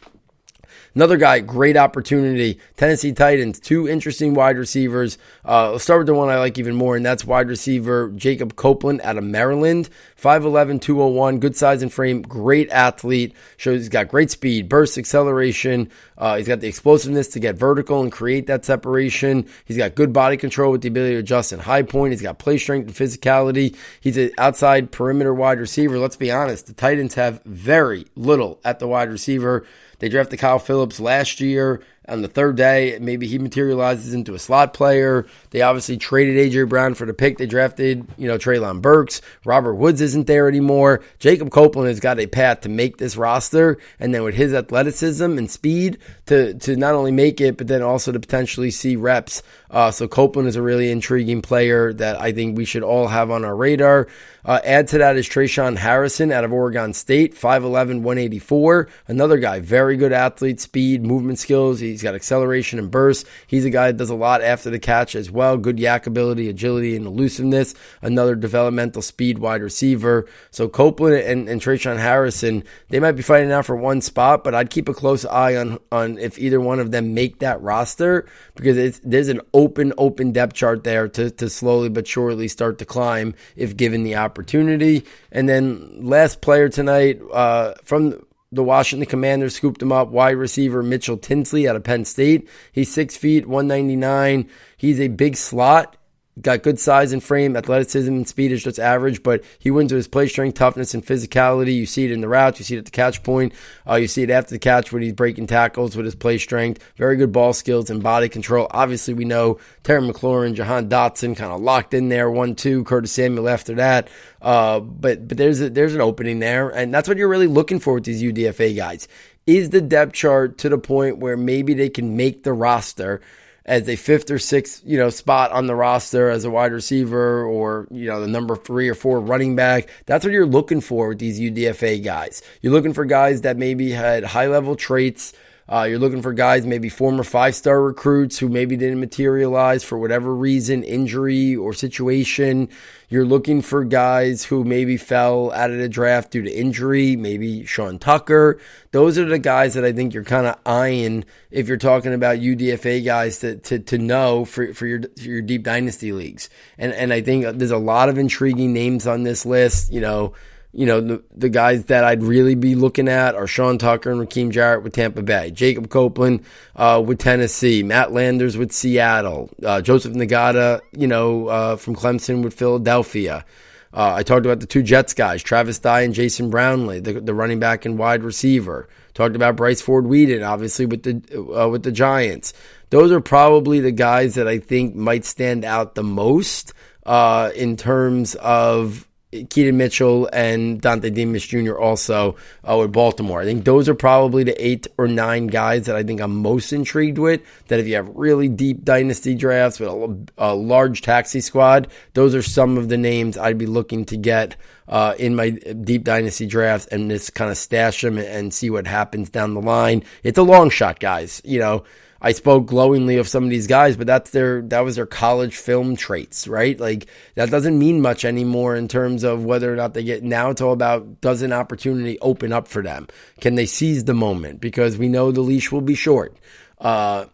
Another 0.95 1.17
guy, 1.17 1.41
great 1.41 1.77
opportunity. 1.77 2.59
Tennessee 2.77 3.13
Titans, 3.13 3.59
two 3.59 3.89
interesting 3.89 4.35
wide 4.35 4.57
receivers. 4.57 5.19
Uh, 5.45 5.73
let's 5.73 5.85
start 5.85 6.01
with 6.01 6.07
the 6.07 6.15
one 6.15 6.29
I 6.29 6.39
like 6.39 6.59
even 6.59 6.77
more, 6.77 6.97
and 6.97 7.05
that's 7.05 7.25
wide 7.25 7.49
receiver 7.49 8.11
Jacob 8.15 8.55
Copeland 8.55 9.01
out 9.03 9.19
of 9.19 9.25
Maryland. 9.25 9.89
5'11, 10.21 10.81
201, 10.81 11.39
good 11.41 11.57
size 11.57 11.83
and 11.83 11.93
frame, 11.93 12.23
great 12.23 12.71
athlete. 12.71 13.35
Shows 13.57 13.81
he's 13.81 13.89
got 13.89 14.09
great 14.09 14.31
speed, 14.31 14.69
burst, 14.69 14.97
acceleration. 14.97 15.91
Uh, 16.17 16.37
he's 16.37 16.47
got 16.47 16.61
the 16.61 16.69
explosiveness 16.69 17.29
to 17.29 17.41
get 17.41 17.57
vertical 17.57 18.01
and 18.01 18.13
create 18.13 18.47
that 18.47 18.65
separation. 18.65 19.47
He's 19.65 19.77
got 19.77 19.95
good 19.95 20.13
body 20.13 20.37
control 20.37 20.71
with 20.73 20.83
the 20.83 20.89
ability 20.89 21.15
to 21.15 21.21
adjust 21.21 21.53
in 21.53 21.59
high 21.59 21.83
point. 21.83 22.13
He's 22.13 22.23
got 22.23 22.39
play 22.39 22.57
strength 22.57 22.87
and 22.87 22.95
physicality. 22.95 23.77
He's 24.01 24.17
an 24.17 24.31
outside 24.39 24.93
perimeter 24.93 25.35
wide 25.35 25.59
receiver. 25.59 25.99
Let's 25.99 26.17
be 26.17 26.31
honest, 26.31 26.67
the 26.67 26.73
Titans 26.73 27.15
have 27.15 27.43
very 27.45 28.07
little 28.15 28.61
at 28.65 28.79
the 28.79 28.87
wide 28.87 29.11
receiver. 29.11 29.67
They 29.99 30.09
drafted 30.09 30.39
Kyle 30.39 30.59
Phillips 30.59 31.01
last 31.01 31.41
year, 31.41 31.83
on 32.09 32.23
the 32.23 32.29
third 32.29 32.57
day, 32.57 32.99
maybe 33.01 33.27
he 33.27 33.39
materializes 33.39 34.13
into 34.13 34.35
a 34.35 34.39
slot 34.39 34.75
player. 34.75 35.27
They 35.51 35.63
obviously 35.63 35.97
traded 35.97 36.37
AJ 36.37 36.69
Brown 36.69 36.95
for 36.95 37.07
the 37.07 37.15
pick. 37.15 37.39
They 37.39 37.47
drafted, 37.47 38.07
you 38.19 38.29
know, 38.29 38.37
Treylon 38.37 38.83
Burks. 38.83 39.23
Robert 39.45 39.75
Woods 39.75 40.01
isn't 40.01 40.27
there 40.27 40.49
anymore. 40.49 41.03
Jacob 41.19 41.51
Copeland 41.51 41.89
has 41.89 42.01
got 42.01 42.21
a 42.21 42.27
path 42.27 42.63
to 42.63 42.69
make 42.69 42.99
this 42.99 43.17
roster, 43.17 43.79
and 43.99 44.15
then 44.15 44.23
with 44.23 44.35
his 44.35 44.53
athleticism 44.53 45.39
and 45.39 45.51
speed 45.51 45.99
to 46.27 46.55
to 46.55 46.77
not 46.77 46.95
only 46.95 47.13
make 47.13 47.41
it, 47.41 47.57
but 47.57 47.69
then 47.69 47.83
also 47.83 48.13
to 48.13 48.21
potentially 48.21 48.71
see 48.71 48.97
reps. 48.97 49.43
Uh, 49.71 49.91
so 49.91 50.07
Copeland 50.07 50.49
is 50.49 50.57
a 50.57 50.63
really 50.63 50.91
intriguing 50.91 51.43
player 51.43 51.93
that 51.95 52.21
I 52.21 52.33
think 52.33 52.57
we 52.57 52.65
should 52.65 52.83
all 52.83 53.09
have 53.09 53.31
on 53.31 53.45
our 53.45 53.57
radar. 53.57 54.09
Uh, 54.45 54.61
add 54.63 54.89
to 54.89 54.99
that 54.99 55.17
is 55.17 55.27
Tre'Shaun 55.27 55.77
Harrison 55.77 56.31
out 56.31 56.45
of 56.45 56.53
Oregon 56.53 56.93
State, 56.93 57.35
5'11, 57.35 58.03
184. 58.03 58.89
Another 59.09 59.39
guy, 59.39 59.61
very 59.61 59.97
good 59.97 60.13
athlete, 60.13 60.61
speed, 60.61 61.03
movement 61.03 61.39
skills. 61.39 61.81
He's 61.95 62.03
got 62.03 62.15
acceleration 62.15 62.79
and 62.79 62.91
burst. 62.91 63.27
He's 63.47 63.65
a 63.65 63.71
guy 63.71 63.89
that 63.89 63.97
does 63.97 64.11
a 64.11 64.15
lot 64.15 64.43
after 64.43 64.71
the 64.71 64.79
catch 64.79 65.15
as 65.15 65.31
well. 65.31 65.57
Good 65.57 65.79
YAC 65.79 66.07
ability, 66.07 66.49
agility, 66.49 66.97
and 66.97 67.07
elusiveness. 67.07 67.75
Another 68.03 68.35
developmental 68.35 69.03
speed 69.03 69.39
wide 69.39 69.63
receiver. 69.63 70.27
So 70.51 70.69
Copeland 70.69 71.17
and, 71.17 71.49
and 71.49 71.61
Tre'Shaun 71.61 71.99
Harrison, 71.99 72.65
they 72.89 73.01
might 73.01 73.13
be 73.13 73.23
fighting 73.23 73.53
out 73.53 73.67
for 73.67 73.77
one 73.77 74.01
spot, 74.01 74.45
but 74.45 74.55
I'd 74.55 74.71
keep 74.71 74.89
a 74.89 74.95
close 74.95 75.25
eye 75.25 75.57
on, 75.57 75.79
on 75.91 76.19
if 76.19 76.39
either 76.39 76.61
one 76.61 76.81
of 76.81 76.91
them 76.91 77.15
make 77.15 77.39
that 77.39 77.61
roster 77.63 78.27
because 78.55 79.01
there's 79.01 79.29
an 79.29 79.41
open, 79.53 79.93
open 79.99 80.33
depth 80.33 80.55
chart 80.55 80.85
there 80.85 81.09
to, 81.09 81.31
to 81.31 81.49
slowly 81.49 81.89
but 81.89 82.07
surely 82.07 82.49
start 82.49 82.79
to 82.79 82.85
climb 82.85 83.35
if 83.57 83.77
given 83.77 84.05
the 84.05 84.17
opportunity 84.17 84.35
opportunity. 84.35 85.05
And 85.33 85.49
then 85.49 86.05
last 86.05 86.41
player 86.41 86.69
tonight 86.69 87.21
uh, 87.33 87.75
from 87.85 88.25
the 88.55 88.63
Washington 88.63 89.09
Commanders 89.09 89.57
scooped 89.57 89.83
him 89.83 89.93
up. 89.93 90.09
Wide 90.09 90.37
receiver 90.37 90.83
Mitchell 90.83 91.17
Tinsley 91.17 91.69
out 91.69 91.77
of 91.77 91.85
Penn 91.85 92.05
State. 92.05 92.49
He's 92.73 92.93
six 92.93 93.17
feet, 93.17 93.47
199. 93.47 94.49
He's 94.77 95.01
a 95.01 95.09
big 95.09 95.37
slot 95.37 95.97
got 96.41 96.63
good 96.63 96.81
size 96.81 97.13
and 97.13 97.23
frame, 97.23 97.57
athleticism 97.57 98.13
and 98.13 98.27
speed 98.27 98.51
is 98.51 98.65
just 98.65 98.79
average, 98.79 99.23
but 99.23 99.45
he 99.59 99.71
wins 99.71 99.93
with 99.93 99.99
his 99.99 100.09
play 100.09 100.27
strength, 100.27 100.55
toughness, 100.59 100.95
and 100.95 101.05
physicality. 101.05 101.75
You 101.75 101.87
see 101.87 102.05
it 102.05 102.11
in 102.11 102.21
the 102.21 102.29
routes, 102.29 102.59
you 102.59 102.65
see 102.65 102.75
it 102.75 102.79
at 102.79 102.85
the 102.87 102.91
catch 102.91 103.23
point, 103.23 103.53
uh, 103.89 103.95
you 103.95 104.09
see 104.09 104.23
it 104.23 104.31
after 104.31 104.55
the 104.55 104.59
catch 104.59 104.93
when 104.93 105.03
he's 105.03 105.13
breaking 105.13 105.47
tackles 105.47 105.97
with 105.97 106.05
his 106.05 106.15
play 106.15 106.39
strength. 106.39 106.83
Very 106.97 107.17
good 107.17 107.33
ball 107.33 107.53
skills 107.53 107.89
and 107.91 108.03
body 108.03 108.29
control. 108.29 108.67
Obviously, 108.71 109.15
we 109.15 109.25
know 109.25 109.59
Terry 109.85 110.03
McLaurin, 110.03 110.55
Jahan 110.55 110.89
Dotson 110.89 111.37
kind 111.37 111.53
of 111.53 111.61
locked 111.61 111.95
in 111.95 112.09
there, 112.09 112.31
one 112.31 112.55
two. 112.55 112.85
Curtis 112.85 113.13
Samuel 113.13 113.49
after 113.49 113.75
that, 113.77 114.09
uh, 114.43 114.81
but 114.81 115.29
but 115.29 115.37
there's 115.37 115.61
a, 115.61 115.71
there's 115.71 115.95
an 115.95 116.01
opening 116.01 116.41
there, 116.41 116.69
and 116.69 116.93
that's 116.93 117.09
what 117.09 117.17
you're 117.17 117.29
really 117.29 117.47
looking 117.47 117.79
for 117.79 117.95
with 117.95 118.05
these 118.05 118.23
UDFA 118.23 118.77
guys. 118.77 119.07
Is 119.47 119.71
the 119.71 119.81
depth 119.81 120.15
chart 120.15 120.59
to 120.59 120.69
the 120.69 120.79
point 120.79 121.19
where 121.19 121.37
maybe 121.37 121.75
they 121.75 121.91
can 121.91 122.17
make 122.17 122.43
the 122.43 122.53
roster? 122.53 123.21
As 123.67 123.89
a 123.89 123.97
fifth 123.97 124.31
or 124.31 124.39
sixth, 124.39 124.83
you 124.85 124.99
know, 124.99 125.09
spot 125.09 125.51
on 125.53 125.67
the 125.67 125.75
roster 125.75 126.29
as 126.29 126.45
a 126.45 126.51
wide 126.51 126.73
receiver 126.73 127.45
or, 127.45 127.87
you 127.91 128.07
know, 128.07 128.21
the 128.21 128.29
number 128.29 128.57
three 128.57 128.89
or 128.89 128.95
four 128.95 129.21
running 129.21 129.57
back. 129.57 129.89
That's 130.07 130.25
what 130.25 130.33
you're 130.33 130.47
looking 130.47 130.81
for 130.81 131.09
with 131.09 131.19
these 131.19 131.41
UDFA 131.41 132.05
guys. 132.05 132.43
You're 132.61 132.73
looking 132.73 132.93
for 132.93 133.05
guys 133.05 133.41
that 133.41 133.57
maybe 133.57 133.91
had 133.91 134.25
high 134.25 134.49
level 134.49 134.77
traits, 134.77 135.33
uh, 135.67 135.87
you're 135.89 135.99
looking 135.99 136.21
for 136.21 136.35
guys, 136.35 136.67
maybe 136.67 136.91
former 136.91 137.25
five 137.25 137.55
star 137.55 137.81
recruits 137.83 138.39
who 138.39 138.51
maybe 138.51 138.77
didn't 138.77 139.01
materialize 139.01 139.83
for 139.83 139.97
whatever 139.99 140.35
reason, 140.35 140.83
injury 140.83 141.57
or 141.57 141.73
situation. 141.73 142.69
You're 143.09 143.25
looking 143.25 143.63
for 143.63 143.83
guys 143.85 144.45
who 144.45 144.65
maybe 144.65 144.99
fell 144.99 145.53
out 145.53 145.71
of 145.71 145.79
the 145.79 145.89
draft 145.89 146.33
due 146.33 146.43
to 146.43 146.51
injury, 146.51 147.17
maybe 147.17 147.65
Sean 147.65 147.99
Tucker. 147.99 148.61
Those 148.91 149.19
are 149.19 149.25
the 149.25 149.39
guys 149.39 149.73
that 149.75 149.85
I 149.85 149.93
think 149.93 150.13
you're 150.13 150.23
kind 150.23 150.47
of 150.47 150.59
eyeing 150.67 151.25
if 151.51 151.67
you're 151.67 151.77
talking 151.79 152.13
about 152.13 152.39
UDFA 152.39 153.03
guys 153.03 153.39
to, 153.39 153.57
to, 153.57 153.79
to 153.79 153.97
know 153.97 154.45
for, 154.45 154.75
for 154.75 154.87
your 154.87 155.01
for 155.17 155.23
your 155.23 155.43
deep 155.43 155.63
dynasty 155.63 156.13
leagues. 156.13 156.51
And 156.77 156.93
and 156.93 157.11
I 157.11 157.23
think 157.23 157.47
there's 157.57 157.71
a 157.71 157.79
lot 157.79 158.11
of 158.11 158.19
intriguing 158.19 158.75
names 158.75 159.07
on 159.07 159.23
this 159.23 159.47
list. 159.47 159.91
You 159.93 160.03
know, 160.03 160.35
you 160.75 160.87
know, 160.87 161.01
the, 161.01 161.23
the 161.37 161.49
guys 161.49 161.85
that 161.85 162.05
I'd 162.05 162.23
really 162.23 162.57
be 162.57 162.75
looking 162.75 163.09
at 163.09 163.37
are 163.37 163.47
Sean 163.47 163.79
Tucker 163.79 164.11
and 164.11 164.21
Rakim 164.21 164.51
Jarrett 164.51 164.83
with 164.83 164.93
Tampa 164.93 165.23
Bay, 165.23 165.53
Jacob 165.53 165.89
Copeland 165.89 166.45
uh, 166.75 167.03
with 167.05 167.19
Tennessee, 167.19 167.83
Matt 167.85 168.13
Landers 168.13 168.57
with 168.57 168.73
Seattle, 168.73 169.51
uh, 169.65 169.81
Joseph 169.81 170.15
Ngata, 170.15 170.81
you 170.93 171.07
know, 171.07 171.47
uh, 171.47 171.77
from 171.77 171.95
Clemson 171.95 172.43
with 172.43 172.55
Philadelphia. 172.55 173.45
Uh, 173.93 174.15
I 174.17 174.25
talked 174.25 174.45
about 174.45 174.59
the 174.59 174.67
two 174.67 174.83
Jets 174.83 175.15
guys, 175.15 175.43
Travis 175.45 175.79
Dye 175.79 176.01
and 176.01 176.13
Jason 176.13 176.51
Brownlee, 176.51 176.99
the, 176.99 177.21
the 177.21 177.35
running 177.35 177.61
back 177.61 177.85
and 177.85 177.97
wide 177.97 178.25
receiver. 178.25 178.89
Talked 179.15 179.37
about 179.37 179.55
Bryce 179.55 179.81
Ford 179.81 180.09
Wheaton, 180.09 180.43
obviously 180.43 180.87
with 180.87 181.05
the 181.05 181.57
uh, 181.57 181.69
with 181.69 181.85
the 181.85 181.93
Giants. 181.93 182.53
Those 182.91 183.13
are 183.13 183.21
probably 183.21 183.79
the 183.79 183.93
guys 183.93 184.35
that 184.35 184.49
I 184.49 184.59
think 184.59 184.97
might 184.97 185.25
stand 185.25 185.65
out 185.65 185.95
the 185.95 186.03
most 186.03 186.73
uh, 187.07 187.51
in 187.55 187.77
terms 187.77 188.35
of 188.35 189.07
Keaton 189.51 189.77
Mitchell 189.77 190.29
and 190.33 190.81
Dontay 190.81 191.13
Demus 191.13 191.47
Jr. 191.47 191.77
also 191.77 192.37
uh, 192.69 192.77
with 192.79 192.93
Baltimore. 192.93 193.41
I 193.41 193.45
think 193.45 193.65
those 193.65 193.89
are 193.89 193.95
probably 193.95 194.45
the 194.45 194.65
eight 194.65 194.87
or 194.97 195.09
nine 195.09 195.49
guys 195.49 195.87
that 195.87 195.97
I 195.97 196.03
think 196.03 196.21
I'm 196.21 196.37
most 196.37 196.73
intrigued 196.73 197.19
with. 197.19 197.43
That 197.69 197.81
if 197.81 197.87
you 197.87 197.97
have 197.97 198.09
really 198.09 198.49
deep 198.49 198.85
dynasty 198.85 199.35
drafts 199.35 199.81
with 199.81 199.89
a, 199.89 200.27
a 200.39 200.55
large 200.55 201.03
taxi 201.03 201.41
squad, 201.41 201.89
those 202.15 202.35
are 202.35 202.43
some 202.43 202.79
of 202.79 202.89
the 202.89 202.99
names 202.99 203.37
I'd 203.37 203.59
be 203.59 203.67
looking 203.67 204.05
to 204.07 204.17
get 204.17 204.57
uh, 204.89 205.15
in 205.19 205.35
my 205.35 205.51
deep 205.51 206.05
dynasty 206.05 206.47
drafts 206.47 206.87
and 206.87 207.11
just 207.11 207.35
kind 207.35 207.51
of 207.51 207.57
stash 207.57 208.03
them 208.03 208.19
and 208.19 208.53
see 208.53 208.71
what 208.71 208.87
happens 208.87 209.31
down 209.31 209.55
the 209.55 209.63
line. 209.63 210.05
It's 210.23 210.39
a 210.39 210.43
long 210.43 210.71
shot, 210.71 211.01
guys. 211.01 211.41
You 211.45 211.59
know, 211.59 211.85
I 212.21 212.33
spoke 212.33 212.67
glowingly 212.67 213.17
of 213.17 213.29
some 213.29 213.45
of 213.45 213.51
these 213.51 213.67
guys, 213.67 213.97
but 213.97 214.07
that's 214.07 214.31
their 214.31 214.63
that 214.63 214.81
was 214.81 214.97
their 214.97 215.07
college 215.07 215.57
film 215.57 215.97
traits, 215.97 216.49
right? 216.49 216.79
Like 216.79 217.07
that 217.35 217.51
doesn't 217.51 217.79
mean 217.79 218.01
much 218.01 218.25
anymore 218.25 218.77
in 218.77 218.89
terms 218.89 219.25
of 219.25 219.45
whether 219.45 219.73
or 219.73 219.77
not 219.77 219.95
they 219.95 220.05
get 220.05 220.23
now 220.23 220.51
it's 220.51 220.61
all 220.61 220.73
about 220.73 221.21
does 221.21 221.43
an 221.43 221.53
opportunity 221.53 222.19
open 222.21 222.53
up 222.53 222.69
for 222.69 222.83
them? 222.83 223.09
Can 223.41 223.57
they 223.57 223.67
seize 223.67 224.05
the 224.05 224.15
moment? 224.15 224.61
Because 224.61 224.97
we 224.97 225.09
know 225.09 225.33
the 225.33 225.41
leash 225.41 225.71
will 225.71 225.81
be 225.81 225.95
short. 225.95 226.37
Uh, 226.79 227.27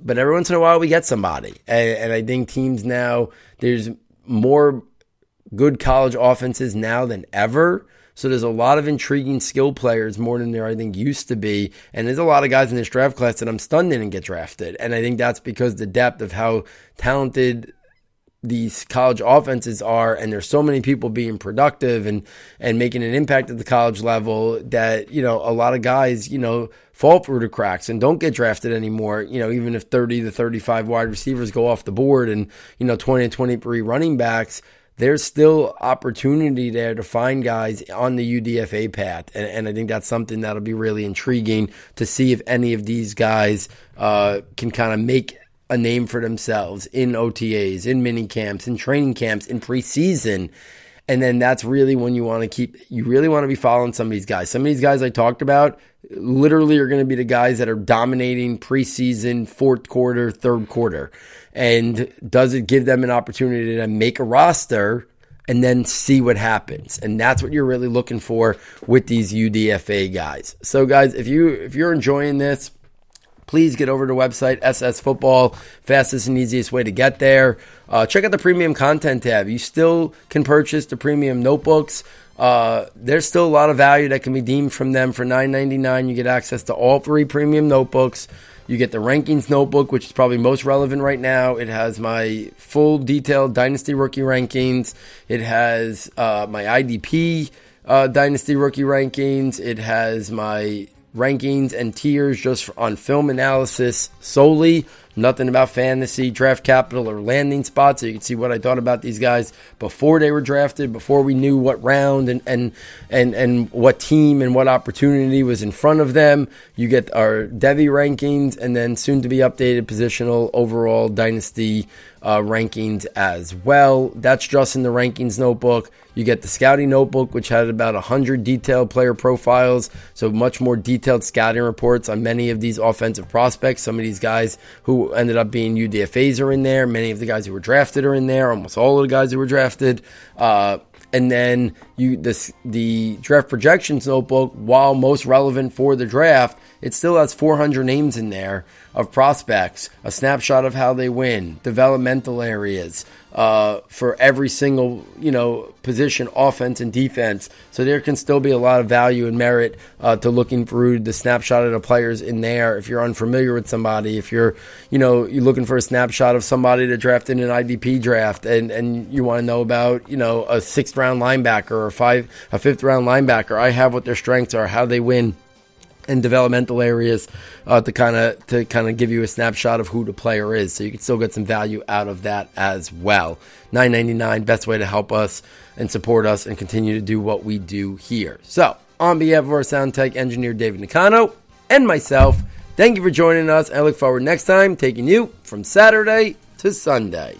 but 0.00 0.18
every 0.18 0.32
once 0.32 0.50
in 0.50 0.56
a 0.56 0.60
while 0.60 0.78
we 0.78 0.88
get 0.88 1.04
somebody. 1.04 1.54
And, 1.66 1.98
and 1.98 2.12
I 2.12 2.22
think 2.22 2.48
teams 2.48 2.84
now 2.84 3.30
there's 3.58 3.90
more 4.26 4.82
good 5.54 5.80
college 5.80 6.16
offenses 6.18 6.76
now 6.76 7.06
than 7.06 7.24
ever. 7.32 7.86
So 8.18 8.28
there's 8.28 8.42
a 8.42 8.48
lot 8.48 8.78
of 8.78 8.88
intriguing 8.88 9.38
skill 9.38 9.72
players 9.72 10.18
more 10.18 10.40
than 10.40 10.50
there 10.50 10.66
I 10.66 10.74
think 10.74 10.96
used 10.96 11.28
to 11.28 11.36
be. 11.36 11.70
And 11.92 12.08
there's 12.08 12.18
a 12.18 12.24
lot 12.24 12.42
of 12.42 12.50
guys 12.50 12.72
in 12.72 12.76
this 12.76 12.88
draft 12.88 13.16
class 13.16 13.38
that 13.38 13.48
I'm 13.48 13.60
stunned 13.60 13.92
didn't 13.92 14.10
get 14.10 14.24
drafted. 14.24 14.74
And 14.80 14.92
I 14.92 15.00
think 15.00 15.18
that's 15.18 15.38
because 15.38 15.76
the 15.76 15.86
depth 15.86 16.20
of 16.20 16.32
how 16.32 16.64
talented 16.96 17.72
these 18.42 18.84
college 18.86 19.22
offenses 19.24 19.80
are 19.82 20.16
and 20.16 20.32
there's 20.32 20.48
so 20.48 20.62
many 20.62 20.80
people 20.80 21.10
being 21.10 21.38
productive 21.38 22.06
and 22.06 22.24
and 22.60 22.78
making 22.78 23.02
an 23.02 23.12
impact 23.12 23.50
at 23.50 23.58
the 23.58 23.64
college 23.64 24.00
level 24.00 24.62
that 24.62 25.10
you 25.10 25.20
know 25.20 25.40
a 25.42 25.50
lot 25.50 25.74
of 25.74 25.82
guys 25.82 26.28
you 26.28 26.38
know 26.38 26.68
fall 26.92 27.18
through 27.18 27.40
the 27.40 27.48
cracks 27.48 27.88
and 27.88 28.00
don't 28.00 28.18
get 28.18 28.32
drafted 28.32 28.72
anymore 28.72 29.22
you 29.22 29.40
know 29.40 29.50
even 29.50 29.74
if 29.74 29.82
30 29.84 30.20
to 30.20 30.30
35 30.30 30.86
wide 30.86 31.08
receivers 31.08 31.50
go 31.50 31.66
off 31.66 31.82
the 31.82 31.90
board 31.90 32.28
and 32.28 32.46
you 32.78 32.86
know 32.86 32.94
20 32.94 33.28
to 33.28 33.28
23 33.28 33.80
running 33.80 34.16
backs 34.16 34.62
there's 34.98 35.24
still 35.24 35.74
opportunity 35.80 36.70
there 36.70 36.94
to 36.94 37.02
find 37.02 37.42
guys 37.42 37.88
on 37.90 38.16
the 38.16 38.40
UDFA 38.40 38.92
path. 38.92 39.30
And, 39.34 39.46
and 39.46 39.68
I 39.68 39.72
think 39.72 39.88
that's 39.88 40.06
something 40.06 40.42
that'll 40.42 40.60
be 40.60 40.74
really 40.74 41.04
intriguing 41.04 41.70
to 41.96 42.04
see 42.04 42.32
if 42.32 42.42
any 42.46 42.74
of 42.74 42.84
these 42.84 43.14
guys 43.14 43.68
uh, 43.96 44.42
can 44.56 44.70
kind 44.70 44.92
of 44.92 45.00
make 45.00 45.38
a 45.70 45.76
name 45.76 46.06
for 46.06 46.20
themselves 46.20 46.86
in 46.86 47.12
OTAs, 47.12 47.86
in 47.86 48.02
mini 48.02 48.26
camps, 48.26 48.66
in 48.66 48.76
training 48.76 49.14
camps, 49.14 49.46
in 49.46 49.60
preseason. 49.60 50.50
And 51.06 51.22
then 51.22 51.38
that's 51.38 51.64
really 51.64 51.96
when 51.96 52.14
you 52.14 52.24
want 52.24 52.42
to 52.42 52.48
keep, 52.48 52.76
you 52.90 53.04
really 53.04 53.28
want 53.28 53.44
to 53.44 53.48
be 53.48 53.54
following 53.54 53.92
some 53.92 54.08
of 54.08 54.10
these 54.10 54.26
guys. 54.26 54.50
Some 54.50 54.62
of 54.62 54.66
these 54.66 54.80
guys 54.80 55.02
I 55.02 55.08
talked 55.08 55.40
about 55.40 55.78
literally 56.10 56.78
are 56.78 56.86
going 56.86 57.00
to 57.00 57.06
be 57.06 57.14
the 57.14 57.24
guys 57.24 57.58
that 57.58 57.68
are 57.68 57.74
dominating 57.74 58.58
preseason, 58.58 59.48
fourth 59.48 59.88
quarter, 59.88 60.30
third 60.30 60.68
quarter. 60.68 61.10
And 61.58 62.12
does 62.26 62.54
it 62.54 62.68
give 62.68 62.84
them 62.84 63.02
an 63.02 63.10
opportunity 63.10 63.76
to 63.76 63.88
make 63.88 64.20
a 64.20 64.24
roster 64.24 65.08
and 65.48 65.64
then 65.64 65.84
see 65.84 66.20
what 66.20 66.36
happens? 66.36 66.98
And 66.98 67.18
that's 67.18 67.42
what 67.42 67.52
you're 67.52 67.64
really 67.64 67.88
looking 67.88 68.20
for 68.20 68.56
with 68.86 69.08
these 69.08 69.32
UDFA 69.32 70.14
guys. 70.14 70.54
So 70.62 70.86
guys, 70.86 71.14
if 71.14 71.26
you 71.26 71.48
if 71.48 71.74
you're 71.74 71.92
enjoying 71.92 72.38
this, 72.38 72.70
please 73.46 73.74
get 73.74 73.88
over 73.88 74.06
to 74.06 74.12
website 74.12 74.60
SS 74.62 75.00
Football. 75.00 75.56
Fastest 75.82 76.28
and 76.28 76.38
easiest 76.38 76.70
way 76.70 76.84
to 76.84 76.92
get 76.92 77.18
there. 77.18 77.58
Uh, 77.88 78.06
check 78.06 78.22
out 78.22 78.30
the 78.30 78.38
premium 78.38 78.72
content 78.72 79.24
tab. 79.24 79.48
You 79.48 79.58
still 79.58 80.14
can 80.28 80.44
purchase 80.44 80.86
the 80.86 80.96
premium 80.96 81.42
notebooks. 81.42 82.04
Uh, 82.38 82.86
there's 82.94 83.26
still 83.26 83.46
a 83.46 83.48
lot 83.48 83.68
of 83.68 83.76
value 83.76 84.10
that 84.10 84.22
can 84.22 84.32
be 84.32 84.42
deemed 84.42 84.72
from 84.72 84.92
them 84.92 85.10
for 85.12 85.24
$9.99. 85.24 86.08
You 86.08 86.14
get 86.14 86.28
access 86.28 86.62
to 86.64 86.72
all 86.72 87.00
three 87.00 87.24
premium 87.24 87.66
notebooks. 87.66 88.28
You 88.68 88.76
get 88.76 88.92
the 88.92 88.98
rankings 88.98 89.48
notebook, 89.48 89.92
which 89.92 90.04
is 90.04 90.12
probably 90.12 90.36
most 90.36 90.66
relevant 90.66 91.00
right 91.00 91.18
now. 91.18 91.56
It 91.56 91.68
has 91.68 91.98
my 91.98 92.50
full 92.56 92.98
detailed 92.98 93.54
dynasty 93.54 93.94
rookie 93.94 94.20
rankings. 94.20 94.92
It 95.26 95.40
has 95.40 96.10
uh, 96.18 96.46
my 96.50 96.64
IDP 96.64 97.50
uh, 97.86 98.08
dynasty 98.08 98.56
rookie 98.56 98.82
rankings. 98.82 99.58
It 99.58 99.78
has 99.78 100.30
my 100.30 100.86
rankings 101.16 101.72
and 101.72 101.96
tiers 101.96 102.38
just 102.38 102.68
on 102.76 102.96
film 102.96 103.30
analysis 103.30 104.10
solely. 104.20 104.84
Nothing 105.18 105.48
about 105.48 105.70
fantasy, 105.70 106.30
draft 106.30 106.64
capital, 106.64 107.10
or 107.10 107.20
landing 107.20 107.64
spots. 107.64 108.00
So 108.00 108.06
you 108.06 108.12
can 108.12 108.22
see 108.22 108.34
what 108.34 108.52
I 108.52 108.58
thought 108.58 108.78
about 108.78 109.02
these 109.02 109.18
guys 109.18 109.52
before 109.78 110.20
they 110.20 110.30
were 110.30 110.40
drafted, 110.40 110.92
before 110.92 111.22
we 111.22 111.34
knew 111.34 111.56
what 111.56 111.82
round 111.82 112.28
and 112.28 112.40
and 112.46 112.72
and, 113.10 113.34
and 113.34 113.70
what 113.72 113.98
team 113.98 114.40
and 114.42 114.54
what 114.54 114.68
opportunity 114.68 115.42
was 115.42 115.62
in 115.62 115.72
front 115.72 116.00
of 116.00 116.14
them. 116.14 116.48
You 116.76 116.88
get 116.88 117.12
our 117.14 117.46
Devy 117.46 117.88
rankings 117.88 118.56
and 118.56 118.76
then 118.76 118.96
soon 118.96 119.22
to 119.22 119.28
be 119.28 119.38
updated 119.38 119.82
positional 119.82 120.50
overall 120.52 121.08
dynasty 121.08 121.88
uh, 122.22 122.38
rankings 122.38 123.06
as 123.16 123.54
well. 123.54 124.10
That's 124.14 124.46
just 124.46 124.76
in 124.76 124.82
the 124.82 124.88
rankings 124.88 125.38
notebook. 125.38 125.90
You 126.14 126.24
get 126.24 126.42
the 126.42 126.48
scouting 126.48 126.90
notebook, 126.90 127.32
which 127.32 127.48
had 127.48 127.68
about 127.68 127.94
100 127.94 128.42
detailed 128.42 128.90
player 128.90 129.14
profiles, 129.14 129.88
so 130.14 130.30
much 130.30 130.60
more 130.60 130.76
detailed 130.76 131.22
scouting 131.22 131.62
reports 131.62 132.08
on 132.08 132.24
many 132.24 132.50
of 132.50 132.60
these 132.60 132.76
offensive 132.78 133.28
prospects. 133.28 133.82
Some 133.82 133.98
of 133.98 134.02
these 134.02 134.18
guys 134.18 134.58
who 134.82 135.07
ended 135.14 135.36
up 135.36 135.50
being 135.50 135.76
UDFAs 135.76 136.40
are 136.40 136.52
in 136.52 136.62
there. 136.62 136.86
Many 136.86 137.10
of 137.10 137.18
the 137.18 137.26
guys 137.26 137.46
who 137.46 137.52
were 137.52 137.60
drafted 137.60 138.04
are 138.04 138.14
in 138.14 138.26
there. 138.26 138.50
Almost 138.50 138.76
all 138.76 138.98
of 138.98 139.02
the 139.02 139.08
guys 139.08 139.32
who 139.32 139.38
were 139.38 139.46
drafted. 139.46 140.02
Uh, 140.36 140.78
and 141.12 141.30
then 141.30 141.74
you 141.96 142.16
the 142.16 142.52
the 142.64 143.16
draft 143.20 143.48
projections 143.48 144.06
notebook, 144.06 144.52
while 144.54 144.94
most 144.94 145.24
relevant 145.24 145.72
for 145.72 145.96
the 145.96 146.06
draft, 146.06 146.58
it 146.82 146.94
still 146.94 147.16
has 147.16 147.32
400 147.32 147.84
names 147.84 148.16
in 148.16 148.30
there 148.30 148.64
of 148.98 149.12
prospects, 149.12 149.90
a 150.02 150.10
snapshot 150.10 150.64
of 150.64 150.74
how 150.74 150.92
they 150.92 151.08
win, 151.08 151.60
developmental 151.62 152.42
areas 152.42 153.04
uh, 153.32 153.80
for 153.86 154.16
every 154.20 154.48
single 154.48 155.06
you 155.20 155.30
know 155.30 155.72
position, 155.84 156.28
offense 156.34 156.80
and 156.80 156.92
defense. 156.92 157.48
So 157.70 157.84
there 157.84 158.00
can 158.00 158.16
still 158.16 158.40
be 158.40 158.50
a 158.50 158.58
lot 158.58 158.80
of 158.80 158.86
value 158.88 159.28
and 159.28 159.38
merit 159.38 159.78
uh, 160.00 160.16
to 160.16 160.30
looking 160.30 160.66
through 160.66 160.98
the 160.98 161.12
snapshot 161.12 161.64
of 161.64 161.70
the 161.70 161.78
players 161.78 162.20
in 162.20 162.40
there. 162.40 162.76
If 162.76 162.88
you're 162.88 163.04
unfamiliar 163.04 163.54
with 163.54 163.68
somebody, 163.68 164.18
if 164.18 164.32
you're 164.32 164.56
you 164.90 164.98
know 164.98 165.26
you're 165.26 165.44
looking 165.44 165.64
for 165.64 165.76
a 165.76 165.82
snapshot 165.82 166.34
of 166.34 166.42
somebody 166.42 166.88
to 166.88 166.96
draft 166.96 167.30
in 167.30 167.38
an 167.38 167.50
IDP 167.50 168.02
draft, 168.02 168.46
and 168.46 168.72
and 168.72 169.12
you 169.14 169.22
want 169.22 169.38
to 169.38 169.46
know 169.46 169.60
about 169.60 170.10
you 170.10 170.16
know 170.16 170.44
a 170.48 170.60
sixth 170.60 170.96
round 170.96 171.22
linebacker 171.22 171.70
or 171.70 171.92
five 171.92 172.28
a 172.50 172.58
fifth 172.58 172.82
round 172.82 173.06
linebacker, 173.06 173.56
I 173.56 173.70
have 173.70 173.94
what 173.94 174.04
their 174.04 174.16
strengths 174.16 174.54
are, 174.54 174.66
how 174.66 174.86
they 174.86 174.98
win 174.98 175.36
and 176.08 176.22
developmental 176.22 176.82
areas 176.82 177.28
uh, 177.66 177.80
to 177.80 177.92
kind 177.92 178.16
of 178.16 178.46
to 178.48 178.64
kind 178.64 178.88
of 178.88 178.96
give 178.96 179.10
you 179.10 179.22
a 179.22 179.28
snapshot 179.28 179.80
of 179.80 179.88
who 179.88 180.04
the 180.04 180.12
player 180.12 180.54
is, 180.54 180.72
so 180.72 180.82
you 180.84 180.90
can 180.90 181.00
still 181.00 181.18
get 181.18 181.32
some 181.32 181.44
value 181.44 181.82
out 181.88 182.08
of 182.08 182.22
that 182.22 182.48
as 182.56 182.92
well. 182.92 183.38
Nine 183.70 183.92
ninety 183.92 184.14
nine, 184.14 184.42
best 184.44 184.66
way 184.66 184.78
to 184.78 184.86
help 184.86 185.12
us 185.12 185.42
and 185.76 185.90
support 185.90 186.26
us 186.26 186.46
and 186.46 186.58
continue 186.58 186.94
to 186.94 187.00
do 187.00 187.20
what 187.20 187.44
we 187.44 187.58
do 187.58 187.96
here. 187.96 188.40
So, 188.42 188.76
on 188.98 189.18
behalf 189.18 189.44
of 189.44 189.52
our 189.52 189.62
sound 189.62 189.94
tech 189.94 190.16
engineer 190.16 190.54
David 190.54 190.80
Nakano 190.80 191.34
and 191.70 191.86
myself, 191.86 192.40
thank 192.76 192.96
you 192.96 193.02
for 193.02 193.10
joining 193.10 193.50
us. 193.50 193.70
I 193.70 193.80
look 193.82 193.96
forward 193.96 194.22
next 194.22 194.44
time 194.44 194.74
taking 194.74 195.06
you 195.06 195.32
from 195.44 195.62
Saturday 195.62 196.36
to 196.58 196.72
Sunday. 196.72 197.36